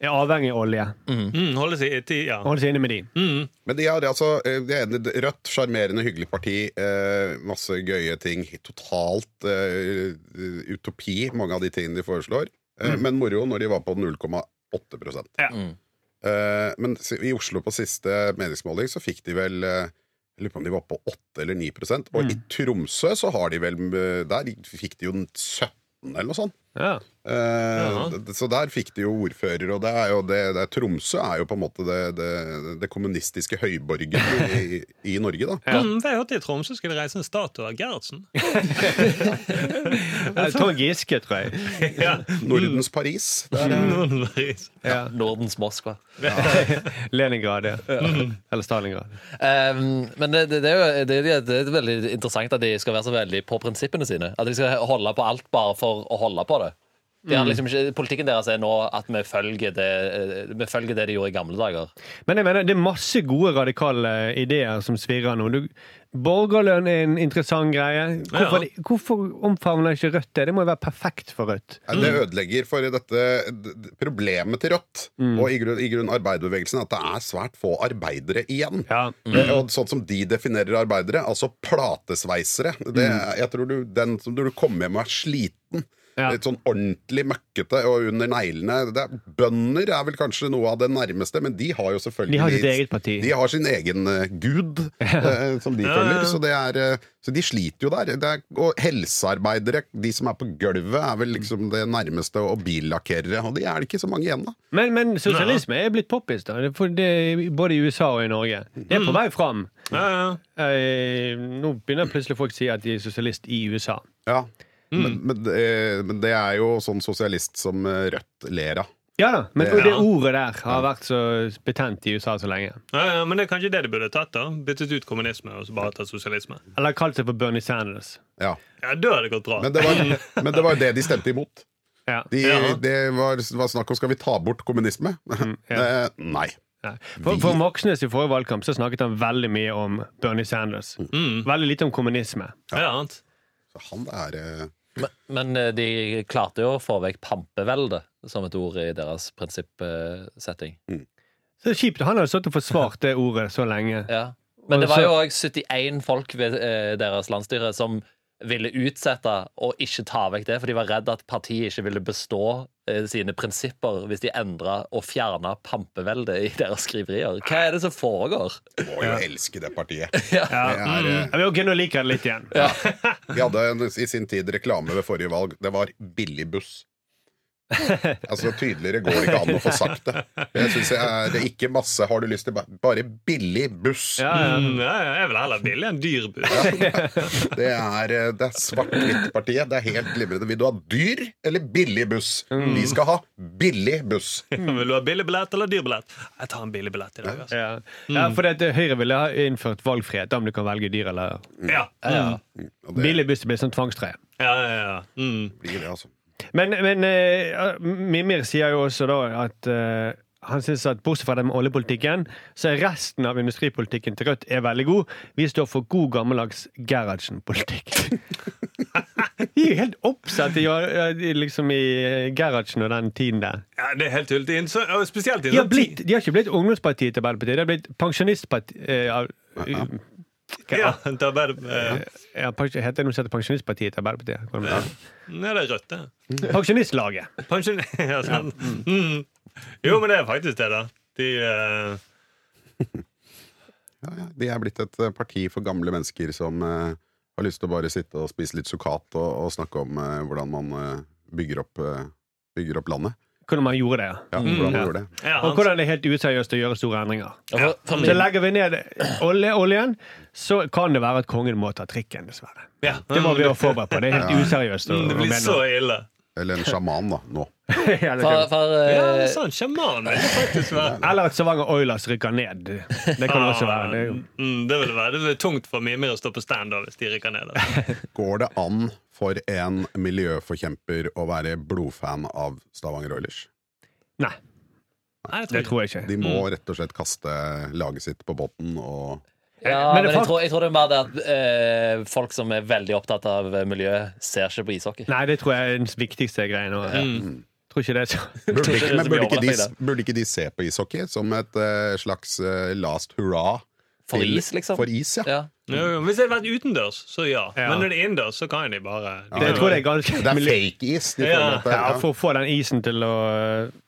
er 0.03 0.11
avhengig 0.11 0.51
av 0.51 0.59
olje, 0.65 0.85
Mm, 1.07 1.55
holde 1.55 1.77
seg 1.79 2.11
ja. 2.27 2.41
holde 2.43 2.63
seg 2.63 2.73
inne 2.73 2.81
med 2.83 2.91
de. 2.91 3.01
Mm. 3.15 3.45
Men 3.67 3.79
de 3.79 3.87
har 3.87 4.03
altså 4.03 4.33
det 4.43 4.65
de 4.67 4.99
er 4.99 5.21
Rødt, 5.23 5.47
sjarmerende, 5.47 6.03
hyggelig 6.03 6.29
parti. 6.31 6.57
Eh, 6.75 7.37
masse 7.47 7.79
gøye 7.87 8.17
ting. 8.19 8.43
Totalt 8.67 9.47
eh, 9.47 10.17
utopi, 10.75 11.31
mange 11.39 11.55
av 11.55 11.63
de 11.63 11.71
tingene 11.71 12.01
de 12.01 12.07
foreslår. 12.07 12.51
Eh, 12.83 12.99
Men 13.01 13.19
moro 13.21 13.45
når 13.49 13.65
de 13.65 13.71
var 13.73 13.83
på 13.87 13.95
0,8 13.99 15.25
Ja. 15.39 15.49
Mm. 15.53 15.73
Eh, 16.25 16.71
Men 16.79 16.97
i 17.23 17.33
Oslo 17.35 17.63
på 17.63 17.75
siste 17.75 18.33
meningsmåling 18.39 18.89
så 18.91 19.03
fikk 19.03 19.23
de 19.27 19.37
vel 19.37 19.65
eh, 19.65 19.91
Jeg 20.39 20.47
lurer 20.47 20.55
på 20.55 20.63
om 20.63 20.65
de 20.65 20.75
var 20.75 20.85
på 20.89 20.99
8 21.07 21.43
eller 21.45 21.59
9% 21.59 22.13
Og 22.17 22.31
i 22.31 22.39
Tromsø 22.49 23.15
så 23.19 23.31
har 23.35 23.53
de 23.53 23.61
vel 23.63 23.79
Der 24.31 24.53
fikk 24.65 24.99
de 24.99 25.11
jo 25.11 25.15
17 25.37 25.69
eller 26.03 26.27
noe 26.27 26.35
sånt. 26.35 26.55
Ja. 26.75 26.97
Eh, 27.25 27.83
Ja. 27.83 28.11
Så 28.35 28.49
der 28.51 28.67
fikk 28.73 28.89
de 28.97 29.03
jo 29.05 29.13
ordfører, 29.27 29.71
og 29.77 29.81
det 29.85 29.91
er 29.95 30.09
jo 30.11 30.23
det, 30.27 30.39
det 30.57 30.63
er, 30.65 30.71
Tromsø 30.75 31.19
er 31.23 31.39
jo 31.43 31.47
på 31.47 31.55
en 31.55 31.61
måte 31.63 31.85
det, 31.87 31.99
det, 32.19 32.31
det 32.83 32.89
kommunistiske 32.91 33.59
høyborgen 33.61 34.17
i, 34.59 34.81
i 35.15 35.19
Norge, 35.23 35.47
da. 35.53 35.57
Ja. 35.69 35.83
Mm, 35.85 36.01
jeg 36.03 36.19
hørte 36.19 36.39
I 36.41 36.43
Tromsø 36.43 36.75
skulle 36.79 36.97
de 36.97 37.01
reise 37.03 37.19
en 37.21 37.27
statue 37.27 37.69
av 37.69 37.77
Gerhardsen. 37.79 38.25
Trond 40.57 40.79
Giske, 40.79 41.21
tror 41.23 41.45
jeg. 41.45 41.95
ja. 42.01 42.17
Nordens 42.43 42.89
Paris. 42.93 43.29
Det 43.53 43.69
Norden 43.71 44.19
Nordens. 44.23 44.71
Ja. 44.83 45.05
Nordens 45.23 45.59
Moskva. 45.63 45.95
Leningrad, 47.15 47.67
ja. 47.67 47.77
Eller 48.53 48.63
Stalingrad. 48.63 49.07
Um, 49.39 50.07
men 50.17 50.31
det, 50.35 50.47
det, 50.51 50.61
det, 50.65 50.71
er 50.71 50.79
jo, 50.79 51.05
det, 51.07 51.19
det, 51.25 51.37
det 51.49 51.57
er 51.63 51.71
veldig 51.79 51.97
interessant 52.13 52.53
at 52.57 52.63
de 52.63 52.73
skal 52.83 52.95
være 52.97 53.07
så 53.09 53.15
veldig 53.15 53.41
på 53.49 53.59
prinsippene 53.63 54.07
sine. 54.09 54.29
At 54.39 54.47
de 54.49 54.55
skal 54.59 54.69
holde 54.89 55.13
på 55.17 55.25
alt 55.27 55.47
bare 55.55 55.75
for 55.79 55.93
å 56.11 56.17
holde 56.21 56.45
på 56.49 56.57
det. 56.65 56.71
De 57.23 57.37
har 57.39 57.47
liksom 57.47 57.69
ikke, 57.69 57.95
politikken 57.95 58.27
deres 58.27 58.49
er 58.51 58.59
nå 58.59 58.71
at 58.91 59.07
vi 59.07 59.21
følger, 59.27 59.75
det, 59.77 59.89
eh, 60.11 60.55
vi 60.59 60.67
følger 60.67 60.97
det 60.99 61.07
de 61.07 61.15
gjorde 61.15 61.31
i 61.31 61.35
gamle 61.37 61.59
dager. 61.59 61.93
Men 62.27 62.41
jeg 62.41 62.49
mener, 62.49 62.67
det 62.67 62.75
er 62.75 62.83
masse 62.83 63.23
gode 63.23 63.53
radikale 63.55 64.33
ideer 64.43 64.83
som 64.83 64.99
svirrer 64.99 65.39
nå. 65.39 65.47
Du, 65.55 65.69
borgerlønn 66.13 66.91
er 66.91 67.05
en 67.05 67.15
interessant 67.23 67.71
greie. 67.73 68.03
Hvorfor, 68.27 68.67
hvorfor 68.89 69.23
omfavner 69.47 69.95
ikke 69.95 70.11
Rødt 70.17 70.33
det? 70.35 70.49
Det 70.51 70.57
må 70.57 70.67
jo 70.67 70.71
være 70.73 70.83
perfekt 70.83 71.31
for 71.37 71.53
Rødt. 71.53 71.79
Nei, 71.87 71.97
det 72.03 72.13
ødelegger 72.25 72.69
for 72.69 72.91
dette 72.99 73.25
problemet 74.03 74.65
til 74.65 74.75
Rødt 74.75 75.07
og 75.23 75.47
i 75.47 75.63
grunn, 75.63 75.79
i 75.79 75.93
grunn 75.95 76.13
arbeiderbevegelsen 76.19 76.83
at 76.83 76.91
det 76.91 77.01
er 77.15 77.25
svært 77.25 77.55
få 77.61 77.77
arbeidere 77.87 78.43
igjen. 78.51 78.83
Ja. 78.91 79.07
Mm. 79.25 79.41
Og 79.61 79.73
sånn 79.73 79.95
som 79.95 80.03
de 80.11 80.25
definerer 80.27 80.83
arbeidere, 80.83 81.23
altså 81.23 81.55
platesveisere 81.63 82.75
det, 82.91 83.09
Jeg 83.39 83.53
tror 83.55 83.71
du, 83.71 83.79
den 83.87 84.19
som 84.19 84.35
du 84.35 84.49
kommer 84.51 84.89
hjem 84.89 84.99
og 84.99 85.07
er 85.07 85.19
sliten 85.23 85.87
Ja. 86.19 86.29
Litt 86.35 86.45
sånn 86.45 86.59
ordentlig 86.69 87.25
møkkete 87.31 87.83
og 87.89 88.09
under 88.11 88.29
neglene. 88.29 88.75
Er, 88.93 89.15
bønder 89.39 89.89
er 89.97 90.03
vel 90.09 90.19
kanskje 90.19 90.51
noe 90.53 90.75
av 90.75 90.81
det 90.83 90.91
nærmeste, 90.93 91.41
men 91.45 91.57
de 91.57 91.71
har 91.77 91.95
jo 91.95 92.03
selvfølgelig 92.05 92.37
De 92.37 92.43
har 92.43 92.53
sitt 92.53 92.69
eget 92.73 92.91
parti. 92.93 93.15
De 93.23 93.33
har 93.33 93.53
sin 93.53 93.69
egen 93.71 94.11
eh, 94.11 94.35
gud 94.43 94.83
eh, 95.01 95.57
som 95.65 95.79
de 95.79 95.87
Ja, 95.87 95.95
følger, 95.97 96.19
ja. 96.19 96.29
så, 96.29 96.41
det 96.43 96.53
er, 96.57 96.81
eh, 96.83 97.07
så 97.25 97.35
de 97.35 97.45
sliter 97.45 97.89
jo 97.89 97.93
der. 97.95 98.13
Det 98.21 98.33
er, 98.35 98.43
og 98.61 98.77
helsearbeidere, 98.83 99.85
de 100.05 100.13
som 100.13 100.29
er 100.29 100.37
på 100.41 100.51
gulvet, 100.61 100.99
er 101.01 101.17
vel 101.23 101.33
liksom 101.39 101.71
det 101.73 101.85
nærmeste, 101.89 102.43
og 102.43 102.65
billakkerere. 102.67 103.41
Og 103.49 103.57
de 103.57 103.65
er 103.65 103.81
det 103.81 103.89
ikke 103.89 104.03
så 104.03 104.11
mange 104.11 104.29
igjen, 104.29 104.45
da. 104.49 104.55
Men, 104.77 104.93
men 104.97 105.15
sosialisme 105.23 105.79
er 105.81 105.93
blitt 105.95 106.11
poppis, 106.13 106.45
da. 106.49 106.59
For 106.77 106.93
det, 106.93 107.09
både 107.57 107.79
i 107.79 107.81
USA 107.87 108.11
og 108.19 108.27
i 108.27 108.31
Norge. 108.33 108.65
Det 108.77 108.99
er 108.99 109.07
på 109.07 109.15
vei 109.17 109.29
fram. 109.33 109.67
Ja, 109.93 110.05
ja. 110.13 110.29
Eh, 110.67 111.41
nå 111.41 111.73
begynner 111.87 112.11
plutselig 112.11 112.37
folk 112.39 112.53
å 112.55 112.59
si 112.61 112.69
at 112.73 112.85
de 112.85 112.97
er 112.97 113.03
sosialist 113.03 113.49
i 113.49 113.65
USA. 113.73 113.99
Ja. 114.29 114.45
Men, 114.93 115.15
men, 115.25 115.39
det, 115.47 116.05
men 116.05 116.21
det 116.21 116.33
er 116.37 116.59
jo 116.61 116.75
sånn 116.85 117.01
sosialist 117.05 117.57
som 117.57 117.87
eh, 117.89 118.11
Rødt 118.13 118.51
ler 118.53 118.83
av. 118.85 118.91
Ja 119.21 119.29
da, 119.33 119.41
men 119.55 119.67
Det- 119.69 119.83
det 119.85 119.93
ordet 120.01 120.33
der 120.33 120.53
har 120.65 120.83
vært 120.83 121.05
så 121.05 121.19
betent 121.67 122.07
i 122.09 122.15
USA 122.17 122.39
så 122.41 122.49
lenge. 122.49 122.73
Ja, 122.93 123.03
ja, 123.19 123.25
men 123.29 123.37
det 123.39 123.45
er 123.45 123.51
kanskje 123.55 123.71
det 123.71 123.83
de 123.85 123.91
burde 123.93 124.09
tatt. 124.11 124.33
da 124.33 124.47
Byttet 124.51 124.91
ut 124.93 125.05
kommunisme 125.07 125.53
og 125.53 125.67
så 125.69 125.75
bare 125.77 125.93
tatt 125.93 126.09
sosialisme. 126.09 126.57
Eller 126.79 126.93
kalt 126.97 127.17
seg 127.21 127.27
for 127.29 127.37
Bernie 127.37 127.61
Sanders. 127.61 128.19
Ja. 128.41 128.55
Ja, 128.83 128.95
Da 128.95 129.13
hadde 129.15 129.29
det 129.29 129.33
gått 129.37 129.45
bra. 129.45 129.61
Men, 129.63 129.73
det 129.77 129.85
var, 129.85 130.17
men 130.43 130.53
det 130.53 130.63
var 130.65 130.75
det 130.81 130.93
de 130.97 131.03
stemte 131.05 131.31
imot. 131.31 131.65
Ja. 132.09 132.23
De, 132.33 132.41
Ja. 132.41 132.75
Det 132.75 132.97
var, 133.15 133.37
var 133.59 133.69
snakk 133.69 133.91
om 133.93 133.97
skal 134.01 134.09
vi 134.09 134.17
ta 134.19 134.39
bort 134.41 134.65
kommunisme. 134.65 135.17
ja. 135.29 135.53
Eh, 135.77 136.09
Nei. 136.19 136.49
Ja. 136.83 136.97
For, 137.23 137.37
for 137.39 137.55
Moxnes 137.55 138.01
i 138.03 138.09
forrige 138.11 138.33
valgkamp 138.33 138.65
så 138.67 138.75
snakket 138.75 139.05
han 139.05 139.13
veldig 139.21 139.51
mye 139.55 139.71
om 139.77 140.01
Bernie 140.21 140.45
Sanders. 140.49 140.97
Mm. 140.99 141.45
Veldig 141.47 141.69
lite 141.69 141.85
om 141.87 141.93
kommunisme. 141.95 142.49
Ja, 142.73 142.89
sant. 142.97 143.21
Så 143.71 143.85
han 143.93 144.09
er 144.11 144.35
eh, 144.41 144.65
Men, 145.01 145.15
men 145.33 145.57
eh, 145.57 145.71
de 145.77 145.87
klarte 146.29 146.65
jo 146.65 146.75
å 146.77 146.83
få 146.83 146.99
vekk 147.05 147.21
pampevelde 147.25 148.03
som 148.29 148.45
et 148.47 148.57
ord 148.59 148.77
i 148.81 148.91
deres 148.97 149.31
prinsippsetting. 149.39 150.77
Så 150.87 151.71
det 151.71 151.75
er 151.75 151.81
kjipt. 151.81 152.05
Han 152.07 152.21
har 152.21 152.29
stått 152.31 152.51
og 152.51 152.57
forsvart 152.59 153.01
det 153.05 153.15
ordet 153.19 153.49
så 153.55 153.67
lenge. 153.69 154.05
Ja. 154.11 154.33
Men 154.71 154.83
det 154.83 154.91
var 154.93 155.03
jo 155.03 155.15
òg 155.17 155.33
71 155.35 156.03
folk 156.07 156.37
ved 156.39 156.55
eh, 156.59 156.93
deres 157.01 157.31
landsstyre 157.33 157.73
som 157.75 158.01
ville 158.49 158.71
utsette 158.85 159.33
og 159.63 159.75
ikke 159.83 160.05
ta 160.09 160.27
vekk 160.35 160.47
det, 160.49 160.57
for 160.63 160.71
de 160.71 160.77
var 160.79 160.89
redd 160.91 161.09
at 161.13 161.25
partiet 161.31 161.71
ikke 161.73 161.85
ville 161.87 162.03
bestå 162.05 162.41
eh, 162.91 163.05
sine 163.11 163.35
prinsipper 163.39 164.05
hvis 164.11 164.23
de 164.25 164.31
endra 164.39 164.81
og 164.91 165.05
fjerna 165.07 165.55
pampeveldet 165.67 166.39
i 166.49 166.53
deres 166.59 166.87
skriverier. 166.89 167.41
Hva 167.49 167.61
er 167.69 167.77
det 167.77 167.83
som 167.85 167.95
foregår? 167.95 168.57
Må 168.89 169.01
jo 169.07 169.17
elske 169.29 169.63
det 169.63 169.73
partiet. 169.77 170.15
Ja. 170.33 170.47
Det 170.49 170.87
er, 170.87 171.11
mm. 171.11 171.37
Vi- 171.39 171.49
ok, 171.51 171.61
nå 171.69 171.75
like 171.77 171.99
det 172.03 172.09
litt 172.13 172.27
igjen. 172.27 172.47
Vi 173.37 173.41
hadde 173.43 173.67
en, 173.75 173.85
i 173.89 174.07
sin 174.09 174.27
tid 174.31 174.49
reklame 174.55 174.95
ved 174.97 175.05
forrige 175.07 175.31
valg. 175.33 175.55
Det 175.63 175.73
var 175.75 175.93
billig 175.99 176.49
buss. 176.57 176.73
Altså 178.33 178.53
Tydeligere 178.59 179.01
går 179.05 179.17
det 179.17 179.23
ikke 179.27 179.41
an 179.43 179.55
å 179.57 179.61
få 179.63 179.73
sagt 179.75 180.09
det. 180.09 180.25
Jeg 180.57 180.73
synes 180.75 180.93
jeg 180.95 181.01
er, 181.01 181.33
det 181.33 181.41
er 181.41 181.47
ikke 181.49 181.71
masse 181.73 182.07
Har 182.09 182.23
du 182.23 182.29
lyst 182.31 182.49
til 182.49 182.57
bare 182.57 183.05
billig 183.29 183.67
buss? 183.85 184.07
Ja, 184.23 184.33
ja. 184.43 184.57
Mm, 184.63 184.81
ja, 184.83 184.95
ja, 185.07 185.13
jeg 185.23 185.31
vil 185.33 185.41
heller 185.41 185.65
billig 185.67 185.89
enn 185.91 186.01
dyr 186.03 186.29
buss. 186.37 187.39
Det 187.59 187.69
er, 187.73 188.15
eh, 188.17 188.31
det 188.39 188.49
er 188.49 188.57
svart-hvitt-partiet. 188.59 189.71
Det 189.71 189.79
er 189.79 189.87
helt 189.89 190.13
glimrende. 190.17 190.49
Vil 190.51 190.61
du 190.61 190.67
ha 190.67 190.73
dyr 190.95 191.25
eller 191.49 191.67
billig 191.75 192.07
buss? 192.13 192.31
Vi 192.51 192.87
skal 192.91 193.09
ha 193.09 193.19
billig 193.63 193.99
buss. 194.11 194.33
Vil 194.53 194.87
du 194.89 194.95
ha 194.97 195.03
billig 195.05 195.27
billett 195.29 195.55
eller 195.57 195.71
dyr 195.71 195.85
billett? 195.87 196.17
Jeg 196.41 196.53
tar 196.55 196.67
en 196.67 196.75
billig 196.75 196.95
billett 196.95 197.21
i 197.21 197.27
dag. 197.27 197.45
Altså. 197.45 197.61
Ja, 197.63 197.71
ja 198.17 198.27
for 198.37 198.49
det, 198.49 198.73
Høyre 198.77 198.99
ville 199.01 199.19
ha 199.19 199.31
innført 199.47 199.85
valgfrihet 199.87 200.33
om 200.37 200.49
du 200.49 200.53
kan 200.55 200.67
velge 200.69 200.91
dyr 200.93 201.13
eller 201.13 201.39
Ja. 201.69 201.87
Ja. 202.03 202.39
Det 202.57 203.03
Billig 203.03 203.27
buss 203.29 203.45
blir 203.49 203.61
sånn 203.61 203.73
tvangstre 203.75 204.13
Ja, 204.43 204.53
ja, 204.53 204.75
ja. 204.77 204.99
Mm. 205.17 205.53
blir 205.63 205.79
det, 205.79 205.89
altså. 205.89 206.11
Men, 206.53 206.77
men 206.83 207.07
uh, 207.07 207.79
Mimir 207.83 208.43
sier 208.49 208.75
jo 208.75 208.85
også 208.87 209.07
da 209.11 209.23
at 209.45 209.71
uh, 209.71 210.13
han 210.43 210.63
synes 210.63 210.87
at 210.91 211.03
bortsett 211.07 211.27
fra 211.29 211.37
den 211.39 211.51
oljepolitikken, 211.55 212.27
så 212.59 212.73
er 212.73 212.81
resten 212.83 213.27
av 213.27 213.39
industripolitikken 213.39 214.17
til 214.19 214.27
Rødt 214.27 214.45
er 214.51 214.65
veldig 214.65 214.87
god. 214.89 215.13
Vi 215.39 215.47
står 215.49 215.69
for 215.71 215.87
god 215.87 216.09
gammeldags 216.17 216.65
Gerhardsen-politikk. 216.89 217.93
De 219.55 219.63
er 219.63 219.69
jo 219.69 219.79
helt 219.79 219.95
oppsatt 220.07 220.57
i, 220.59 220.67
liksom 221.37 221.71
i 221.71 221.83
Gerhardsen 222.39 222.83
og 222.83 222.91
den 222.91 223.13
tiden 223.15 223.43
der. 223.43 223.63
ja, 223.79 223.93
det 223.99 224.07
er 224.07 224.17
helt 224.17 224.29
tullete. 224.29 225.07
Spesielt 225.07 225.47
i 225.47 225.51
De 225.51 225.57
har, 225.57 225.69
blitt, 225.71 226.03
de 226.09 226.15
har 226.15 226.21
ikke 226.25 226.35
blitt 226.35 226.49
ungdomspartiet 226.51 227.15
til 227.15 227.23
Arbeiderpartiet, 227.23 227.57
de 227.57 227.63
har 227.63 227.71
blitt 227.71 227.89
pensjonistpartiet. 227.99 229.31
Tid- 229.67 230.01
Ja, 230.71 230.93
ja, 232.35 232.51
heter 232.53 232.99
det 232.99 233.05
noe 233.07 233.15
som 233.15 233.23
heter 233.23 233.33
Pensjonistpartiet 233.33 233.95
til 233.95 234.03
Arbeiderpartiet? 234.03 234.49
Er? 234.63 234.91
Nei, 235.33 235.53
det 235.53 235.63
er 235.65 235.71
rødt, 235.75 235.89
det. 235.93 236.01
Pensjonistlaget. 236.49 237.43
Pensjon... 237.51 237.83
Ja, 238.13 238.21
sånn. 238.27 238.53
Mm. 238.87 239.23
Jo, 239.85 239.99
men 240.01 240.13
det 240.13 240.21
er 240.21 240.29
faktisk 240.29 240.61
det, 240.61 240.69
da. 240.73 240.85
De 241.21 241.31
uh... 241.43 243.03
Ja, 244.03 244.13
ja. 244.19 244.25
De 244.35 244.49
er 244.51 244.59
blitt 244.59 244.81
et 244.83 244.97
eh, 244.99 245.13
parti 245.15 245.45
for 245.47 245.63
gamle 245.63 245.93
mennesker 245.95 246.33
som 246.35 246.57
uh, 246.67 246.91
har 247.39 247.45
lyst 247.47 247.61
til 247.63 247.69
å 247.69 247.75
bare 247.77 247.91
sitte 247.93 248.19
og 248.19 248.33
spise 248.33 248.57
litt 248.59 248.67
sukkat 248.67 249.15
og, 249.15 249.29
og 249.45 249.53
snakke 249.55 249.85
om 249.85 250.01
uh, 250.01 250.25
hvordan 250.27 250.51
man 250.51 250.73
bygger, 251.31 251.63
opp, 251.63 251.79
bygger 252.59 252.81
opp 252.81 252.91
landet. 252.91 253.15
Hvordan 253.53 253.65
man 253.69 253.77
gjorde 253.77 253.99
det. 254.01 254.09
ja. 254.09 254.17
Ja, 254.33 254.39
hvordan 254.41 254.63
man 254.63 254.73
Ja. 254.73 254.85
gjorde 254.87 254.99
det. 254.99 255.25
ja, 255.29 255.41
Og 255.45 255.55
hvordan 255.57 255.77
det 255.77 255.85
er 255.85 255.91
helt 255.93 256.07
useriøst 256.09 256.53
å 256.57 256.61
gjøre 256.63 256.77
store 256.81 257.03
endringer. 257.05 257.33
For 257.85 257.97
Så 258.09 258.15
legger 258.17 258.41
vi 258.41 258.51
ned 258.51 258.75
olje, 259.21 259.53
oljen, 259.53 259.97
så 260.35 260.63
kan 260.73 260.93
det 260.97 261.03
være 261.03 261.19
at 261.19 261.27
kongen 261.27 261.57
må 261.61 261.73
ta 261.75 261.85
trikken, 261.85 262.27
dessverre. 262.27 262.65
ja. 262.83 262.95
Det 263.09 263.21
må 263.23 263.35
vi 263.37 263.45
være 263.45 263.55
forberedt 263.55 263.91
på. 263.91 264.01
Det 264.01 264.13
er 264.13 264.19
helt 264.21 264.41
useriøst. 264.47 264.89
å- 264.91 265.03
Mm, 265.03 265.09
Det 265.09 265.17
blir 265.17 265.39
så 265.45 265.61
ille. 265.79 266.07
Eller 266.41 266.57
en 266.57 266.65
sjaman, 266.65 267.11
da, 267.13 267.19
nå. 267.29 267.43
Ja, 268.01 268.15
det 268.17 268.23
for, 268.23 268.33
uh, 268.33 268.47
for, 268.49 268.71
Ja, 268.89 269.03
eh, 269.21 269.27
sånn 269.33 269.53
sjaman 269.53 270.07
vil 270.09 270.23
faktisk 270.33 270.73
være. 270.79 270.95
Eller 271.11 271.29
at 271.29 271.37
Stavanger 271.37 271.69
Oilers 271.75 272.07
rykker 272.09 272.33
ned. 272.33 272.71
Det 273.05 273.29
kan 273.29 273.45
også 273.51 273.69
være. 273.69 273.91
Det 273.93 274.03
jo 274.07 274.15
Mm, 274.41 274.63
det 274.71 274.79
vil 274.81 274.95
være 274.97 275.13
det 275.17 275.21
blir 275.27 275.37
tungt 275.45 275.69
for 275.69 275.85
Mimir 275.85 276.15
å 276.15 276.19
stå 276.21 276.33
på 276.33 276.41
stand 276.45 276.73
hvis 276.87 276.97
de 277.01 277.11
rykker 277.17 277.35
ned. 277.37 277.53
Går 278.19 278.45
det 278.45 278.49
an 278.61 278.87
for 279.13 279.37
en 279.51 279.83
miljøforkjemper 280.01 281.13
å 281.21 281.27
være 281.29 281.59
blodfan 281.61 282.25
av 282.33 282.57
Stavanger 282.73 283.13
Oilers? 283.19 283.45
Nei, 284.23 284.33
Nei, 285.31 285.45
det 285.47 285.63
tror 285.69 285.83
jeg 285.85 285.91
ikke. 285.93 286.07
De 286.09 286.17
må 286.19 286.35
rett 286.51 286.73
og 286.73 286.79
slett 286.79 286.93
kaste 286.97 287.33
laget 287.79 288.03
sitt 288.09 288.25
på 288.27 288.35
båten 288.35 288.75
og 288.81 289.21
ja, 289.65 289.93
Men 289.95 290.05
men, 290.05 290.11
er 290.11 290.19
jeg, 290.19 290.27
tror, 290.27 290.41
jeg 290.43 290.51
tror 290.53 290.65
det 290.65 290.69
er 290.69 290.75
mer 290.75 290.91
det 290.91 290.99
at 290.99 291.31
eh, 291.37 292.05
folk 292.11 292.35
som 292.35 292.53
er 292.55 292.67
veldig 292.67 292.97
opptatt 292.99 293.27
av 293.31 293.55
miljø, 293.71 293.95
ser 294.23 294.51
ikke 294.51 294.67
på 294.69 294.77
ishockey. 294.77 295.09
Nei, 295.13 295.25
det 295.31 295.39
tror 295.43 295.55
jeg 295.55 295.73
er 295.73 295.83
den 295.83 295.91
viktigste 296.05 296.49
greien. 296.51 296.77
Og, 296.79 296.91
Mm. 296.93 297.41
Tror 297.73 297.81
ikke 297.81 297.95
det 297.97 298.19
Burde 298.53 298.73
ikke, 298.77 298.97
men 298.99 299.09
burde 299.09 299.27
ikke, 299.31 299.41
de, 299.41 299.67
burde 299.81 300.03
ikke 300.05 300.15
de 300.19 300.25
se 300.29 300.43
på 300.53 300.67
ishockey 300.67 301.07
som 301.09 301.31
et 301.33 301.57
uh, 301.57 301.95
slags 301.97 302.35
uh, 302.43 302.75
last 302.77 303.15
hurra? 303.17 303.63
For 304.11 304.21
is, 304.21 304.51
liksom. 304.53 304.77
For 304.77 304.91
is, 304.91 305.15
ja. 305.17 305.25
Ja. 305.27 305.41
Hvis 305.73 306.17
det 306.17 306.25
hadde 306.29 306.35
vært 306.37 306.49
utendørs, 306.53 306.99
så 307.09 307.27
ja. 307.29 307.45
Ja. 307.57 307.69
Men 307.73 307.81
når 307.83 307.89
det 307.93 307.99
er 307.99 308.05
innendørs, 308.07 308.37
så 308.43 308.49
kan 308.53 308.71
de 308.75 308.81
bare 308.81 309.23
de 309.31 309.41
det, 309.41 309.47
Jeg 309.49 309.57
tror 309.61 309.69
det 309.71 309.79
er 309.79 309.87
ganske 309.87 310.23
Det 310.23 310.33
er 310.33 310.43
fake 310.49 310.83
is. 310.97 311.15
De 311.15 311.23
får 311.23 311.31
Ja. 311.33 311.63
Ja. 311.67 311.99
For 311.99 312.11
å 312.13 312.17
få 312.17 312.33
den 312.35 312.49
isen 312.53 312.83
til 312.83 313.03
å 313.07 313.15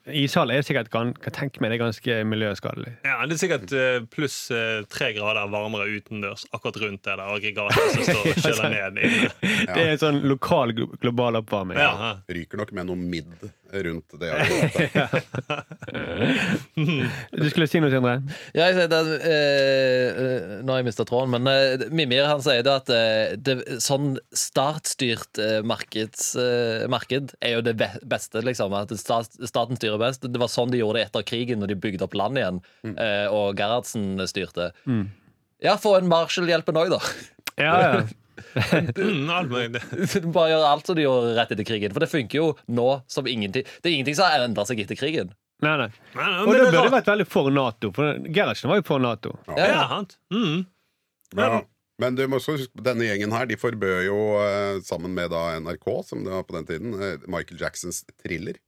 Ishall 0.04 0.50
er 0.52 0.60
sikkert 0.60 0.90
gan- 0.92 1.14
kan 1.16 1.32
tenke 1.32 1.62
meg 1.64 1.70
det 1.72 1.78
er 1.80 1.84
ganske 1.86 2.16
miljøskadelig. 2.28 2.90
Ja, 3.06 3.24
Det 3.24 3.38
er 3.38 3.40
sikkert 3.40 3.72
eh, 3.72 4.00
pluss 4.12 4.50
eh, 4.52 4.82
tre 4.92 5.14
grader 5.16 5.48
varmere 5.48 5.86
utendørs 5.96 6.44
akkurat 6.52 6.76
rundt 6.82 7.02
det 7.08 7.14
der 7.16 7.22
aggregatet 7.24 7.94
som 7.94 8.02
står 8.04 8.20
og 8.20 8.34
kjøler 8.44 8.68
ned. 8.68 8.98
inne. 9.00 9.30
Det 9.74 9.80
er 9.80 9.92
en 9.94 10.02
sånn 10.02 10.20
lokal 10.28 10.74
glo- 10.76 10.92
global 11.00 11.36
oppvarming. 11.40 11.78
Ja, 11.80 11.92
ja. 11.96 12.12
Ryker 12.36 12.60
nok 12.60 12.72
med 12.76 12.84
noe 12.90 12.96
midd 13.00 13.32
rundt 13.72 14.12
det. 14.20 14.28
aggregatet. 14.28 15.24
Du 16.76 17.48
skulle 17.50 17.66
si 17.70 17.80
noe, 17.82 17.90
Sindre? 17.92 18.14
Ja, 18.54 18.68
jeg 18.68 18.76
sier 18.76 18.90
det, 18.92 19.00
eh, 19.24 20.60
nå 20.64 20.72
har 20.74 20.82
jeg 20.82 20.88
mista 20.90 21.04
tråden, 21.08 21.32
men 21.38 21.48
eh, 21.50 21.73
Mimir 21.90 22.26
han 22.28 22.42
sier 22.44 22.62
det 22.66 22.72
at 22.72 22.90
eh, 22.94 23.34
det, 23.36 23.54
sånn 23.82 24.14
startstyrt 24.34 25.38
eh, 25.42 25.60
markeds, 25.66 26.30
eh, 26.40 26.86
marked 26.92 27.34
er 27.44 27.56
jo 27.56 27.62
det 27.66 27.74
beste, 28.06 28.42
liksom. 28.46 28.74
At 28.78 28.92
stat, 29.00 29.30
staten 29.48 29.76
styrer 29.80 29.98
best. 30.02 30.24
Det 30.26 30.40
var 30.40 30.50
sånn 30.52 30.70
de 30.74 30.80
gjorde 30.82 31.00
det 31.02 31.06
etter 31.10 31.26
krigen, 31.28 31.60
når 31.62 31.72
de 31.74 31.78
bygde 31.86 32.06
opp 32.08 32.14
land 32.18 32.38
igjen, 32.40 32.60
Mm. 32.84 32.96
og 33.32 33.56
Gerhardsen 33.56 34.18
styrte. 34.28 34.70
Ja, 35.64 35.76
få 35.80 35.96
en 35.98 36.08
Marshall-hjelpen 36.10 36.76
òg, 36.76 36.90
da. 36.96 37.00
Ja, 37.60 37.74
ja. 37.80 38.04
Mm. 38.34 39.28
Bare 40.34 40.48
gjør 40.50 40.64
alt 40.66 40.86
som 40.88 40.96
de 40.98 41.04
gjorde 41.04 41.34
rett 41.38 41.52
etter 41.54 41.66
krigen. 41.68 41.92
For 41.94 42.02
det 42.02 42.08
funker 42.10 42.38
jo 42.40 42.46
nå 42.74 42.86
som 43.10 43.26
ingenting. 43.30 43.62
Det 43.82 43.90
er 43.90 43.94
ingenting 43.94 44.16
som 44.18 44.26
har 44.26 44.42
endra 44.46 44.64
seg 44.66 44.80
etter 44.82 44.98
krigen. 44.98 45.30
Nei, 45.62 45.76
nei. 45.78 45.86
Nei, 46.16 46.26
nei, 46.26 46.40
Og 46.42 46.48
da 46.50 46.56
det 46.58 46.64
burde 46.66 46.80
rart. 46.82 46.92
vært 46.96 47.10
veldig 47.12 47.26
for 47.30 47.50
Nato. 47.54 47.92
For 47.94 48.18
Gerhardsen 48.26 48.70
var 48.72 48.80
jo 48.80 48.86
for 48.90 49.02
Nato. 49.02 49.36
Ja, 49.54 49.68
Ja, 49.70 49.84
sant. 49.92 50.16
Mm. 50.34 50.64
Ja. 51.36 51.62
Men 52.02 52.16
du 52.18 52.24
må 52.26 52.40
også 52.40 52.56
huske 52.56 52.82
denne 52.82 53.06
gjengen 53.06 53.30
her 53.34 53.46
De 53.46 53.58
forbød 53.58 54.00
jo, 54.08 54.18
eh, 54.42 54.80
sammen 54.86 55.14
med 55.14 55.30
da 55.30 55.60
NRK, 55.62 55.88
som 56.06 56.24
det 56.26 56.32
var 56.34 56.46
på 56.46 56.56
den 56.56 56.66
tiden, 56.66 56.94
eh, 56.98 57.26
Michael 57.30 57.60
Jacksons 57.60 58.02
thriller. 58.22 58.58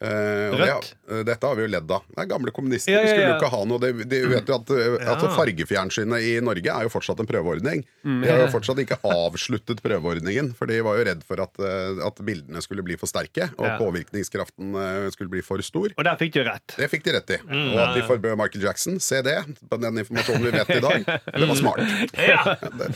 Eh, 0.00 0.46
og 0.48 0.56
det, 0.56 0.68
eh, 1.12 1.18
dette 1.28 1.44
har 1.44 1.56
vi 1.58 1.66
jo 1.66 1.70
ledd 1.74 1.90
av. 1.92 2.04
Det 2.08 2.22
er 2.22 2.28
gamle 2.30 2.52
kommunister. 2.56 2.94
Ja, 2.94 3.02
ja, 3.02 3.04
ja. 3.04 3.10
skulle 3.12 3.26
jo 3.28 3.36
ikke 3.36 3.50
ha 3.52 3.58
noe 3.68 3.80
De, 3.82 3.90
de 4.08 4.20
vet 4.30 4.48
jo 4.48 4.54
at, 4.56 4.70
eh, 4.72 4.94
at 5.12 5.24
Fargefjernsynet 5.36 6.24
i 6.24 6.30
Norge 6.44 6.72
er 6.72 6.86
jo 6.86 6.92
fortsatt 6.94 7.20
en 7.20 7.28
prøveordning. 7.28 7.82
Mm, 8.00 8.22
De 8.24 8.30
har 8.30 8.40
jo 8.40 8.46
fortsatt 8.54 8.80
ikke 8.80 8.96
avsluttet 9.04 9.82
prøveordningen, 9.84 10.54
for 10.56 10.70
de 10.72 10.78
var 10.86 10.96
jo 10.96 11.04
redd 11.10 11.24
for 11.28 11.42
at, 11.44 11.60
at 12.06 12.22
bildene 12.24 12.62
skulle 12.64 12.84
bli 12.86 12.96
for 13.00 13.10
sterke, 13.12 13.50
og 13.60 13.68
påvirkningskraften 13.80 14.72
skulle 15.12 15.32
bli 15.34 15.42
for 15.44 15.60
stor. 15.64 15.92
Og 15.92 16.08
der 16.08 16.16
fikk 16.20 16.32
de 16.38 16.46
rett. 16.48 16.76
Det 16.80 16.88
fikk 16.92 17.04
de 17.04 17.14
rett 17.18 17.34
i. 17.36 17.40
Mm, 17.44 17.68
Og 17.74 17.82
at 17.84 17.92
de 17.98 18.06
forbød 18.08 18.38
Michael 18.40 18.64
Jackson, 18.70 18.96
se 19.04 19.20
det, 19.26 19.36
på 19.68 19.80
den 19.84 20.00
informasjonen 20.00 20.48
vi 20.48 20.54
vet 20.56 20.72
i 20.78 20.80
dag, 20.80 21.04
det 21.36 21.50
var 21.52 21.60
smart. 21.60 21.84
Ja! 22.30 22.40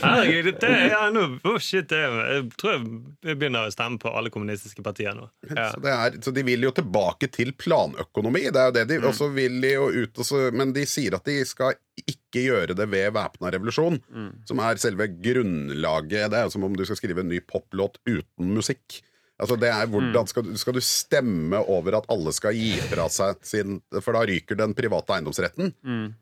Herregud, 0.01 0.51
det 0.61 0.69
ja, 0.89 1.05
nå, 1.13 1.23
oh 1.49 1.57
shit, 1.61 1.87
det 1.91 1.97
er, 2.01 2.17
Jeg 2.37 2.43
tror 2.61 2.75
jeg 2.75 3.37
begynner 3.37 3.67
å 3.69 3.73
stemme 3.73 3.99
på 4.01 4.11
alle 4.15 4.31
kommunistiske 4.33 4.83
partier 4.85 5.15
nå. 5.17 5.27
Ja. 5.51 5.69
Så, 5.73 5.81
det 5.83 5.93
er, 5.93 6.17
så 6.23 6.33
de 6.35 6.43
vil 6.47 6.65
jo 6.65 6.71
tilbake 6.75 6.94
til 7.31 7.51
planøkonomi. 7.53 8.43
Det 8.51 8.61
er 8.61 8.65
jo 8.69 8.75
det 8.79 8.87
de, 8.89 8.99
Mm. 8.99 9.07
også 9.11 9.27
vil 9.33 9.61
de 9.61 9.71
jo 9.73 9.87
ut 10.03 10.17
og 10.19 10.25
så, 10.25 10.51
Men 10.53 10.73
de 10.73 10.85
sier 10.85 11.15
at 11.15 11.23
de 11.25 11.37
skal 11.45 11.73
ikke 12.07 12.43
gjøre 12.45 12.75
det 12.75 12.87
ved 12.89 13.11
væpna 13.13 13.51
revolusjon, 13.51 13.99
Mm. 14.13 14.31
som 14.47 14.59
er 14.59 14.75
selve 14.77 15.07
grunnlaget. 15.21 16.29
Det 16.31 16.33
er 16.39 16.43
jo 16.43 16.49
som 16.55 16.63
om 16.63 16.75
du 16.75 16.85
skal 16.85 16.95
skrive 16.97 17.19
en 17.19 17.29
ny 17.29 17.39
poplåt 17.41 17.97
uten 18.07 18.53
musikk. 18.55 19.01
Altså 19.39 19.57
det 19.59 19.67
er 19.69 19.85
Mm. 19.85 19.91
hvordan 19.91 20.27
skal, 20.27 20.43
du- 20.43 20.55
skal 20.57 20.73
du 20.73 20.79
stemme 20.81 21.57
over 21.67 21.97
at 21.97 22.05
alle 22.09 22.31
skal 22.31 22.53
gi 22.53 22.75
fra 22.79 23.07
seg 23.09 23.35
sin 23.43 23.81
For 24.01 24.13
da 24.13 24.19
ryker 24.25 24.55
den 24.55 24.73
private 24.73 25.07
eiendomsretten. 25.13 25.73
Mm. 25.85 26.13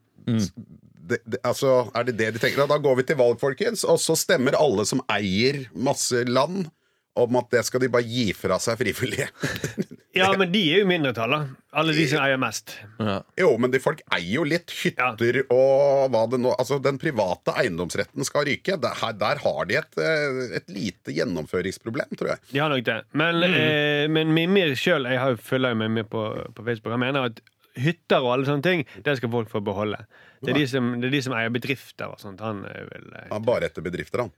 Det, 1.06 1.18
det, 1.28 1.38
altså, 1.44 1.90
er 1.94 2.04
det 2.04 2.16
det 2.16 2.32
de 2.34 2.38
tenker? 2.40 2.66
Da 2.66 2.78
går 2.78 2.96
vi 2.96 3.02
til 3.02 3.16
valg, 3.16 3.38
folkens, 3.38 3.84
og 3.84 3.98
så 4.00 4.16
stemmer 4.16 4.54
alle 4.58 4.86
som 4.86 5.02
eier 5.12 5.66
masse 5.76 6.24
land, 6.26 6.70
om 7.14 7.36
at 7.38 7.50
det 7.54 7.62
skal 7.66 7.82
de 7.84 7.90
bare 7.92 8.06
gi 8.08 8.28
fra 8.36 8.58
seg 8.62 8.80
frivillig. 8.80 9.28
Ja, 10.14 10.28
men 10.38 10.52
de 10.52 10.60
er 10.70 10.84
jo 10.84 10.86
mindretallet. 10.86 11.48
Alle 11.74 11.90
de 11.96 12.04
som 12.06 12.20
eier 12.22 12.38
mest. 12.38 12.76
Ja. 13.02 13.16
Jo, 13.34 13.48
men 13.58 13.72
de 13.72 13.80
folk 13.82 13.98
eier 14.14 14.36
jo 14.36 14.44
litt 14.46 14.70
hytter 14.70 15.40
og 15.48 16.04
hva 16.14 16.20
det 16.30 16.38
nå 16.38 16.52
Altså, 16.54 16.78
den 16.78 17.00
private 17.02 17.50
eiendomsretten 17.58 18.22
skal 18.22 18.46
ryke. 18.46 18.76
Der, 18.78 19.00
der 19.18 19.42
har 19.42 19.66
de 19.66 19.80
et, 19.80 19.98
eh, 19.98 20.38
et 20.60 20.70
lite 20.70 21.16
gjennomføringsproblem, 21.16 22.14
tror 22.14 22.30
jeg. 22.30 22.44
De 22.52 22.62
har 22.62 22.70
nok 22.70 22.84
det. 22.86 23.00
Men, 23.18 23.42
eh, 23.48 24.04
men 24.06 24.30
Mimir 24.38 24.76
sjøl, 24.78 25.10
jeg 25.10 25.18
har 25.18 25.34
jo 25.34 25.42
følger 25.50 25.74
jo 25.74 25.80
Mimir 25.82 26.06
på, 26.14 26.22
på 26.54 26.68
Facebook, 26.70 26.94
han 26.94 27.02
mener 27.02 27.32
at 27.32 27.42
hytter 27.74 28.22
og 28.22 28.36
alle 28.36 28.46
sånne 28.46 28.62
ting, 28.62 28.86
det 29.02 29.16
skal 29.18 29.34
folk 29.34 29.50
få 29.50 29.64
beholde. 29.66 29.98
Det 30.44 30.54
er 30.54 30.62
de 30.62 30.66
som, 30.70 30.94
det 31.02 31.10
er 31.10 31.16
de 31.16 31.24
som 31.26 31.34
eier 31.34 31.50
bedrifter 31.50 32.14
og 32.14 32.22
sånt. 32.22 32.38
Han 32.44 32.62
vil, 32.62 33.10
eh, 33.18 33.28
Han 33.32 33.40
er 33.40 33.46
bare 33.50 33.66
etter 33.66 33.82
bedrifter, 33.82 34.28
han. 34.28 34.34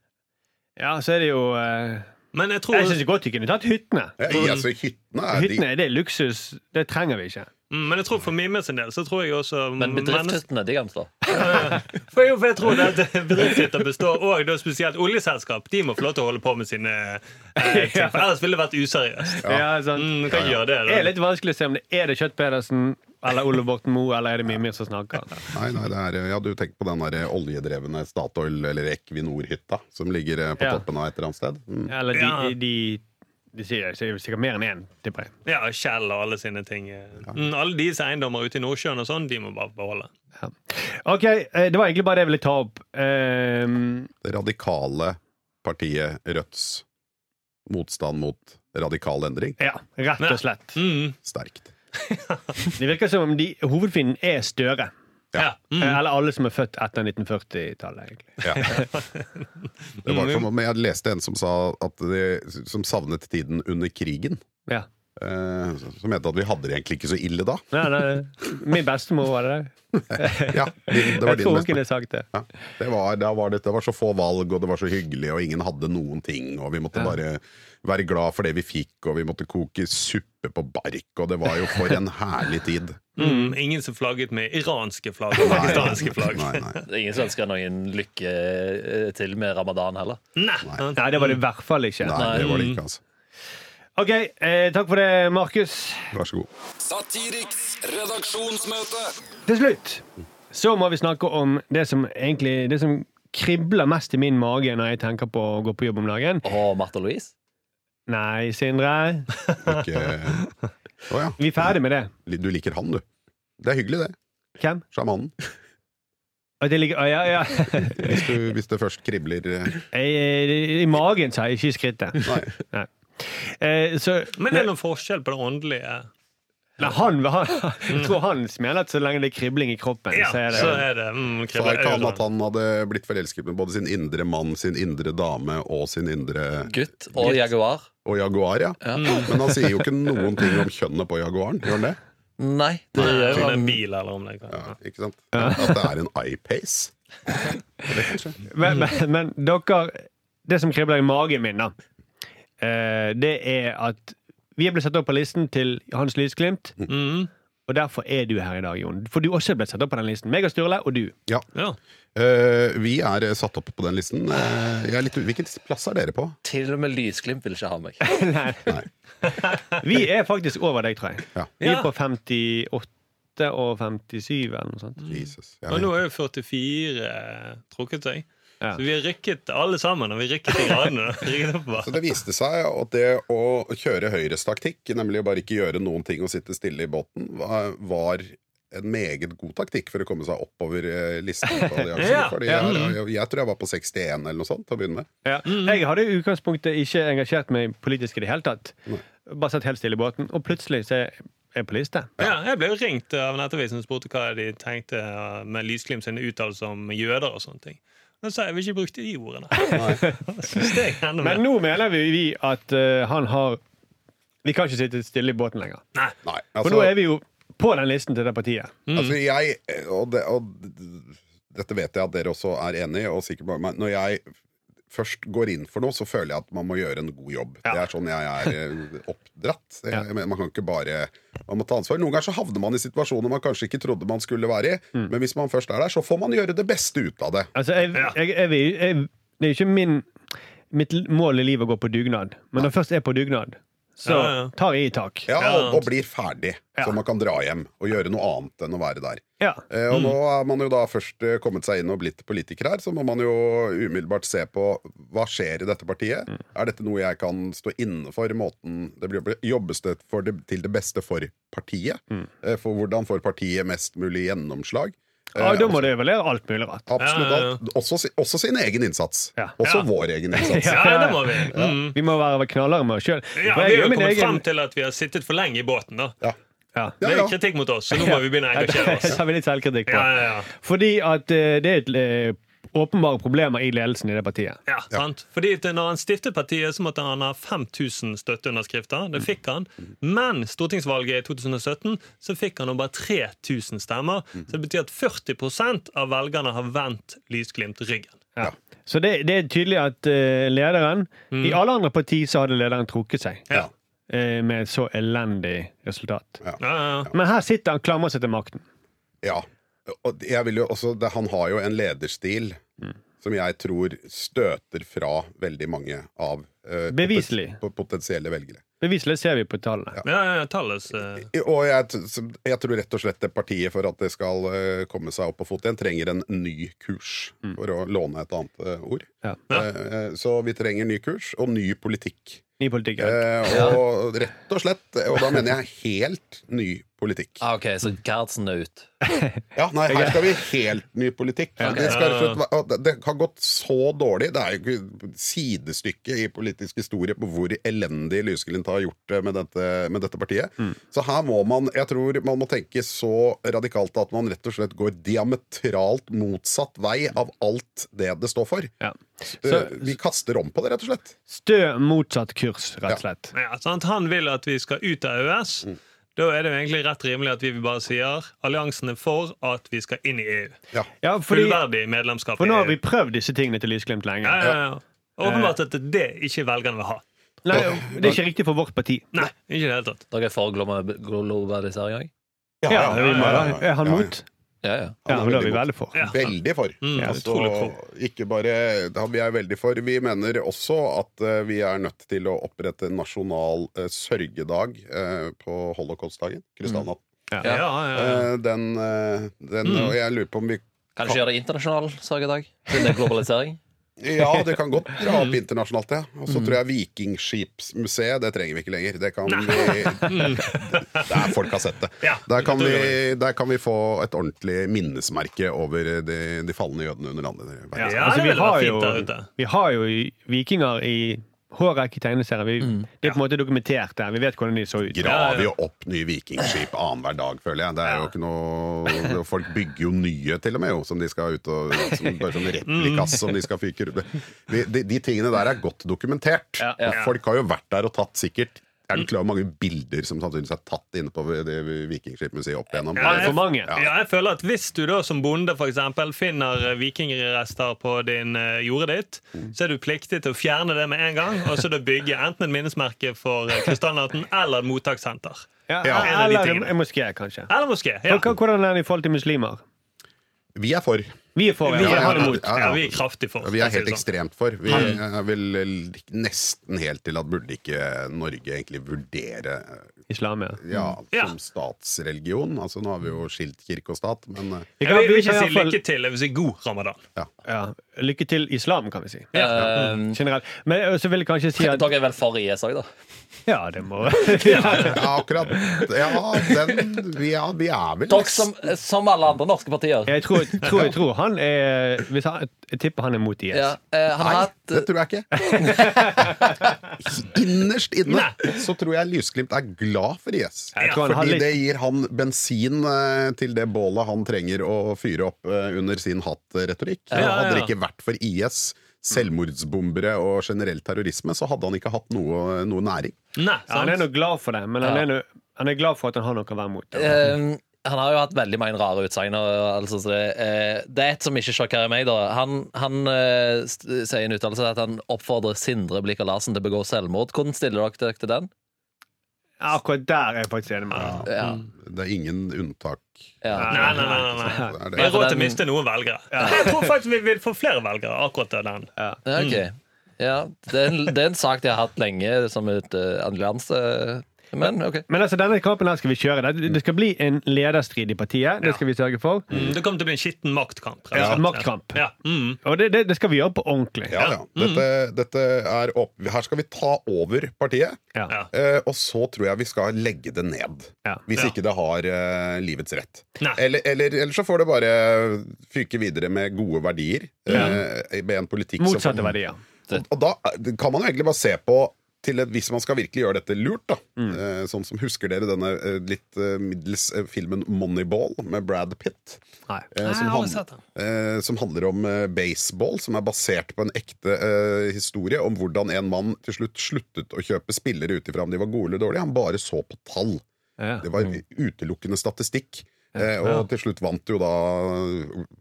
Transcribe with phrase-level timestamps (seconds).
[0.80, 1.98] Ja, så er det jo eh,
[2.36, 4.06] Men jeg tror Jeg syns godt de kunne tatt hyttene.
[4.20, 6.54] Ja, altså, hyttene er de Hyttene det er luksus.
[6.74, 7.46] Det trenger vi ikke.
[7.72, 10.74] Mm, Men jeg tror for Mime sin del så tror jeg også Men bedriftshyttene, de
[10.76, 11.02] kan stå.
[12.14, 15.66] For jeg, for jeg tror at bedriftshytter består Og da spesielt oljeselskap.
[15.72, 17.18] De må få lov til å holde på med sine eh,
[17.90, 18.06] ting.
[18.12, 19.42] For ellers ville det vært useriøst.
[19.50, 20.04] Ja, sant.
[20.06, 22.36] Mm, kan gjøre det, Det er litt vanskelig å se om det er det Kjøtt
[22.38, 22.86] Pedersen
[23.26, 25.24] eller Ole Borten Moe eller er det Mimir som snakker.
[25.56, 30.12] Nei, nei, det er, ja, du tenker på den der oljedrevne Statoil- eller Equinor-hytta som
[30.14, 30.76] ligger eh, på Ja.
[30.78, 31.58] toppen av et eller annet sted.
[31.66, 31.88] Mm.
[31.90, 32.50] Eller de, Ja.
[32.62, 32.72] de,
[33.56, 35.34] de sier sier sikkert mer enn én, tipper jeg.
[35.54, 36.90] Ja, Kjell og alle sine ting.
[36.90, 40.10] Mm, alle deres eiendommer ute i Nordsjøen og sånn, de må bare beholde.
[40.40, 40.50] Ja.
[41.14, 42.82] OK, eh, det var egentlig bare det jeg ville ta opp.
[42.92, 43.78] Um...
[44.24, 45.14] Det radikale
[45.66, 46.66] partiet Rødts
[47.72, 49.56] motstand mot radikal endring.
[49.58, 50.76] ja, rett og slett.
[50.76, 51.72] Mm, Sterkt.
[52.78, 54.90] Det virker som om de, hovedfienden er Støre.
[55.34, 55.50] Ja.
[55.72, 55.82] Mm.
[55.82, 58.34] Eh, Eller alle som er født etter 1940-tallet, egentlig.
[58.46, 58.54] Ja.
[60.04, 61.52] Det var som om jeg leste en som sa
[61.84, 62.22] at de,
[62.68, 64.38] som savnet tiden under krigen.
[64.70, 64.84] Ja.
[65.22, 67.54] Eh, som mente at vi hadde det egentlig ikke så ille da.
[67.72, 68.00] Ja, det,
[68.68, 69.58] min bestemor var det.
[70.52, 72.24] Ja, din, det var Jeg din tror hun kunne sagt det.
[72.36, 72.42] ja.
[72.80, 75.30] det, var, da var det, det var så få valg, og det var så hyggelig,
[75.32, 76.56] og ingen hadde noen ting.
[76.60, 77.06] Og vi måtte Ja.
[77.08, 77.30] bare
[77.88, 81.08] være glad for det vi fikk, og vi måtte koke suppe på bark.
[81.18, 82.94] Og det var jo for en herlig tid.
[83.16, 86.36] Mm, ingen som flagget med iranske flagg og pakistanske flagg.
[86.36, 86.82] Nei, nei.
[86.98, 90.18] Ingen som ønsker noen lykke eh, til med ramadan heller.
[90.36, 90.58] Nei.
[90.68, 92.10] Nei, det var det i hvert fall ikke.
[92.10, 93.00] nei, det var det ikke, altså.
[93.96, 95.78] OK, eh, takk for det, Markus.
[96.12, 96.60] Vær så god.
[96.76, 99.06] Satiriks redaksjonsmøte.
[99.48, 99.96] Til slutt
[100.56, 102.98] så må vi snakke om det som egentlig Det som
[103.36, 106.44] kribler mest i min mage når jeg tenker på å gå på jobb om dagen.
[106.48, 107.34] Og Martha Louise?
[108.12, 108.92] Nei, Sindre.
[109.80, 110.02] Ikke
[111.12, 111.30] Å ja.
[111.38, 112.02] Vi er ferdig med det.
[112.40, 113.00] Du liker han, du.
[113.62, 114.10] Det er hyggelig, det.
[114.62, 114.82] Hvem?
[114.94, 115.30] Sjamanen.
[116.64, 117.42] At jeg ligger, å, ja, ja.
[118.08, 119.44] Hvis, du, hvis det først kribler
[119.92, 120.04] I,
[120.80, 122.16] I magen, sa jeg, ikke i skrittet.
[122.72, 122.86] Nei.
[123.60, 125.96] Eh, så, Men det er noen forskjell på det åndelige.
[126.76, 127.52] Nei, han, han,
[127.88, 130.50] jeg tror han mener at så lenge det er kribling i kroppen, Ja, så er
[130.52, 133.78] det så er det mm, Sa ikke han at han hadde blitt forelsket med både
[133.78, 137.86] sin indre mann, sin indre dame og sin indre Gutt og Jaguar?
[138.06, 138.72] Og jaguar, ja.
[138.86, 138.96] Ja.
[138.96, 141.58] Men han sier jo ikke noen ting om kjønnet på jaguaren.
[141.64, 141.94] Gjør han det?
[142.36, 145.16] Nei, det gjør jo en bil eller om det Ja, ikke sant?
[145.32, 146.92] At det er en iPace.
[148.54, 149.78] Men, men, men dere
[150.46, 151.70] Det som kribler i magen min, da,
[152.62, 154.14] eh, det er at
[154.56, 156.70] vi er blitt satt opp på listen til Hans Lysglimt.
[156.80, 157.26] Mm.
[157.66, 159.06] Og derfor er du her i dag, Jon.
[159.10, 160.30] For du også er blitt satt opp på den listen.
[160.30, 161.08] Meg og Sturle og du.
[161.30, 161.40] Ja.
[161.58, 161.72] Ja.
[162.16, 164.28] Uh, vi er eh, satt opp på den listen.
[164.30, 166.28] Uh, jeg er litt, hvilken plass er dere på?
[166.46, 167.98] Til og med Lysglimt vil ikke ha meg.
[168.36, 168.52] Nei.
[169.84, 171.26] Vi er faktisk over deg, tror jeg.
[171.34, 171.48] Ja.
[171.58, 175.02] Vi er på 58 og 57 eller noe sånt.
[175.10, 175.56] Jesus.
[175.66, 177.10] Og nå er jo 44
[177.74, 178.24] trukket seg.
[178.58, 178.72] Ja.
[178.76, 181.12] Så vi har rykket alle sammen, og vi rykket i gradene.
[181.84, 183.42] Så det viste seg at det å
[183.76, 187.28] kjøre Høyres taktikk, nemlig å bare ikke gjøre noen ting og sitte stille i båten,
[187.36, 188.24] var, var
[188.76, 191.52] en meget god taktikk for å komme seg oppover eh, listen.
[192.06, 194.80] Ja, Fordi jeg, jeg, jeg tror jeg var på 61 eller noe sånt til å
[194.80, 195.12] begynne med.
[195.28, 195.38] Ja.
[195.46, 198.74] Jeg hadde i utgangspunktet ikke engasjert meg politisk i det hele tatt.
[199.32, 201.18] Bare satt helt stille i båten, og plutselig så er
[201.56, 202.02] jeg på liste.
[202.20, 205.00] Ja, jeg ble jo ringt av Nettavisen og spurte hva de tenkte
[205.48, 207.78] med Lysglimt sine uttalelser om jøder og sånne ting.
[208.22, 209.48] Da så har vi ikke brukt de ordene.
[211.26, 213.58] Men nå mener vi, vi at uh, han har
[214.46, 215.82] Vi kan ikke sitte stille i båten lenger.
[215.98, 217.20] Nei, For nå er vi jo
[217.58, 218.72] på den listen til det partiet.
[218.88, 219.56] Altså jeg,
[219.88, 220.44] og, det, og
[221.56, 223.48] dette vet jeg at dere også er enig i, og sikkert.
[223.76, 224.20] Når jeg
[224.92, 227.56] først går inn for noe, så føler jeg at man må gjøre en god jobb.
[227.64, 227.72] Ja.
[227.74, 229.80] Det er sånn jeg er eh, oppdratt.
[229.84, 231.08] Jeg, Jeg mener, Man kan ikke bare
[231.48, 231.98] Man må ta ansvar.
[231.98, 234.78] Noen ganger så havner man i situasjoner man kanskje ikke trodde man skulle være i,
[234.94, 235.08] Mm.
[235.10, 237.46] men hvis man først er der, så får man gjøre det beste ut av det.
[237.54, 238.10] Altså, jeg, Ja.
[238.16, 239.08] jeg, jeg, jeg,
[239.40, 240.02] det er jo ikke min
[240.72, 242.34] Mitt mål i livet å gå på dugnad.
[242.50, 243.54] Men når jeg først er på dugnad,
[243.96, 244.40] så Ja, ja.
[244.56, 245.22] tar jeg i tak.
[245.28, 246.84] Ja, og, og blir ferdig, Ja.
[246.84, 249.22] så man kan dra hjem og gjøre noe annet enn å være der.
[249.40, 249.54] Ja.
[249.72, 249.94] Mm.
[249.94, 252.80] og nå er man jo da først eh, kommet seg inn og blitt politiker her,
[252.84, 253.32] så må man jo
[253.72, 254.66] umiddelbart se på
[255.12, 256.28] hva skjer i dette partiet.
[256.56, 258.28] Er dette noe jeg kan stå inne for?
[258.36, 261.24] Måten det blir Jobbes det, for det til det beste for
[261.56, 262.00] partiet?
[262.12, 262.26] Mm.
[262.60, 264.92] for hvordan får partiet mest mulig gjennomslag?
[265.38, 266.82] Ja, da må det evaluere alt mulig rart.
[266.96, 267.70] Absolutt alt.
[267.78, 269.32] Også, også sin egen innsats.
[269.36, 269.48] Ja.
[269.58, 269.84] Også Ja.
[269.88, 270.66] vår egen innsats.
[270.72, 271.36] Ja, det må vi.
[271.56, 271.84] Mm.
[271.94, 273.22] Vi må være knallere med oss sjøl.
[273.44, 275.96] Ja, vi har jo kommet fram til at vi har sittet for lenge i båten.
[276.00, 276.32] da Ja.
[276.76, 276.86] ja.
[277.00, 279.16] Det er kritikk mot oss, så nå må vi begynne å engasjere Det oss.
[279.20, 279.96] har vi litt selvkritikk på.
[280.00, 280.42] Ja, ja, ja.
[280.62, 282.34] Fordi at eh, det er et, eh,
[282.72, 284.58] åpenbare problemer i ledelsen i det partiet.
[284.66, 285.26] Ja, sant?
[285.34, 289.08] Fordi når han stiftet partiet, så måtte han ha 5000 støtteunderskrifter.
[289.12, 289.66] Det fikk han.
[290.00, 294.22] Men stortingsvalget i 2017 så fikk han bare 3000 stemmer.
[294.32, 298.12] Så det betyr at 40% av velgerne har vendt Lysglimt ryggen.
[298.36, 298.50] Ja.
[298.84, 302.86] Så det, det er tydelig at uh, lederen I alle andre partier så hadde lederen
[302.86, 303.62] trukket seg Ja.
[304.12, 306.42] eh, med et så elendig resultat.
[306.44, 306.98] Ja, ja, ja.
[307.16, 308.60] Men her sitter han klamrer seg til makten.
[309.24, 309.40] Ja.
[310.02, 312.54] Og jeg vil jo også, det, han har jo en lederstil
[313.26, 317.48] som jeg tror støter fra veldig mange av uh, Beviselig.
[317.60, 318.62] poten- potensielle velgere.
[318.80, 320.02] Beviselig ser vi på tallene.
[320.04, 322.02] ja, ja, ja tallet, eh, Og jeg,
[322.44, 325.40] jeg tror rett og slett det partiet, for at det skal uh, komme seg opp
[325.40, 329.06] på fot igjen, trenger en ny kurs, for å låne et annet uh, ord.
[329.26, 329.34] Ja.
[330.14, 332.42] Så vi trenger ny kurs og ny politikk.
[332.56, 333.04] I politikken.
[333.04, 337.34] Eh, og rett og slett, og da mener jeg helt ny politikk.
[337.44, 338.84] Ah, OK, så Gerhardsen er ut.
[339.58, 341.52] Ja, nei, her skal vi helt ny politikk.
[341.76, 342.14] Det, skal,
[342.80, 344.30] det- har gått så dårlig.
[344.32, 349.20] Det er jo ikke sidestykke i politisk historie på hvor elendig Lysglimt har gjort det
[349.28, 350.56] med dette, med dette partiet.
[350.96, 353.12] Så her må man jeg tror man må tenke så
[353.44, 358.48] radikalt at man rett og slett går diametralt motsatt vei av alt det det står
[358.48, 358.70] for.
[358.80, 358.94] Ja.
[359.20, 361.14] Eh, Så vi kaster om på det, rett og slett.
[361.26, 363.32] stø motsatt kurs, rett og slett.
[363.34, 363.84] ja, sant?
[363.88, 365.54] Han vil at vi skal ut av EØS.
[366.16, 369.68] Da er det jo egentlig rett rimelig at vi bare sier alliansen er for at
[369.72, 370.48] vi skal inn i EU.
[370.72, 370.84] Ja.
[371.02, 374.24] Ja, fordi, Fullverdig medlemskap for nå har vi prøvd disse tingene til Lysglimt lenge.
[374.24, 374.78] Ja, ja, ja.
[375.18, 376.98] Åpenbart at det ikke velgerne vil ha.
[377.46, 377.58] Nei,
[378.00, 378.96] det er ikke riktig for vårt parti.
[379.12, 380.06] Nei, ikke i det hele tatt.
[380.10, 382.08] Dere er for globalisering òg?
[382.64, 383.42] Ja, vi må da.
[383.60, 383.96] Er han Ja, ja.
[383.96, 384.24] mot?
[384.66, 384.88] Ja, ja.
[385.06, 385.96] Ja, da er vi veldig for.
[386.14, 386.74] Veldig for.
[386.82, 387.96] Mm, altså, for.
[388.08, 388.54] ikke bare
[388.94, 389.78] da Vi er veldig for.
[389.86, 394.78] Vi mener også at uh, vi er nødt til å opprette en nasjonal uh, sørgedag
[394.90, 396.42] uh, på holocaustdagen.
[396.58, 397.02] Krystallnatt.
[397.32, 397.94] Ja, ja, ja.
[397.98, 398.76] Eh, den,
[399.42, 399.88] den Mm.
[399.88, 400.60] Og jeg lurer på om vi
[400.96, 402.46] Kan ikke gjøre det internasjonal sørgedag?
[402.70, 403.56] Siden det er globalisering?
[404.04, 405.28] Ja, det kan godt dra Mm.
[405.28, 406.02] opp internasjonalt, ja.
[406.20, 408.98] Og så tror jeg Vikingskipsmuseet, det trenger vi ikke lenger.
[409.00, 410.26] Det kan vi
[411.12, 411.88] Der folk har sett det.
[412.04, 416.84] Ja, Der kan, vi, der kan vi få et ordentlig minnesmerke over de, de falne
[416.84, 417.54] jødene under landet.
[417.72, 419.88] Ja, Altså, vi, har jo, vi har jo
[420.28, 421.16] vikinger i-
[421.46, 422.44] vikinger i hårrekke tegneserier.
[422.44, 424.10] Vi, Det er på en måte dokumentert der.
[424.10, 424.94] Vi vet hvordan de så ut.
[424.94, 427.76] graver jo opp nye vikingskip annenhver dag, føler jeg.
[427.76, 431.08] Det er jo ikke noe Folk bygger jo nye, til og med, jo, som de
[431.08, 434.04] skal ut og som Bare sånn replikas som de skal fyke rundt.
[434.50, 436.60] De, de, de tingene der er godt dokumentert.
[436.60, 436.74] Ja.
[436.76, 440.04] Og folk har jo vært der og tatt sikkert Er du klar over mange bilder
[440.06, 441.56] som sannsynligvis er tatt inne på det
[441.90, 442.98] Vikingskipmuseet opp igjennom?
[443.02, 443.64] Ja, for mange.
[443.64, 443.78] Ja.
[443.82, 448.38] jeg føler at Hvis du da som bonde for eksempel, finner eh, vikingrester på din
[448.38, 449.20] eh, jordet ditt,
[449.56, 452.14] så er du pliktig til å fjerne det med en gang, og så da bygge
[452.14, 455.46] enten et minnesmerke for eh, Krystallnatten eller et mottakssenter.
[455.66, 457.48] Ja, eller en moské, kanskje.
[457.50, 457.98] Eller moské.
[458.06, 458.20] Ja.
[458.22, 459.58] Hvordan er det i forhold til muslimer?
[460.54, 461.02] Vi er for.
[461.36, 462.38] Vi er for, Vi er, Vi har det imot.
[462.40, 462.66] Ja, ja.
[462.66, 463.44] ja, vi er kraftig for.
[463.44, 463.92] Ja, Vi er helt sånn.
[463.92, 464.56] ekstremt for.
[464.56, 465.42] Vi er vel
[466.16, 467.80] nesten helt til at burde ikke
[468.14, 469.58] Norge egentlig vurdere
[470.08, 470.50] Islam, ja.
[470.70, 471.26] ja, Ja.
[471.28, 472.58] som statsreligion.
[472.62, 475.16] Altså Nå har vi jo skilt kirke og stat, men Vi Jeg kan, vil, vil
[475.16, 476.94] vi ikke si fall- lykke til, jeg vil si god ramadan.
[477.48, 477.66] ja,
[477.98, 479.18] lykke til islam, kan vi si.
[479.34, 480.44] Eh, Generelt.
[480.64, 482.82] Men eh, så vil jeg kanskje si at Dere er vel for IS òg, da?
[483.46, 484.04] Ja, det må
[484.46, 484.60] ja,
[485.18, 485.50] akkurat
[485.90, 486.34] Ja,
[486.66, 490.04] den Vi er, vi er vel Dere som, som alle andre norske partier.
[490.06, 493.56] Jeg tror, tror, jeg tror han er hvis han, Jeg tipper han er mot IS.
[493.58, 495.24] Ja, eh, han Nei, hatt det tror jeg ikke.
[497.42, 498.24] Innerst inne
[498.62, 500.70] så tror jeg Lysglimt er glad for IS.
[500.76, 505.28] Har Fordi litt det gir han bensin eh, til det bålet han trenger å fyre
[505.30, 507.04] opp eh, under sin hattretorikk.
[507.10, 507.36] Ja, ja, ja.
[507.40, 508.60] Hadde det ikke vært for IS
[509.06, 513.14] selvmordsbombere og generell terrorisme, så hadde han ikke hatt noe, noe næring.
[513.38, 515.02] Nei, Ja, han er nok glad for det, men han, Ja.
[515.02, 515.20] er, no,
[515.60, 516.86] han er glad for at han har noe å være mot.
[516.94, 519.34] Eh, han har jo hatt veldig mange rare utsagn.
[519.34, 522.06] altså, det, eh, det er et som ikke sjokkerer meg.
[522.06, 526.62] da Han, han eh, sier i en uttalelse at han oppfordrer Sindre Blikka Larsen til
[526.62, 527.30] å begå selvmord.
[527.30, 528.50] Hvordan stiller dere dere til den?
[529.56, 531.32] Akkurat der er jeg faktisk enig med deg.
[531.32, 531.46] Ja.
[531.96, 533.00] Det er ingen unntak.
[533.44, 533.56] Ja.
[533.72, 534.90] Nei, nei, nei, nei, nei.
[534.92, 536.20] Det er har råd til å miste noen velgere.
[536.34, 538.88] Jeg tror faktisk vi vil få flere velgere akkurat av den.
[539.00, 539.68] Ja, Okay.
[540.16, 540.36] Ja,
[540.70, 543.76] det, er en, det er en sak de har hatt lenge som et uh, allianse.
[544.52, 545.02] Men okay.
[545.10, 546.52] Men altså, denne kampen her skal vi kjøre.
[546.54, 548.62] Det, det skal bli en lederstrid i partiet.
[548.62, 549.42] Det skal vi sørge for.
[549.50, 551.10] Mm, Det kommer til å bli en skitten maktkamp.
[551.12, 551.96] Ja, maktkamp.
[551.98, 552.10] Ja.
[552.26, 552.52] Mm.
[552.64, 554.10] Og det, det, det skal vi gjøre på ordentlig.
[554.14, 554.40] Ja, ja.
[554.62, 554.86] Dette,
[555.18, 556.14] dette er opp.
[556.30, 560.46] Her skal vi ta over partiet, eh, og så tror jeg vi skal legge det
[560.46, 560.88] ned.
[561.08, 561.16] Ja.
[561.26, 561.50] Hvis Ja.
[561.50, 563.24] ikke det har eh, livets rett.
[563.58, 564.90] Eller, eller, eller så får det bare
[565.74, 567.28] fyke videre med gode verdier.
[567.48, 569.54] Eh, med en politikk som verdier.
[569.86, 570.32] Og, og da
[570.78, 571.76] kan man jo egentlig bare se på
[572.26, 573.96] til et, Hvis man skal virkelig gjøre dette lurt, da.
[574.18, 574.30] Mm.
[574.34, 578.96] Eh, sånn som Husker dere denne eh, litt eh, middels eh, filmen Moneyball med Brad
[579.00, 579.38] Pitt?
[579.70, 579.80] Nei.
[579.96, 580.82] Eh, som, jeg har sett den.
[581.04, 585.56] eh, som handler om eh, baseball, som er basert på en ekte eh, historie om
[585.58, 588.92] hvordan en mann til slutt sluttet å kjøpe spillere ut ifra om de var gode
[588.92, 589.24] eller dårlige.
[589.24, 590.36] Han bare så på tall.
[590.76, 590.98] Ja.
[591.00, 591.24] Det var
[591.56, 592.82] utelukkende statistikk.
[593.16, 594.50] Eh, og til slutt vant jo da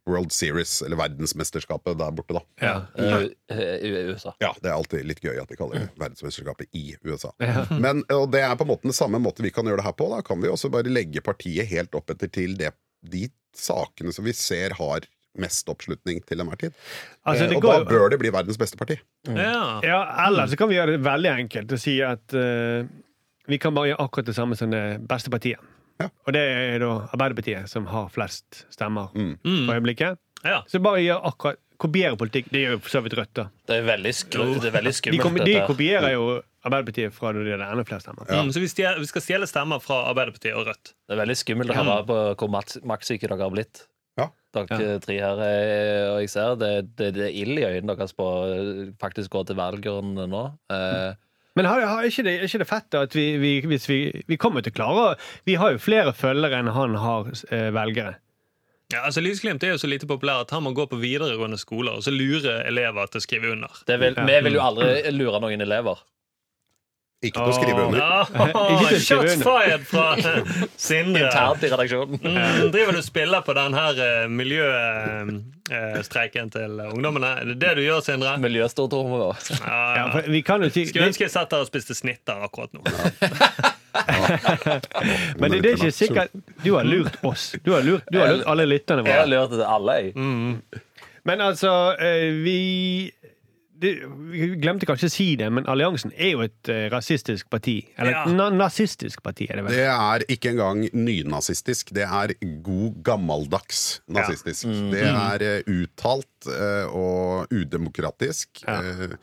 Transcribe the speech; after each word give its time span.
World 0.10 0.34
Series, 0.36 0.78
eller 0.86 1.00
verdensmesterskapet, 1.00 1.98
der 2.00 2.16
borte, 2.16 2.38
da. 2.38 2.44
Ja. 2.62 2.76
I, 3.00 3.30
eh, 3.54 3.76
i 3.80 3.94
USA. 4.12 4.36
Ja, 4.44 4.54
det 4.62 4.72
er 4.72 4.76
alltid 4.76 5.08
litt 5.08 5.24
gøy 5.24 5.40
at 5.42 5.52
de 5.52 5.60
kaller 5.60 5.86
det 5.86 5.90
verdensmesterskapet 6.02 6.70
i 6.76 6.98
USA. 7.08 7.34
Men 7.86 8.04
og 8.14 8.30
det 8.36 8.44
er 8.46 8.56
på 8.60 8.68
en 8.68 8.74
måte 8.74 8.90
den 8.90 8.98
samme 8.98 9.22
måte 9.24 9.46
vi 9.46 9.54
kan 9.56 9.68
gjøre 9.68 9.82
det 9.84 9.90
her 9.90 9.98
på. 9.98 10.10
Da 10.14 10.22
kan 10.26 10.42
vi 10.44 10.52
også 10.52 10.72
bare 10.74 10.92
legge 10.92 11.24
partiet 11.26 11.70
helt 11.72 11.96
opp 11.98 12.14
etter 12.14 12.32
til 12.32 12.58
det, 12.60 12.74
de 13.06 13.28
sakene 13.56 14.12
som 14.16 14.26
vi 14.28 14.34
ser 14.36 14.76
har 14.80 15.06
mest 15.40 15.68
oppslutning 15.72 16.22
til 16.28 16.42
enhver 16.42 16.60
tid. 16.60 16.76
Altså, 17.28 17.50
Eh, 17.50 17.56
og 17.58 17.64
da 17.64 17.80
bør 17.84 18.10
det 18.14 18.20
bli 18.22 18.32
verdens 18.32 18.60
beste 18.60 18.78
parti. 18.80 18.98
Ja. 19.28 19.82
Ja, 19.84 20.28
Eller 20.28 20.48
så 20.48 20.56
kan 20.56 20.70
vi 20.70 20.78
gjøre 20.78 20.96
det 20.96 21.04
veldig 21.04 21.32
enkelt 21.46 21.72
og 21.72 21.82
si 21.82 22.00
at 22.02 22.34
uh, 22.34 22.88
vi 23.48 23.58
kan 23.62 23.76
bare 23.76 23.92
gjøre 23.92 24.06
akkurat 24.06 24.30
det 24.30 24.36
samme 24.36 24.56
som 24.56 24.72
det 24.72 24.84
beste 25.08 25.30
partiet. 25.30 25.60
Ja. 26.02 26.10
Og 26.28 26.34
det 26.36 26.42
er 26.44 26.80
da 26.84 26.90
Arbeiderpartiet 27.16 27.70
som 27.72 27.86
har 27.88 28.10
flest 28.12 28.66
stemmer 28.74 29.14
Mm. 29.16 29.38
på 29.68 29.76
øyeblikket. 29.78 30.18
ja. 30.44 30.62
Så 30.68 30.82
bare 30.84 31.00
gjør 31.04 31.22
akkurat 31.32 31.58
kopiere 31.78 32.16
politikk. 32.18 32.50
Det 32.52 32.62
gjør 32.66 32.72
jo 32.78 32.80
for 32.80 32.90
så 32.90 33.02
vidt 33.04 33.14
Rødt, 33.18 33.34
da. 33.36 33.46
Det 33.68 33.76
er 33.82 33.88
veldig, 33.88 34.14
skru, 34.16 34.44
det 34.62 34.70
er 34.70 34.76
veldig 34.80 34.92
De, 34.94 34.98
skummelt. 35.00 35.22
kom, 35.22 35.36
de 35.46 35.56
kopierer 35.68 36.12
jo 36.14 36.42
Arbeiderpartiet 36.66 37.14
fra 37.14 37.32
når 37.36 37.44
de 37.46 37.52
hadde 37.52 37.72
enda 37.72 37.84
flere 37.86 38.02
stemmer. 38.02 38.26
Mm, 38.32 38.52
så 38.56 38.60
vi, 38.64 38.68
stjel, 38.72 39.00
vi 39.00 39.06
skal 39.06 39.22
stjele 39.22 39.48
stemmer 39.48 39.80
fra 39.84 39.98
Arbeiderpartiet 40.10 40.56
og 40.56 40.66
Rødt. 40.68 40.94
Det 41.08 41.14
er 41.18 41.20
veldig 41.22 41.36
skummelt 41.38 41.70
å 41.70 41.76
høre 41.78 42.06
på 42.08 42.18
hvor 42.40 42.50
maktsyke 42.90 43.28
dere 43.28 43.38
har 43.44 43.52
blitt. 43.54 43.84
Ja. 44.18 44.30
Dere 44.56 45.00
tre 45.04 45.18
her, 45.20 45.40
eh, 45.44 46.14
og 46.14 46.22
jeg 46.24 46.30
ser 46.32 46.56
det, 46.56 46.96
det, 46.96 47.14
det 47.14 47.26
er 47.28 47.36
ild 47.44 47.60
i 47.60 47.66
øynene 47.68 47.96
deres 48.00 48.14
på 48.16 48.24
å 48.24 48.94
faktisk 48.98 49.30
gå 49.36 49.46
til 49.46 49.56
valgurnene 49.60 50.26
nå. 50.32 50.44
Eh, 50.72 51.14
Men 51.56 51.70
har, 51.70 51.86
har 51.88 52.04
ikke, 52.04 52.26
det, 52.28 52.36
er 52.36 52.50
ikke 52.50 52.60
det 52.66 52.68
fett 52.68 52.98
at 53.00 53.16
vi, 53.16 53.26
vi, 53.40 53.54
hvis 53.64 53.88
vi, 53.88 54.00
vi 54.28 54.38
kommer 54.40 54.64
til 54.64 54.74
å 54.74 54.76
klare 54.76 55.06
Vi 55.48 55.56
har 55.60 55.76
jo 55.76 55.80
flere 55.80 56.12
følgere 56.16 56.60
enn 56.60 56.72
han 56.76 56.98
har 57.00 57.30
eh, 57.32 57.70
velgere. 57.76 58.18
Ja, 58.94 59.02
altså 59.08 59.24
Lysglimt 59.24 59.64
er 59.66 59.74
jo 59.74 59.80
så 59.82 59.90
lite 59.90 60.06
populær 60.06 60.44
at 60.44 60.52
han 60.54 60.62
må 60.68 60.76
gå 60.78 60.86
på 60.92 61.00
videregående 61.02 61.58
skoler 61.58 61.98
og 61.98 62.04
så 62.06 62.14
lure 62.14 62.60
elever 62.70 63.08
til 63.10 63.22
å 63.22 63.24
skrive 63.24 63.54
under. 63.56 63.80
det 63.88 63.98
vil, 64.02 64.20
Vi 64.28 64.36
vil 64.46 64.60
jo 64.60 64.66
aldri 64.66 65.16
lure 65.16 65.42
noen 65.42 65.66
elever. 65.66 66.04
Ikke 67.26 67.40
på 67.42 67.50
å 67.50 67.52
skrive 67.58 67.82
under. 67.88 68.00
Ja, 68.00 68.26
Shots 69.08 69.36
fired 69.44 69.84
fra 69.90 70.08
eh, 70.18 70.24
Sindre. 70.88 71.22
Internt 71.26 71.64
i 71.66 71.68
redaksjonen. 71.74 72.16
Mm, 72.22 72.72
driver 72.76 72.92
du 72.92 72.98
og 73.02 73.06
spiller 73.08 73.42
på 73.48 73.54
den 73.58 73.74
her 73.78 73.94
eh, 74.06 74.26
miljøstreiken 74.42 76.48
til 76.54 76.72
ungdommene? 76.92 77.30
Er 77.42 77.46
det 77.54 77.58
det 77.64 77.72
du 77.80 77.84
gjør, 77.86 78.00
Sindre? 78.06 78.32
Miljøstortrommet. 78.44 79.50
Ja, 79.60 79.66
Ja, 79.66 79.72
ja. 80.16 80.22
vi 80.32 80.42
kan 80.46 80.60
jo 80.66 80.70
si 80.74 80.82
Skulle 80.90 81.08
ønske 81.12 81.24
jeg 81.28 81.34
satt 81.34 81.50
der 81.56 81.62
og 81.66 81.70
spiste 81.72 81.94
snitter 81.98 82.36
akkurat 82.46 82.72
nå. 82.76 82.82
Men 85.40 85.52
det, 85.52 85.62
det 85.64 85.70
er 85.72 85.76
ikke 85.80 85.92
sikkert 85.96 86.30
Du 86.66 86.74
har 86.76 86.84
lurt 86.88 87.16
oss. 87.26 87.54
Du 87.64 87.72
har 87.76 87.82
lurt, 87.86 88.04
du 88.12 88.18
har 88.20 88.28
lurt 88.34 88.48
alle 88.52 88.66
lytterne 88.70 89.06
Jeg 89.08 89.16
har 89.22 89.28
våre. 89.28 89.48
lurt 89.48 89.68
alle, 89.68 89.94
jeg. 90.02 90.12
Mm. 90.16 90.54
Men 91.26 91.42
altså, 91.42 91.72
eh, 91.98 92.30
vi 92.46 92.60
det, 93.86 93.92
Vi 94.34 94.48
glemte 94.62 94.88
kanskje 94.90 95.10
å 95.10 95.14
si 95.14 95.28
det, 95.40 95.48
men 95.54 95.68
Alliansen 95.72 96.12
er 96.16 96.32
jo 96.34 96.42
et 96.46 96.72
eh, 96.74 96.88
rasistisk 96.94 97.50
parti. 97.54 97.78
Eller 97.98 98.12
Ja. 98.18 98.24
et 98.26 98.36
na 98.36 98.50
nazistisk 98.54 99.22
parti, 99.26 99.48
er 99.50 99.62
det 99.62 99.66
vel? 99.68 99.76
Det 99.78 99.86
er 99.94 100.26
ikke 100.36 100.52
engang 100.56 100.84
nynazistisk. 100.94 101.94
Det 101.96 102.04
er 102.08 102.34
god, 102.66 102.98
gammeldags 103.08 104.02
nazistisk. 104.10 104.66
Det 104.92 105.06
er 105.08 105.46
eh, 105.52 105.62
uttalt 105.70 106.50
eh, 106.52 106.90
og 106.90 107.48
udemokratisk. 107.54 108.66
Ja. 108.68 108.82
Eh, 108.82 109.16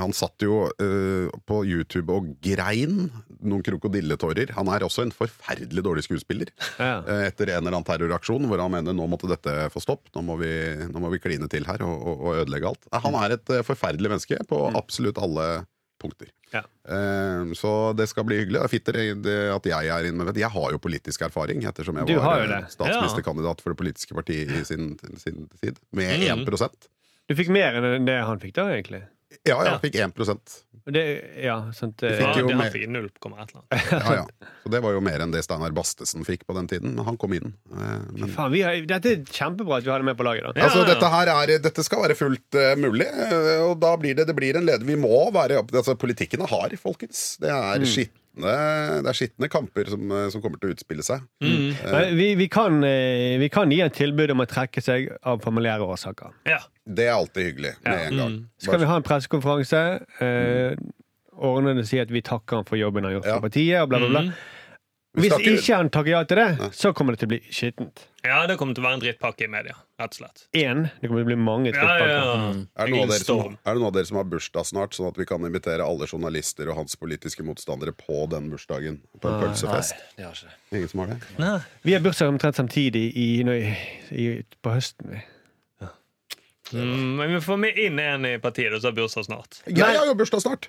han 0.00 0.12
satt 0.16 0.42
jo 0.42 0.64
eh, 0.82 1.28
på 1.46 1.60
YouTube 1.68 2.10
og 2.12 2.30
grein 2.42 3.10
noen 3.40 3.62
krokodilletårer. 3.64 4.50
Han 4.56 4.68
er 4.68 4.84
også 4.86 5.04
en 5.06 5.12
forferdelig 5.14 5.84
dårlig 5.86 6.04
skuespiller. 6.08 6.50
Ja. 6.78 7.00
Eh, 7.06 7.26
etter 7.30 7.52
en 7.54 7.62
eller 7.62 7.76
annen 7.78 7.86
terroraksjon 7.88 8.46
hvor 8.50 8.58
han 8.64 8.72
mener 8.74 8.92
nå 8.96 9.06
måtte 9.10 9.30
dette 9.30 9.68
få 9.74 9.80
stopp. 9.84 10.08
Nå 10.16 10.22
må 10.26 10.36
vi, 10.42 10.50
nå 10.90 11.00
må 11.02 11.10
vi 11.14 11.20
kline 11.22 11.48
til 11.52 11.64
her 11.68 11.82
og, 11.86 11.96
og, 12.02 12.24
og 12.30 12.40
ødelegge 12.44 12.72
alt. 12.72 12.88
Han 13.06 13.14
er 13.22 13.36
et 13.38 13.54
eh, 13.58 13.62
forferdelig 13.66 14.10
menneske 14.12 14.40
på 14.50 14.64
absolutt 14.78 15.18
alle 15.22 15.48
punkter. 16.00 16.30
Ja. 16.50 16.62
Eh, 16.88 17.50
så 17.54 17.70
det 17.94 18.06
skal 18.10 18.24
bli 18.26 18.38
hyggelig. 18.40 18.62
Er 18.64 18.92
det- 18.96 19.22
det 19.22 19.36
at 19.54 19.66
jeg 19.68 19.90
er 19.92 20.08
involvert. 20.08 20.38
Jeg 20.40 20.50
har 20.50 20.70
jo 20.72 20.78
politisk 20.82 21.22
erfaring, 21.28 21.62
ettersom 21.68 22.00
jeg 22.00 22.16
var 22.16 22.40
eh, 22.48 22.64
statsministerkandidat 22.72 23.60
for 23.62 23.70
det 23.74 23.78
politiske 23.82 24.14
partiet 24.16 24.50
i 24.50 24.64
sin, 24.64 24.96
sin 25.20 25.46
tid. 25.60 25.78
Med 25.92 26.16
Mm. 26.20 26.46
1 26.48 26.88
Du 27.28 27.34
fikk 27.38 27.48
mer 27.54 27.76
enn 27.78 28.04
det 28.08 28.16
han 28.26 28.40
fikk, 28.42 28.54
da, 28.56 28.64
egentlig. 28.74 29.02
Ja, 29.46 29.56
ja, 29.64 29.70
Ja. 29.72 29.78
fikk 29.78 29.94
1 29.94 30.12
Og 30.86 30.92
Det, 30.94 31.02
ja, 31.44 31.56
sant, 31.76 32.02
eh, 32.02 32.16
fikk 32.16 32.20
Ja, 32.20 32.56
det 32.56 32.72
fikk 32.72 32.88
0, 32.88 33.04
et 33.04 33.18
eller 33.20 33.36
annet. 33.36 33.90
ja, 33.92 34.14
ja. 34.14 34.50
Så 34.64 34.70
det 34.72 34.80
var 34.82 34.92
jo 34.96 35.00
mer 35.04 35.20
enn 35.20 35.30
det 35.34 35.42
Steinar 35.44 35.70
Bastesen 35.76 36.24
fikk 36.26 36.46
på 36.48 36.54
den 36.56 36.66
tiden. 36.66 36.94
Men 36.96 37.04
han 37.04 37.18
kom 37.20 37.34
inn. 37.36 37.52
Eh, 37.70 37.98
men 38.16 38.32
Faen, 38.32 38.50
vi 38.52 38.62
har, 38.66 38.80
dette 38.88 39.12
er 39.12 39.22
kjempebra 39.28 39.78
at 39.78 39.84
vi 39.86 39.92
har 39.92 40.00
det 40.02 40.08
med 40.08 40.16
på 40.18 40.26
laget. 40.26 40.48
da 40.48 40.54
Ja, 40.56 40.66
Altså, 40.70 40.82
ja. 40.82 40.94
dette, 40.94 41.10
her 41.14 41.32
er, 41.34 41.54
dette 41.68 41.84
skal 41.86 42.02
være 42.06 42.16
fullt 42.18 42.58
uh, 42.58 42.72
mulig, 42.80 43.06
og 43.68 43.76
da 43.84 43.92
blir 44.00 44.16
det, 44.18 44.26
det 44.30 44.36
blir 44.36 44.56
en 44.56 44.66
leder. 44.66 44.84
Vi 44.88 44.96
må 44.96 45.30
være 45.36 45.60
altså, 45.62 45.94
Politikken 46.00 46.42
er 46.42 46.50
hard, 46.50 46.74
folkens. 46.80 47.36
Det 47.40 47.52
er 47.52 47.86
skitne, 48.36 49.02
det 49.02 49.08
er 49.10 49.16
skitne 49.16 49.48
kamper 49.50 49.88
som, 49.90 50.10
eh, 50.12 50.28
som 50.30 50.42
kommer 50.42 50.58
til 50.60 50.70
å 50.70 50.74
utspille 50.74 51.02
seg. 51.02 51.20
Mm. 51.42 51.74
Eh. 51.84 52.14
Vi, 52.14 52.34
vi, 52.36 52.48
kan, 52.48 52.82
eh, 52.84 53.38
vi 53.38 53.48
kan 53.48 53.70
gi 53.70 53.80
en 53.82 53.90
tilbud 53.90 54.30
om 54.30 54.40
å 54.40 54.46
trekke 54.46 54.80
seg 54.82 55.10
av 55.22 55.40
familiære 55.42 55.80
årsaker. 55.82 56.32
Ja. 56.46 56.58
Det 56.86 57.06
er 57.06 57.12
alltid 57.14 57.44
hyggelig 57.54 57.74
med 57.84 57.92
Ja. 57.92 58.06
en 58.08 58.16
gang. 58.16 58.30
Mm. 58.32 58.46
Så 58.58 58.70
kan 58.70 58.80
vi 58.80 58.86
ha 58.86 58.96
en 58.96 59.02
pressekonferanse. 59.02 60.06
Eh, 60.20 60.76
ordne 61.40 61.74
det 61.74 61.84
og 61.84 61.86
si 61.88 61.98
at 61.98 62.10
vi 62.10 62.20
takker 62.22 62.56
han 62.56 62.64
for 62.64 62.76
jobben 62.76 63.04
han 63.04 63.12
har 63.12 63.20
gjort 63.20 63.26
Ja. 63.26 63.34
for 63.38 63.48
partiet. 63.48 63.82
Og 63.82 63.88
bla, 63.88 63.98
bla, 63.98 64.08
bla. 64.08 64.20
Mm. 64.20 64.32
Vi 65.12 65.22
Hvis 65.28 65.32
ikke- 65.40 65.52
ikke 65.58 65.74
han 65.76 65.88
takker 65.90 66.10
ja 66.12 66.22
til 66.24 66.36
det, 66.38 66.72
så 66.72 66.92
kommer 66.94 67.12
det 67.16 67.18
til 67.18 67.26
å 67.26 67.30
bli 67.32 67.40
skittent. 67.50 68.04
ja, 68.22 68.46
det 68.46 68.56
kommer 68.58 68.74
til 68.76 68.84
å 68.84 68.86
være 68.86 68.94
en 68.94 69.00
drittpakke 69.00 69.42
i 69.42 69.48
media, 69.48 69.74
rett 69.98 70.12
og 70.14 70.14
slett. 70.20 70.44
Én. 70.54 70.84
Det 71.00 71.08
kommer 71.08 71.24
til 71.24 71.26
å 71.26 71.30
bli 71.32 71.36
mange 71.36 71.72
Ja, 71.74 71.98
ja, 71.98 72.06
ja. 72.06 72.36
Mm. 72.52 72.68
Er 72.76 72.86
det, 72.86 72.92
noen 72.94 73.02
av 73.02 73.08
dere 73.08 73.24
som, 73.24 73.58
er 73.66 73.74
det 73.74 73.80
noen 73.80 73.86
av 73.86 73.92
dere 73.92 74.06
som 74.06 74.16
har 74.20 74.24
bursdag 74.24 74.66
snart, 74.70 74.90
sånn 74.94 75.08
at 75.08 75.16
vi 75.18 75.24
kan 75.26 75.40
invitere 75.40 75.80
alle 75.82 76.06
journalister 76.06 76.68
og 76.70 76.76
hans 76.76 76.94
politiske 76.94 77.42
motstandere 77.42 77.90
på 77.92 78.28
den 78.30 78.50
bursdagen? 78.50 79.00
På 79.20 79.28
en 79.34 79.42
pølsefest? 79.48 79.94
har 80.16 80.30
ikke. 80.30 80.54
Ingen 80.72 80.88
som 80.88 81.00
har 81.00 81.06
det? 81.08 81.18
Nei. 81.38 81.60
Vi 81.82 81.92
har 81.92 82.00
bursdag 82.00 82.28
omtrent 82.28 82.54
samtidig 82.54 83.12
i, 83.16 83.42
i, 83.42 83.76
i, 84.12 84.42
på 84.62 84.70
høsten. 84.70 85.10
vi. 85.10 85.22
Mm, 86.72 87.16
men 87.18 87.32
vi 87.34 87.40
får 87.42 87.56
med 87.58 87.78
inn 87.78 87.98
en 87.98 88.24
i 88.28 88.36
partiet 88.38 88.76
som 88.80 88.90
har 88.92 88.96
bursdag 89.00 89.24
snart. 89.26 89.60
Jeg 89.66 89.84
har 89.98 90.06
jo 90.06 90.14
bursdag 90.14 90.40
snart! 90.44 90.68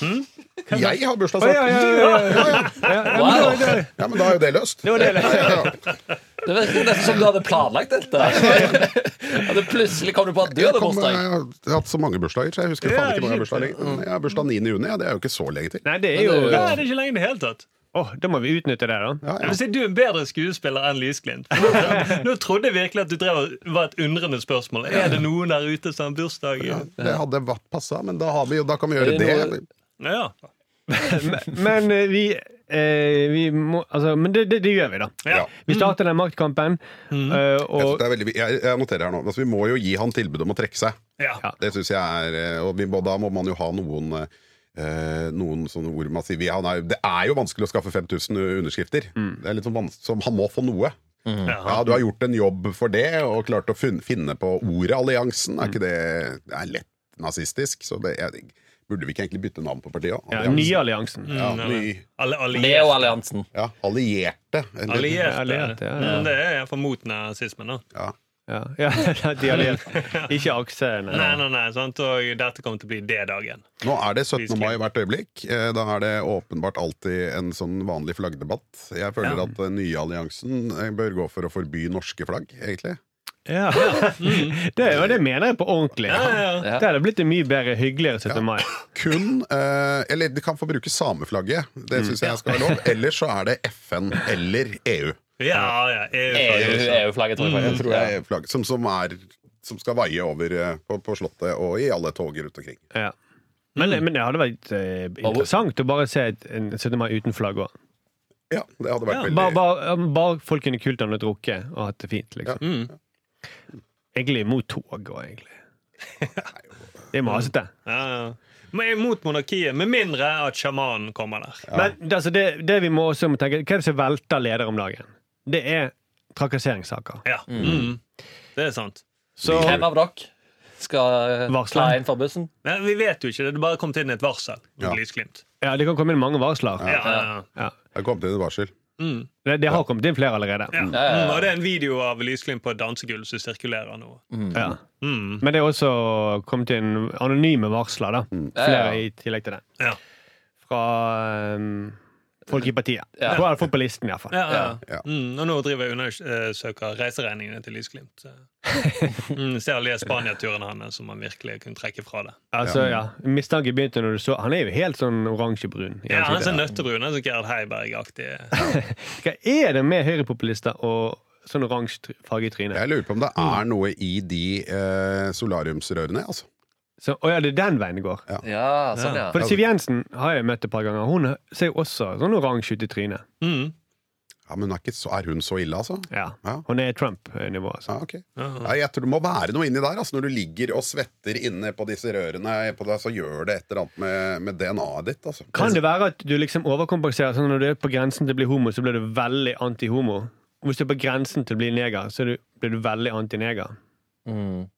Jeg 0.00 1.06
har 1.06 1.16
bursdag 1.16 1.42
snart. 1.42 1.54
ja, 1.54 1.68
ja, 1.68 1.78
ja, 1.78 2.18
ja. 2.18 2.70
Ja, 2.82 2.90
ja, 2.94 3.02
men 3.14 3.30
da- 3.30 3.56
da- 3.60 3.84
Ja, 3.98 4.08
men 4.08 4.18
da 4.18 4.24
er 4.28 4.32
jo 4.32 4.38
det 4.42 4.52
løst. 4.56 4.82
Det 4.82 4.90
var 4.90 4.98
det. 4.98 5.12
Det 6.44 6.54
virker 6.58 6.84
nesten 6.84 7.04
som 7.06 7.18
du 7.18 7.24
hadde 7.24 7.40
planlagt 7.46 7.90
dette. 7.94 8.20
At 8.20 9.68
plutselig 9.70 10.12
kom 10.14 10.26
du 10.28 10.32
på 10.36 10.42
at 10.44 10.54
du 10.54 10.60
Jeg, 10.60 10.72
hadde 10.72 10.80
bursdag. 10.82 11.12
jeg 11.14 11.70
har 11.70 11.78
hatt 11.78 11.88
så 11.88 11.98
mange 12.02 12.18
bursdager, 12.20 12.52
så 12.52 12.62
jeg 12.66 12.74
husker 12.74 12.90
faen 12.92 13.14
ikke 13.14 13.22
mange 13.22 13.30
jeg 13.30 13.38
har 13.38 13.44
bursdag 13.44 13.60
lenger. 13.64 14.02
Jeg 14.04 14.12
har 14.12 14.20
bursdag 14.26 14.44
9. 14.50 14.58
juni, 14.74 14.88
ja, 14.90 14.96
det 15.00 15.06
er 15.06 15.10
jo 15.16 15.22
ikke 15.22 15.32
så 15.32 15.46
lenge 15.54 15.70
til. 15.76 15.80
Nei, 15.86 15.98
det 15.98 16.10
er 16.18 16.22
jo 16.24 16.32
det 16.32 16.38
er 16.38 16.42
jo- 16.44 16.50
Nei, 16.58 16.74
det 16.74 16.78
er 16.78 16.84
ikke 16.90 16.98
lenge 17.00 17.08
i 17.08 17.16
det 17.20 17.24
hele 17.28 17.38
tatt. 17.46 17.66
Åh, 17.94 18.14
Da 18.20 18.28
må 18.30 18.40
vi 18.42 18.56
utnytte 18.58 18.88
det, 18.90 18.96
da. 18.98 19.12
Ja, 19.22 19.36
ja. 19.46 19.52
si 19.54 19.68
Du 19.70 19.80
er 19.82 19.88
en 19.88 19.94
bedre 19.96 20.24
skuespiller 20.26 20.88
enn 20.90 20.98
Lysglimt. 21.02 21.46
Nå, 22.26 22.34
trodde 22.42 22.70
jeg 22.70 22.76
virkelig 22.76 23.04
at 23.06 23.12
du 23.12 23.16
drev 23.20 23.44
var 23.76 23.90
et 23.90 23.98
undrende 24.02 24.40
spørsmål. 24.42 24.88
Er 24.90 25.12
det 25.14 25.22
noen 25.22 25.54
der 25.54 25.66
ute 25.68 25.94
som 25.94 26.10
har 26.10 26.18
bursdag? 26.18 26.64
Ja, 26.66 26.80
det 26.98 27.14
hadde 27.20 27.44
vært 27.46 27.64
passa, 27.74 28.02
men 28.02 28.18
da, 28.22 28.32
har 28.34 28.50
vi, 28.50 28.60
da 28.66 28.78
kan 28.80 28.90
vi 28.90 28.98
gjøre 28.98 29.14
det 29.20 29.30
det. 29.54 29.62
ja. 30.10 30.26
Men 30.84 31.88
men 31.88 32.10
vi, 32.10 32.26
eh, 32.68 33.30
vi 33.32 33.44
må 33.50 33.78
Altså, 33.88 34.10
men 34.20 34.34
det, 34.34 34.42
det, 34.50 34.58
det 34.66 34.74
gjør 34.74 34.90
vi, 34.92 34.98
da. 35.00 35.06
Ja. 35.24 35.38
Vi 35.64 35.76
starter 35.78 36.04
den 36.04 36.18
maktkampen, 36.18 36.76
eh, 37.08 37.32
Jeg, 37.32 37.62
og 37.68 37.94
det 38.00 38.04
er 38.04 38.12
veldig, 38.12 38.34
jeg, 38.36 38.58
jeg 38.66 38.80
noterer 38.82 39.06
her 39.06 39.14
nå. 39.14 39.22
Altså, 39.24 39.40
vi 39.40 39.48
må 39.48 39.62
jo 39.70 39.78
gi 39.80 39.94
han 40.00 40.12
tilbud 40.12 40.44
om 40.44 40.52
å 40.52 40.58
trekke 40.58 40.76
seg. 40.76 40.98
Ja. 41.22 41.38
Det 41.60 41.72
synes 41.72 41.88
jeg 41.94 42.00
er 42.28 42.36
eh, 42.40 42.58
Og 42.66 42.74
vi 42.76 42.84
da 42.84 43.16
må 43.22 43.30
man 43.32 43.48
jo 43.48 43.56
ha 43.56 43.70
noen 43.72 44.12
eh, 44.20 44.40
noen 44.76 45.68
sånne 45.70 45.92
ord 45.94 46.10
man 46.10 46.22
sier 46.26 46.36
vi, 46.40 46.48
han 46.50 46.64
er, 46.66 46.80
Det 46.82 46.98
er 47.04 47.28
jo 47.28 47.34
vanskelig 47.38 47.68
å 47.68 47.70
skaffe 47.70 47.92
5000 47.94 48.36
underskrifter. 48.58 49.10
Det 49.14 49.46
er 49.50 49.54
litt 49.54 49.64
sånn 49.68 49.90
så 49.94 50.16
Han 50.24 50.34
må 50.36 50.48
få 50.50 50.64
noe. 50.66 50.90
Ja, 51.24 51.82
Du 51.84 51.92
har 51.94 52.00
gjort 52.02 52.22
en 52.26 52.34
jobb 52.34 52.74
for 52.74 52.88
det 52.92 53.22
og 53.22 53.46
klart 53.46 53.70
å 53.72 53.76
finne 53.78 54.34
på 54.36 54.58
ordet 54.60 54.96
alliansen. 54.98 55.58
Er 55.62 55.70
ikke 55.70 55.80
det, 55.80 55.94
det 56.46 56.54
er 56.58 56.66
lett 56.66 56.90
nazistisk? 57.18 57.82
Så 57.86 57.96
det 58.02 58.18
er, 58.20 58.34
burde 58.90 59.06
vi 59.06 59.14
ikke 59.14 59.22
egentlig 59.24 59.40
bytte 59.46 59.62
navn 59.64 59.80
på 59.80 59.92
partiet? 59.94 60.18
ja, 60.30 60.42
Alliansen. 60.42 60.56
Nye 60.58 60.76
alliansen. 60.82 61.24
Ja, 61.30 61.52
Mm, 61.54 61.70
ny. 61.70 62.60
Neo-alliansen. 62.60 63.44
ja, 63.54 63.70
allierte. 63.82 64.64
Allierte. 64.74 65.38
Allierte, 65.40 65.84
ja, 65.86 65.94
ja. 65.94 66.18
Mm, 66.18 66.24
Det 66.24 66.32
er 66.34 66.52
iallfall 66.58 66.78
mot 66.82 67.04
nazismen. 67.08 67.66
da. 67.94 68.12
Ja. 68.46 68.58
Ja, 68.76 68.90
allierte. 69.54 70.02
Ikke 70.34 70.52
akse. 70.52 70.90
Nei. 71.06 71.14
Nei, 71.16 71.46
nei, 71.48 71.62
sant? 71.72 72.00
Og 72.04 72.26
dette 72.36 72.60
kommer 72.64 72.76
til 72.82 72.90
å 72.90 72.92
bli 72.92 73.00
D-dagen. 73.08 73.62
Nå 73.88 73.94
er 74.04 74.18
det 74.18 74.26
17. 74.28 74.52
mai 74.60 74.74
hvert 74.80 74.98
øyeblikk. 75.00 75.46
Eh, 75.48 75.70
Da 75.72 75.86
er 75.96 76.04
det 76.04 76.12
åpenbart 76.28 76.76
alltid 76.82 77.30
en 77.38 77.54
sånn 77.56 77.80
vanlig 77.88 78.18
flaggdebatt. 78.20 78.68
Jeg 78.92 79.14
føler 79.16 79.38
Ja. 79.40 79.48
at 79.48 79.56
den 79.56 79.76
nye 79.80 79.96
alliansen 80.02 80.68
eh, 80.76 80.90
bør 80.92 81.16
gå 81.22 81.30
for 81.32 81.48
å 81.48 81.52
forby 81.52 81.88
norske 81.88 82.26
flagg, 82.28 82.52
egentlig. 82.60 82.98
Ja. 83.48 83.68
Det, 84.76 84.86
og 85.00 85.08
det 85.12 85.18
mener 85.20 85.50
jeg 85.50 85.58
på 85.60 85.66
ordentlig. 85.68 86.08
Ja, 86.08 86.20
ja, 86.20 86.36
ja. 86.36 86.52
Ja. 86.64 86.78
Det 86.80 86.86
hadde 86.88 87.00
blitt 87.04 87.18
en 87.20 87.28
mye 87.28 87.44
bedre, 87.48 87.74
hyggeligere 87.76 88.20
17. 88.22 88.40
mai. 88.44 88.60
Kun 88.96 89.42
eh, 89.52 90.00
Eller 90.12 90.32
de 90.32 90.40
kan 90.44 90.56
få 90.56 90.68
bruke 90.68 90.88
sameflagget. 90.92 91.68
Det 91.76 92.04
syns 92.06 92.22
jeg 92.24 92.40
skal 92.40 92.54
være 92.56 92.62
lov. 92.68 92.80
Ellers 92.88 93.18
så 93.20 93.28
er 93.40 93.50
det 93.50 93.58
FN 93.72 94.12
eller 94.32 94.76
EU. 94.88 95.12
Ja, 95.42 95.90
ja, 95.90 96.02
EU, 96.12 96.36
EU- 96.38 96.90
EU-flagget, 97.00 97.40
tror 97.40 97.50
jeg. 97.58 97.76
Tror 97.80 97.94
jeg 97.96 98.20
EU 98.20 98.40
som, 98.46 98.64
som, 98.66 98.86
er, 98.86 99.16
som 99.66 99.80
skal 99.82 99.96
vaie 99.98 100.22
over 100.22 100.54
eh, 100.54 100.76
på, 100.86 100.98
på 101.02 101.16
Slottet 101.18 101.56
og 101.56 101.80
i 101.82 101.88
alle 101.90 102.12
tog 102.14 102.36
rundt 102.38 102.60
omkring. 102.62 102.78
Ja. 102.94 103.10
Men, 103.74 103.90
men 104.04 104.14
det 104.14 104.22
hadde 104.22 104.38
vært 104.38 104.70
eh, 104.76 105.08
interessant 105.10 105.80
å 105.82 105.86
bare 105.88 106.06
se 106.06 106.28
et, 106.30 106.46
en 106.54 106.70
17. 106.76 106.94
mai 107.00 107.08
uten 107.16 107.34
flagg 107.34 107.58
òg. 107.64 107.72
Ja, 108.54 108.62
det 108.78 108.92
hadde 108.92 109.08
vært 109.08 109.16
Ja, 109.16 109.22
veldig 109.24 109.38
Bare, 109.40 109.54
bare, 109.56 109.96
bare 110.14 110.38
folk 110.46 110.62
kunne 110.66 110.78
kult 110.78 111.02
og 111.02 111.16
drukket 111.18 111.72
og 111.72 111.88
hatt 111.88 111.98
det 112.04 112.10
fint, 112.12 112.38
liksom. 112.38 112.62
Mm. 112.62 113.80
Egentlig 114.14 114.44
mot 114.46 114.68
tog 114.70 114.94
òg, 114.94 115.16
egentlig. 115.24 115.60
Det 117.14 117.20
er 117.20 117.26
masete. 117.26 117.60
Ja, 117.86 117.98
ja. 118.10 118.94
Mot 118.98 119.20
monarkiet, 119.22 119.70
med 119.78 119.86
mindre 119.86 120.26
at 120.48 120.58
sjamanen 120.58 121.12
kommer 121.14 121.44
der. 121.44 121.60
Men 121.70 122.14
altså, 122.16 122.32
det, 122.34 122.64
det 122.66 122.80
vi 122.82 122.90
må 122.90 123.04
også 123.12 123.28
må 123.30 123.38
tenke 123.38 123.60
Hva 123.62 123.76
er 123.76 123.82
det 123.84 123.86
som 123.86 123.98
velter 124.00 124.42
leder 124.42 124.66
om 124.66 124.80
dagen? 124.80 125.06
Det 125.50 125.60
er 125.68 125.90
trakasseringssaker. 126.38 127.24
Ja, 127.28 127.40
mm. 127.48 127.98
Det 128.56 128.68
er 128.68 128.72
sant. 128.74 129.04
Så 129.38 129.58
Hvem 129.64 129.82
av 129.86 129.96
dere 129.98 130.30
skal 130.84 131.50
varsle 131.54 131.88
inn 131.98 132.06
for 132.06 132.18
bussen? 132.20 132.48
Ja, 132.66 132.78
vi 132.82 132.94
vet 132.98 133.24
jo 133.24 133.32
ikke 133.32 133.48
det. 133.48 133.56
Det 133.56 133.62
bare 133.62 133.80
kommet 133.80 133.98
inn 134.02 134.12
et 134.14 134.22
varsel. 134.22 134.60
Ja. 134.82 134.94
Ja, 135.64 135.76
det 135.80 135.86
kan 135.88 135.96
komme 135.98 136.14
inn 136.14 136.22
mange 136.22 136.40
varsler. 136.42 136.82
Ja, 136.84 137.00
ja, 137.02 137.20
ja. 137.28 137.36
Ja. 137.64 137.70
Det 137.96 138.04
kom 138.06 138.20
til 138.22 138.34
et 138.34 138.40
varsel. 138.40 138.72
Mm. 139.02 139.24
Det, 139.44 139.56
det 139.58 139.70
har 139.74 139.82
kommet 139.88 140.06
inn 140.06 140.14
flere 140.14 140.36
allerede. 140.38 140.68
Ja. 140.72 140.84
Mm, 140.86 141.30
og 141.32 141.40
det 141.42 141.48
er 141.50 141.56
en 141.56 141.64
video 141.64 141.98
av 142.04 142.22
Lysglimt 142.22 142.62
på 142.62 142.74
et 142.74 142.78
dansegulv 142.78 143.26
som 143.26 143.42
sirkulerer 143.42 143.98
nå. 143.98 144.12
Ja. 144.54 144.68
Mm. 145.02 145.40
Men 145.40 145.50
det 145.50 145.60
er 145.60 145.66
også 145.66 145.90
kommet 146.48 146.70
inn 146.74 147.08
anonyme 147.22 147.70
varsler, 147.72 148.20
da. 148.20 148.22
Ja, 148.30 148.54
Flere 148.60 148.84
ja. 148.84 149.02
i 149.02 149.10
tillegg 149.18 149.46
til 149.46 149.56
det. 149.56 149.62
Ja. 149.82 149.96
Fra 150.64 150.84
um, 151.58 151.90
folk 152.50 152.66
i 152.66 152.72
partiet. 152.76 153.04
Ja. 153.20 153.34
Fra 153.38 153.54
folk 153.56 153.72
på 153.72 153.78
listen, 153.80 154.08
iallfall. 154.10 154.34
Ja, 154.36 154.44
ja. 154.52 154.64
Ja. 154.88 155.00
Mm, 155.06 155.38
og 155.40 155.46
nå 155.48 155.56
driver 155.64 155.86
jeg 155.88 155.96
undersøker 155.96 156.96
reiseregningene 157.00 157.62
til 157.64 157.76
Lysglimt. 157.78 158.26
Mm, 159.34 159.58
ser 159.60 159.76
alle 159.76 159.92
de 159.92 159.98
Spania-turene 160.00 160.66
hans 160.70 160.96
som 160.98 161.06
man 161.08 161.20
virkelig 161.20 161.58
kunne 161.62 161.76
trekke 161.76 162.02
fra 162.04 162.22
det. 162.26 162.32
Altså, 162.56 162.86
ja. 162.88 163.02
Mistanke 163.28 163.72
begynte 163.76 164.00
når 164.04 164.16
du 164.16 164.22
så 164.24 164.36
Han 164.40 164.54
er 164.56 164.64
jo 164.64 164.72
helt 164.74 164.98
sånn 165.00 165.26
oransjebrun. 165.28 165.98
i 166.04 166.12
Ja, 166.12 166.22
Han 166.28 166.38
er 166.38 166.46
sånn 166.46 166.58
nøttebrun, 166.60 167.04
han 167.04 167.14
er 167.16 167.24
Gerd 167.24 167.48
Heiberg-aktig. 167.48 168.30
Hva 169.24 169.34
er 169.54 169.76
det 169.76 169.84
med 169.84 170.04
høyrepopulister 170.08 170.80
og 170.84 171.20
sånn 171.48 171.66
oransje 171.66 172.16
farge 172.24 172.48
i 172.48 172.54
trynet? 172.54 172.78
Jeg 172.80 172.88
lurer 172.92 173.04
på 173.06 173.16
om 173.16 173.22
det 173.24 173.30
er 173.36 173.68
noe 173.68 173.92
i 173.92 174.14
de 174.24 174.44
eh, 174.64 175.28
solariumsrørene. 175.36 176.24
Altså. 176.24 176.48
Så, 177.04 177.18
å 177.20 177.28
ja, 177.28 177.40
det 177.44 177.52
er 177.52 177.56
den 177.58 177.78
veien 177.82 177.98
det 177.98 178.04
går. 178.06 178.20
Ja, 178.48 178.66
sånn, 178.96 179.16
ja. 179.18 179.28
For 179.34 179.44
Siv 179.44 179.60
Jensen 179.60 180.06
har 180.16 180.38
jeg 180.38 180.46
møtt 180.48 180.64
et 180.64 180.72
par 180.72 180.86
ganger. 180.86 181.04
Hun 181.04 181.34
ser 181.52 181.68
jo 181.68 181.80
også 181.82 182.14
sånn 182.20 182.36
oransje 182.38 182.78
ut 182.78 182.86
i 182.86 182.88
trynet. 182.88 183.26
Mm. 183.44 183.74
Ja, 184.44 184.56
men 184.60 184.72
er, 184.74 184.80
ikke 184.82 184.92
så, 184.92 185.08
er 185.16 185.28
hun 185.28 185.40
så 185.44 185.56
ille, 185.60 185.76
altså? 185.76 185.96
Ja. 186.12 186.26
Ja. 186.44 186.58
Hun 186.66 186.80
er 186.80 186.92
Trump-nivå. 186.96 187.70
Altså. 187.78 187.94
Ja, 187.94 188.04
okay. 188.04 188.20
Ja. 188.36 188.48
Ja, 188.66 188.74
jeg 188.82 188.90
tror 188.92 189.06
det 189.06 189.10
må 189.14 189.20
være 189.24 189.54
noe 189.56 189.68
inni 189.68 189.80
der. 189.80 190.00
Altså, 190.00 190.18
når 190.18 190.26
du 190.26 190.34
ligger 190.36 190.74
og 190.76 190.84
svetter 190.84 191.38
inne 191.40 191.72
på 191.76 191.86
disse 191.88 192.12
rørene, 192.12 192.56
på 192.76 192.88
det, 192.88 192.98
så 193.00 193.12
gjør 193.12 193.48
det 193.48 193.56
et 193.56 193.72
eller 193.72 193.84
annet 193.84 194.02
med, 194.04 194.44
med 194.48 194.58
DNA-et 194.60 195.08
ditt. 195.08 195.30
Altså. 195.32 195.48
Kan 195.56 195.76
det 195.76 195.84
være 195.84 196.10
at 196.12 196.24
du 196.28 196.36
liksom 196.40 196.68
overkompenserer? 196.68 197.36
Sånn 197.36 197.48
når 197.52 197.64
du 197.64 197.68
er 197.70 197.80
på 197.80 197.92
grensen 197.92 198.28
til 198.28 198.36
å 198.36 198.40
bli 198.42 198.48
homo, 198.52 198.72
så 198.72 198.84
blir 198.84 198.98
du 198.98 199.08
veldig 199.16 199.56
anti-homo. 199.64 200.20
Hvis 200.64 200.80
du 200.80 200.84
er 200.84 200.92
på 200.92 201.00
grensen 201.06 201.48
til 201.48 201.56
å 201.56 201.60
bli 201.60 201.72
neger, 201.76 202.12
så 202.12 202.26
er 202.26 202.36
blir 202.60 202.76
du 202.76 202.84
veldig 202.84 203.16
anti-neger. 203.16 203.76
Mm. 204.28 204.68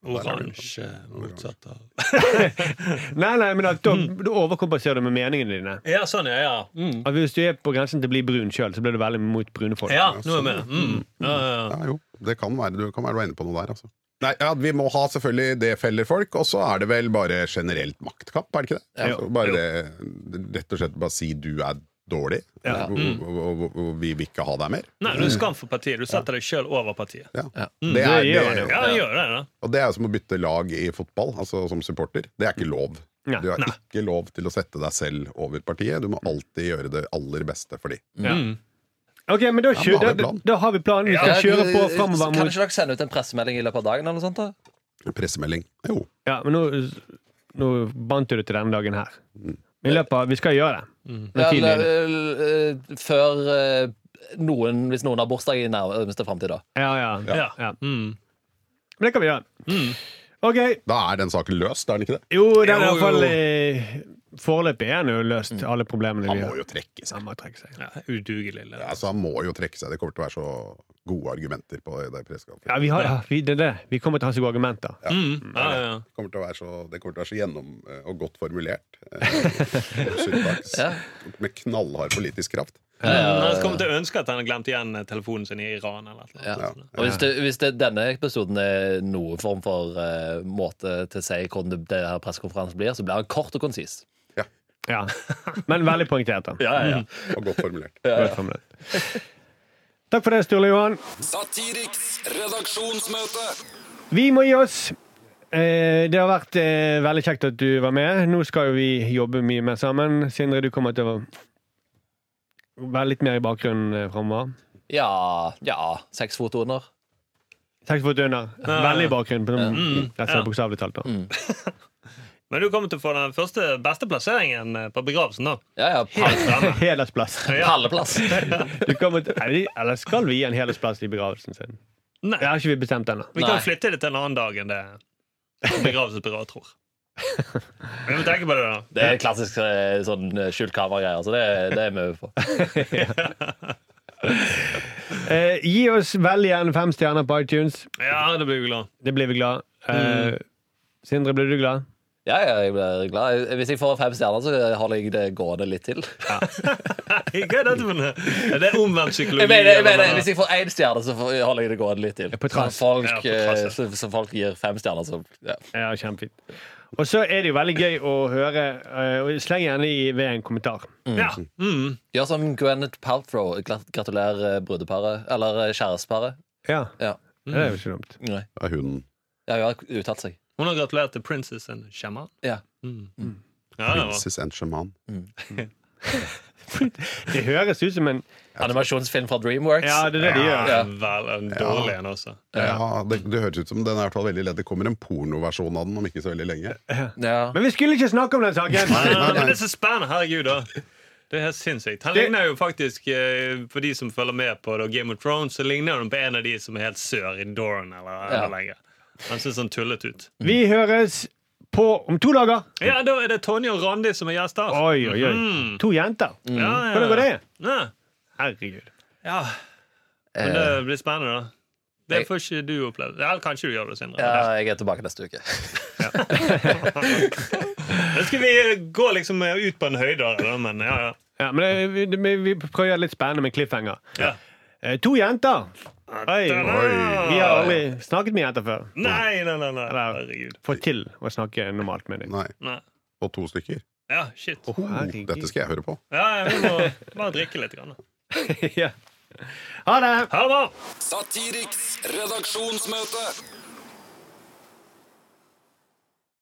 Oransje 0.00 0.86
motsatt 1.12 1.66
av 1.68 1.80
Nei, 3.20 3.32
nei, 3.36 3.50
men 3.58 3.68
at 3.68 3.82
da, 3.84 3.92
du 3.92 4.30
overkompenserer 4.32 4.96
det 4.96 5.04
med 5.04 5.12
meningene 5.12 5.58
dine. 5.58 5.74
Ja, 5.84 6.06
sånn, 6.08 6.30
ja. 6.30 6.38
ja. 6.40 6.54
Mm. 6.72 7.02
At 7.04 7.16
hvis 7.16 7.36
du 7.36 7.42
er 7.44 7.58
på 7.60 7.74
grensen 7.76 8.00
til 8.00 8.08
å 8.08 8.14
bli 8.14 8.22
brun 8.24 8.52
sjøl, 8.54 8.72
så 8.72 8.84
blir 8.84 8.96
du 8.96 9.00
veldig 9.02 9.20
mot 9.20 9.50
brune 9.56 9.76
folk. 9.76 9.92
Ja, 9.92 10.14
nå 10.16 10.38
er 10.38 10.40
jeg 10.40 10.46
med. 10.46 10.72
Mm. 10.72 10.94
Ja, 11.20 11.34
ja, 11.34 11.50
ja. 11.50 11.66
Ja, 11.74 11.90
jo, 11.92 11.98
det 12.30 12.38
kan 12.40 12.56
være, 12.56 12.78
du 12.80 12.94
kan 12.96 13.04
være 13.04 13.28
inne 13.28 13.36
på 13.36 13.44
noe 13.48 13.58
der, 13.60 13.74
altså. 13.76 13.92
Nei, 14.20 14.34
ja, 14.36 14.50
Vi 14.56 14.72
må 14.76 14.88
ha 14.92 15.04
selvfølgelig 15.08 15.60
det 15.62 15.74
feller 15.80 16.08
folk, 16.08 16.34
og 16.36 16.48
så 16.48 16.64
er 16.66 16.82
det 16.82 16.90
vel 16.90 17.08
bare 17.12 17.44
generelt 17.48 17.96
maktkamp, 18.04 18.50
er 18.52 18.66
det 18.66 18.70
ikke 18.70 18.80
det? 18.80 19.06
Altså, 19.06 19.30
bare 19.36 19.54
det, 19.56 20.48
rett 20.56 20.76
og 20.76 20.82
slett 20.82 20.98
bare 21.04 21.14
si 21.14 21.30
du 21.36 21.52
er 21.60 21.80
dårlig, 22.10 22.40
Ja. 22.66 22.74
og, 22.86 22.98
og, 22.98 23.20
og, 23.24 23.60
og, 23.64 23.76
og 23.80 23.90
vi 24.02 24.10
vil 24.18 24.26
ikke 24.28 24.44
ha 24.44 24.56
deg 24.60 24.72
mer. 24.74 24.88
Nei, 25.06 25.12
du 25.16 25.24
er 25.24 25.30
skam 25.32 25.54
for 25.56 25.70
partiet. 25.72 25.98
Du 26.02 26.06
setter 26.10 26.36
deg 26.36 26.44
sjøl 26.44 26.66
over 26.68 26.92
partiet. 26.98 27.28
Ja. 27.34 27.46
Mm, 27.80 27.92
Det 27.94 27.94
det 27.94 28.02
er, 28.04 28.24
gjør 28.28 28.40
det, 28.40 28.48
han 28.50 28.58
jo. 28.58 28.66
Ja, 28.74 28.82
gjør 28.98 29.14
det, 29.16 29.26
da. 29.36 29.40
og 29.62 29.72
det 29.76 29.80
er 29.84 29.94
som 29.96 30.08
å 30.08 30.12
bytte 30.12 30.40
lag 30.42 30.74
i 30.76 30.88
fotball, 30.96 31.32
altså 31.40 31.62
som 31.72 31.80
supporter. 31.86 32.26
Det 32.36 32.48
er 32.50 32.52
ikke 32.58 32.68
lov. 32.68 32.98
Ja. 33.30 33.38
Du 33.44 33.50
har 33.52 33.60
Nei. 33.60 33.68
ikke 33.76 34.02
lov 34.04 34.30
til 34.34 34.48
å 34.48 34.50
sette 34.52 34.80
deg 34.80 34.92
selv 34.96 35.30
over 35.36 35.60
partiet. 35.60 36.00
Du 36.02 36.08
må 36.12 36.18
alltid 36.26 36.66
gjøre 36.72 36.90
det 36.90 37.06
aller 37.12 37.44
beste 37.48 37.78
for 37.80 37.92
dem. 37.94 38.00
Ja. 38.18 38.34
Mm. 38.34 38.58
Ok, 39.30 39.42
men 39.54 39.62
da, 39.62 39.70
Ja, 39.76 39.78
kjø- 39.84 39.98
da 40.00 40.06
har 40.08 40.14
da, 40.18 40.30
vi 40.32 40.40
da 40.48 40.56
har 40.58 40.72
vi 40.74 40.78
planen. 40.82 41.06
Vi 41.12 41.16
skal 41.20 41.28
Ja, 41.28 41.40
kjøre 41.44 41.66
på 41.70 41.82
framover 41.94 42.32
Kan 42.34 42.48
ikke 42.48 42.62
dere 42.64 42.74
sende 42.74 42.96
ut 42.96 43.00
en 43.04 43.12
pressemelding 43.12 43.58
i 43.60 43.62
løpet 43.62 43.76
av 43.84 43.84
dagen? 43.92 44.08
eller 44.08 44.16
noe 44.18 44.24
sånt 44.24 44.40
da? 44.40 44.48
Pressemelding. 45.14 45.62
Jo. 45.86 46.00
Ja, 46.26 46.40
men 46.42 46.52
nå, 46.56 46.62
nå 47.60 47.68
bandt 47.94 48.28
du 48.32 48.36
det 48.40 48.46
til 48.48 48.56
denne 48.58 48.72
dagen 48.74 48.96
her. 48.98 49.12
I 49.84 49.94
løpet 49.94 50.12
av, 50.12 50.28
Vi 50.28 50.36
skal 50.36 50.56
gjøre 50.56 50.80
det. 50.80 50.86
Når 51.10 51.40
Ja, 51.40 51.50
eller, 51.56 51.84
eh, 52.46 52.96
før 53.00 53.44
eh, 53.54 53.92
noen, 54.38 54.88
hvis 54.92 55.04
noen 55.06 55.18
har 55.22 55.28
bursdag 55.30 55.62
i 55.62 55.68
nærmeste 55.72 56.26
framtid, 56.26 56.52
da. 56.52 56.60
Ja, 56.76 56.90
ja. 57.00 57.12
Ja. 57.26 57.48
ja. 57.58 57.70
Mm. 57.80 58.16
Men 58.98 59.08
det 59.08 59.12
kan 59.14 59.24
vi 59.24 59.30
gjøre. 59.30 59.44
Mm. 59.66 59.92
Ok. 60.50 60.58
Da 60.88 60.98
er 61.10 61.20
den 61.20 61.32
saken 61.32 61.58
løst, 61.60 61.88
er 61.88 61.98
den 61.98 62.06
ikke 62.06 62.18
det? 62.18 62.24
Jo, 62.36 62.46
det 62.64 62.76
er 62.76 63.24
i 63.24 64.02
Foreløpig 64.38 64.86
er 64.86 65.00
han 65.00 65.10
jo 65.10 65.22
løst, 65.26 65.56
alle 65.66 65.82
problemene 65.88 66.28
Han 66.30 66.44
må 66.44 66.52
jo 66.60 66.66
trekke 66.68 67.02
seg. 67.02 67.16
Han 67.16 67.26
må 67.26 67.34
trekke 67.38 67.58
seg. 67.58 67.74
Ja, 67.80 67.88
udugelig. 68.06 68.66
Ja, 68.70 68.84
altså, 68.92 69.08
han 69.10 69.18
må 69.18 69.32
jo 69.42 69.54
trekke 69.56 69.80
seg. 69.80 69.90
Det 69.90 69.98
kommer 69.98 70.14
til 70.14 70.22
å 70.22 70.26
være 70.28 70.36
så 70.36 70.50
gode 71.10 71.32
argumenter 71.32 71.80
på 71.82 71.96
det 71.98 72.22
pressekonferansen. 72.28 72.70
Ja, 72.70 72.78
vi, 72.82 72.90
har, 72.92 73.06
ja, 73.06 73.16
vi, 73.26 73.40
det 73.46 73.56
er 73.56 73.60
det. 73.62 73.70
vi 73.90 73.98
kommer 74.02 74.22
til 74.22 74.28
å 74.28 74.30
ha 74.30 74.36
så 74.36 74.44
gode 74.44 74.52
argumenter. 74.54 74.94
Mm. 75.08 75.50
Ja, 75.56 75.64
ja, 75.64 75.80
ja. 75.80 75.96
Det 76.04 76.18
kommer 76.18 76.30
til 76.30 76.42
å 76.42 76.44
være 76.44 76.58
så, 76.60 76.70
det 76.92 77.00
kommer 77.02 77.16
til 77.16 77.22
å 77.22 77.24
være 77.24 77.32
så 77.32 77.40
gjennom 77.40 77.72
eh, 77.88 78.04
og 78.04 78.22
godt 78.26 78.38
formulert. 78.42 79.00
eh. 79.10 79.26
Ja. 80.80 80.92
Med 81.42 81.54
knallhard 81.56 82.14
politisk 82.14 82.54
kraft. 82.54 82.78
Mm. 83.00 83.08
Han 83.08 83.60
kommer 83.62 83.80
til 83.80 83.88
å 83.88 83.96
ønske 83.96 84.20
at 84.20 84.28
han 84.28 84.42
har 84.42 84.46
glemt 84.46 84.68
igjen 84.68 84.92
eh, 84.98 85.06
telefonen 85.08 85.48
sin 85.48 85.62
i 85.62 85.70
Iran. 85.78 86.08
Eller 86.10 86.28
noe. 86.28 86.44
Ja. 86.44 86.70
Og 86.98 87.06
hvis, 87.06 87.16
det, 87.22 87.30
hvis 87.40 87.60
det, 87.62 87.72
denne 87.80 88.06
episoden 88.12 88.60
er 88.60 89.00
noen 89.04 89.40
form 89.40 89.62
for 89.64 89.96
uh, 89.96 90.44
måte 90.44 91.06
til 91.10 91.22
å 91.22 91.24
si 91.24 91.40
hvordan 91.46 91.72
det, 91.74 91.80
det 91.92 92.02
her 92.04 92.20
pressekonferansen 92.22 92.80
blir, 92.80 92.92
så 92.96 93.06
blir 93.06 93.22
han 93.22 93.30
kort 93.32 93.56
og 93.56 93.64
konsis. 93.64 94.02
Ja. 94.88 95.02
Men 95.68 95.84
veldig 95.86 96.06
poengtert. 96.08 96.44
da. 96.48 96.54
Ja, 96.64 96.72
ja, 96.84 96.96
ja. 96.96 97.34
Og 97.36 97.44
godt 97.50 97.60
formulert. 97.60 97.92
Godt 98.06 98.34
formulert. 98.38 98.64
Takk 100.10 100.24
for 100.26 100.34
det, 100.34 100.40
Sturle 100.48 100.70
Johan. 100.72 100.96
Satiriks 101.22 102.06
redaksjonsmøte. 102.32 103.44
Vi 104.16 104.30
må 104.34 104.42
gi 104.48 104.54
oss. 104.58 104.78
Eh, 105.52 106.08
det 106.10 106.18
har 106.18 106.26
vært 106.30 106.56
eh, 106.58 106.98
veldig 107.04 107.22
kjekt 107.26 107.44
at 107.50 107.56
du 107.60 107.68
var 107.84 107.94
med. 107.94 108.24
Nå 108.30 108.40
skal 108.48 108.70
jo 108.70 108.74
vi 108.78 108.88
jobbe 109.14 109.42
mye 109.46 109.62
mer 109.66 109.78
sammen. 109.78 110.24
Sindre, 110.34 110.62
du 110.64 110.70
kommer 110.74 110.94
til 110.96 111.06
å 111.06 111.14
være 112.80 113.12
litt 113.12 113.22
mer 113.26 113.38
i 113.38 113.44
bakgrunnen 113.44 113.94
eh, 114.04 114.08
framover. 114.14 114.50
ja, 114.90 115.10
ja. 115.66 115.78
Seks 116.16 116.38
fot 116.40 116.54
under. 116.58 116.86
Seks 117.86 118.02
fot 118.04 118.18
under. 118.26 118.50
Veldig 118.66 119.06
i 119.06 119.12
bakgrunnen. 119.12 119.46
På 119.46 119.54
og 119.60 120.26
slett 120.26 120.34
Ja. 120.34 120.42
bokstavelig 120.46 120.78
talt. 120.82 120.98
da. 120.98 121.06
Men 122.50 122.64
du 122.64 122.66
kommer 122.70 122.90
til 122.90 122.98
å 122.98 123.02
få 123.02 123.12
den 123.14 123.34
første 123.36 123.66
beste 123.82 124.08
plasseringen 124.10 124.74
eh, 124.76 124.88
på 124.94 125.04
begravelsen, 125.06 125.46
da. 125.46 125.54
Ja, 125.78 125.90
ja. 125.94 126.00
Pall, 126.10 126.66
Hedersplass. 126.80 127.36
palleplass. 127.46 128.16
Du 128.88 128.94
kommer 128.98 129.22
til, 129.26 129.36
eller 129.78 130.00
skal 130.00 130.26
vi 130.26 130.40
gi 130.40 130.44
en 130.48 130.56
hedersplass 130.56 131.02
i 131.06 131.10
begravelsen 131.12 131.54
sin? 131.54 131.78
Nei, 132.26 132.36
Det 132.40 132.48
har 132.48 132.58
ikke 132.60 132.72
vi 132.74 132.80
bestemt 132.82 133.08
ennå. 133.08 133.24
Vi 133.36 133.44
kan 133.46 133.56
Nei. 133.56 133.64
flytte 133.64 133.94
det 133.94 134.00
til 134.02 134.10
en 134.10 134.18
annen 134.20 134.36
dag 134.36 134.58
enn 134.60 134.72
det 134.72 134.82
begravelsesbyrået 135.86 136.50
tror. 136.50 136.72
Vi 138.08 138.14
må 138.16 138.22
tenke 138.24 138.46
på 138.48 138.54
det, 138.56 138.62
da. 138.64 138.76
Det 138.96 139.02
er 139.04 139.18
klassisk 139.20 139.58
eh, 139.60 139.98
sånn 140.06 140.30
eh, 140.38 140.50
skjult 140.54 140.72
kamera-greier, 140.72 141.20
så 141.26 141.34
det, 141.34 141.42
det 141.74 141.82
er 141.84 141.90
vi 141.92 142.04
over 142.08 142.16
på. 142.22 142.28
Eh, 145.30 145.62
gi 145.64 145.84
oss 145.90 146.12
vel 146.20 146.44
igjen 146.48 146.72
fem 146.74 146.90
stjerner 146.94 147.24
på 147.26 147.36
iTunes. 147.42 147.84
Ja, 148.02 148.36
det 148.38 148.44
blir 148.48 148.60
vi 148.60 148.68
glad. 148.68 148.88
Det 149.04 149.12
blir 149.16 149.30
vi 149.30 149.36
glad. 149.38 149.62
Eh, 149.88 150.34
Sindre, 151.06 151.32
blir 151.36 151.48
du 151.50 151.56
glad? 151.60 151.86
Ja, 152.30 152.38
ja, 152.46 152.56
jeg 152.64 152.72
blir 152.76 153.08
glad. 153.10 153.44
Hvis 153.58 153.72
jeg 153.74 153.80
får 153.80 153.96
fem 154.00 154.14
stjerner, 154.16 154.44
så 154.44 154.54
holder 154.78 155.00
jeg 155.02 155.12
det 155.14 155.24
gående 155.38 155.66
litt 155.66 155.84
til. 155.88 156.00
Hva 156.30 157.18
er 157.34 157.46
dette 157.50 157.76
du 157.80 157.86
mener? 157.88 158.14
Er 158.54 158.60
det 158.62 158.70
omvendt 158.78 159.14
psykologi? 159.16 159.42
Jeg 159.44 159.50
mener, 159.50 159.70
jeg 159.80 159.86
mener, 159.86 160.12
hvis 160.18 160.28
jeg 160.30 160.38
får 160.38 160.52
én 160.56 160.70
stjerne, 160.72 161.02
så 161.06 161.14
holder 161.18 161.62
jeg 161.66 161.72
det 161.74 161.78
gående 161.80 162.04
litt 162.06 162.18
til. 162.20 162.34
På 162.40 162.50
trass. 162.52 162.78
Folk, 162.80 163.08
Ja, 163.10 163.20
ja. 163.24 163.54
eh, 163.56 163.70
så, 163.74 163.88
så 163.98 164.10
folk 164.12 164.32
gir 164.36 164.54
fem 164.58 164.78
stjerner, 164.80 165.06
så 165.08 165.20
ja. 165.46 165.56
Ja, 165.74 165.90
kjempefint. 165.98 166.34
Og 166.98 167.06
så 167.06 167.20
er 167.22 167.44
det 167.44 167.52
jo 167.52 167.54
veldig 167.54 167.74
gøy 167.78 167.98
å 168.02 168.12
høre. 168.32 168.62
eh, 168.82 169.18
og 169.22 169.36
Sleng 169.42 169.62
gjerne 169.62 169.86
i 169.86 170.08
ved 170.10 170.26
en 170.36 170.42
kommentar. 170.46 170.86
Ja. 171.06 171.28
Mm. 171.62 171.92
Gjør 172.16 172.26
som 172.32 172.48
Gwyneth 172.58 172.98
Paltrow. 173.04 173.52
Gratulerer 173.62 174.56
eh, 174.56 174.60
brudeparet. 174.66 175.22
Eller 175.30 175.70
kjæresteparet. 175.70 176.38
Ja, 176.68 176.84
Ja. 177.00 177.14
det 177.46 177.56
er 177.62 177.70
jo 177.70 177.78
ikke 177.78 177.94
dumt. 177.94 178.18
Nei. 178.26 178.42
Er 178.60 178.74
hun 178.74 178.90
Ja, 179.48 179.54
hun 179.56 179.64
har 179.70 180.02
uttalt 180.02 180.20
seg. 180.26 180.34
Hun 180.60 180.68
har 180.68 180.76
gratulert 180.76 181.14
til 181.16 181.22
Princess 181.24 181.68
and 181.72 181.88
Shaman. 181.92 182.28
Ja. 182.44 182.58
Mm. 182.84 183.08
Ja. 183.80 183.94
Princess 183.96 184.38
and 184.38 184.52
Shaman. 184.52 184.92
Det 187.32 187.40
høres 187.44 187.80
ut 187.82 187.94
som 187.96 188.06
en 188.06 188.20
Animasjonsfilm 188.60 189.26
fra 189.30 189.38
Dreamworks. 189.42 189.88
Ja, 189.88 190.10
det 190.12 190.20
er 190.20 190.26
det 190.28 190.30
de 190.36 190.44
gjør. 190.44 190.68
Ja. 190.70 190.76
Vel, 191.02 191.28
en 191.34 191.48
dårlig 191.56 191.94
en 191.96 192.06
også. 192.10 192.34
Ja, 192.54 192.90
det, 193.10 193.18
det 193.32 193.40
høres 193.42 193.58
ut 193.64 193.72
som 193.72 193.80
den 193.82 193.94
er 193.96 193.98
i 193.98 194.04
hvert 194.04 194.14
fall 194.18 194.26
veldig 194.28 194.44
lett. 194.46 194.58
Det 194.60 194.66
kommer 194.68 194.86
en 194.90 194.96
pornoversjon 195.00 195.78
av 195.80 195.88
den 195.88 195.98
om 195.98 196.06
ikke 196.06 196.22
så 196.22 196.30
veldig 196.34 196.46
lenge. 196.50 196.74
Ja. 197.26 197.38
Men 197.56 197.64
vi 197.66 197.72
skulle 197.74 197.96
ikke 197.98 198.10
snakke 198.12 198.36
om 198.38 198.44
den 198.46 198.54
saken! 198.54 198.92
Nei, 198.92 199.04
men 199.32 199.40
det 199.48 199.54
er 199.56 199.60
så 199.64 199.70
spennende. 199.72 200.10
Herregud, 200.12 200.46
da. 200.46 200.60
Det 201.30 201.38
er 201.40 201.44
helt 201.48 201.58
sinnssykt. 201.58 202.04
Han 202.06 202.14
Det- 202.14 202.26
ligner 202.28 202.46
jo 202.50 202.54
faktisk, 202.58 203.08
eh, 203.08 203.64
for 203.72 203.80
de 203.82 203.94
som 203.94 204.10
følger 204.14 204.34
med 204.44 204.62
på 204.66 204.76
Game 204.92 205.14
of 205.14 205.18
Thrones, 205.24 205.56
så 205.58 205.66
ligner 205.66 205.98
han 205.98 206.10
på 206.10 206.18
en 206.20 206.36
av 206.38 206.46
de 206.46 206.54
som 206.62 206.76
er 206.78 206.90
helt 206.90 206.98
sør 207.02 207.40
i 207.40 207.44
Doran 207.54 207.92
eller 207.96 208.30
Ja. 208.36 208.46
lenger. 208.50 208.78
Han 209.28 209.38
ser 209.42 209.52
sånn 209.56 209.68
tullete 209.70 210.08
ut. 210.14 210.28
Vi 210.40 210.62
høres 210.70 211.26
på 211.74 211.84
om 212.10 212.18
to 212.18 212.32
dager. 212.34 212.64
Ja, 212.82 213.02
da 213.06 213.14
er 213.22 213.28
det 213.30 213.42
Tonje 213.46 213.70
og 213.70 213.82
Randi 213.84 214.10
som 214.16 214.28
er 214.32 214.40
gjester. 214.40 214.72
Oi, 214.74 215.04
oi, 215.12 215.20
oi. 215.22 215.32
Mm. 215.36 215.78
To 215.82 215.92
jenter. 215.94 216.32
Ja, 216.48 216.56
ja, 216.58 216.92
Hvordan 216.96 217.08
går 217.12 217.20
det? 217.22 217.28
Ja. 217.68 217.78
Herregud. 218.40 218.90
ja. 219.24 219.42
Men 220.34 220.52
det 220.54 220.84
blir 220.86 220.96
spennende, 220.96 221.32
da. 221.34 221.48
Det 222.10 222.16
jeg- 222.20 222.26
får 222.26 222.36
ikke 222.42 222.66
du 222.66 222.74
oppleve. 222.88 223.18
Ja, 223.22 223.36
kanskje 223.38 223.68
du 223.70 223.74
gjør 223.76 223.90
det, 223.90 223.98
Sindre. 223.98 224.18
ja, 224.18 224.50
jeg 224.58 224.68
er 224.68 224.74
tilbake 224.80 225.02
neste 225.02 225.26
uke. 225.28 225.38
Nå 228.16 228.22
skal 228.26 228.38
vi 228.42 228.52
gå 228.92 229.10
liksom 229.14 229.42
ut 229.42 229.78
på 229.78 229.86
en 229.90 229.98
høyde, 230.00 230.30
da, 230.40 230.56
men 230.58 230.80
ja, 230.84 230.96
ja. 231.06 231.12
Ja, 231.40 231.52
men 231.56 231.62
det, 231.64 231.86
vi, 231.94 232.04
det, 232.12 232.18
vi 232.44 232.54
prøver 232.60 232.82
å 232.82 232.88
gjøre 232.90 232.98
det 232.98 233.04
litt 233.06 233.14
spennende 233.16 233.42
med 233.46 233.54
cliffhanger. 233.56 234.00
ja. 234.20 234.34
Eh, 234.82 234.94
to 234.96 235.10
jenter. 235.12 235.66
Oi. 236.10 236.46
Vi 237.30 237.38
har 237.38 237.60
aldri 237.60 237.78
snakket 238.02 238.34
med 238.34 238.42
jenter 238.42 238.64
før. 238.66 238.86
Nei, 238.98 239.44
nei, 239.46 239.54
nei, 239.62 239.70
nei. 239.76 239.86
Eller-. 239.90 240.56
Fått 240.66 240.82
til 240.82 241.04
å 241.22 241.30
snakke 241.30 241.68
normalt 241.70 242.10
med 242.10 242.24
dem. 242.24 242.34
Nei. 242.34 242.48
Nei. 242.66 242.80
Og 243.22 243.30
to 243.36 243.46
stykker. 243.50 243.84
Ja, 244.10 244.24
shit. 244.34 244.66
Oh, 244.66 244.80
Dette 245.06 245.46
skal 245.46 245.62
jeg 245.62 245.70
høre 245.70 245.84
på. 245.86 245.94
Ja, 246.10 246.26
ja, 246.40 246.48
vi 246.50 246.58
må 246.64 246.74
bare 247.14 247.30
drikke 247.36 247.62
litt. 247.62 247.76
Grann. 247.78 247.94
ja. 248.82 248.90
Ha 249.86 249.96
det! 250.02 250.14
Ha 250.32 250.42
det! 250.50 250.60
Satiriks 250.98 252.00
redaksjonsmøte. 252.10 253.22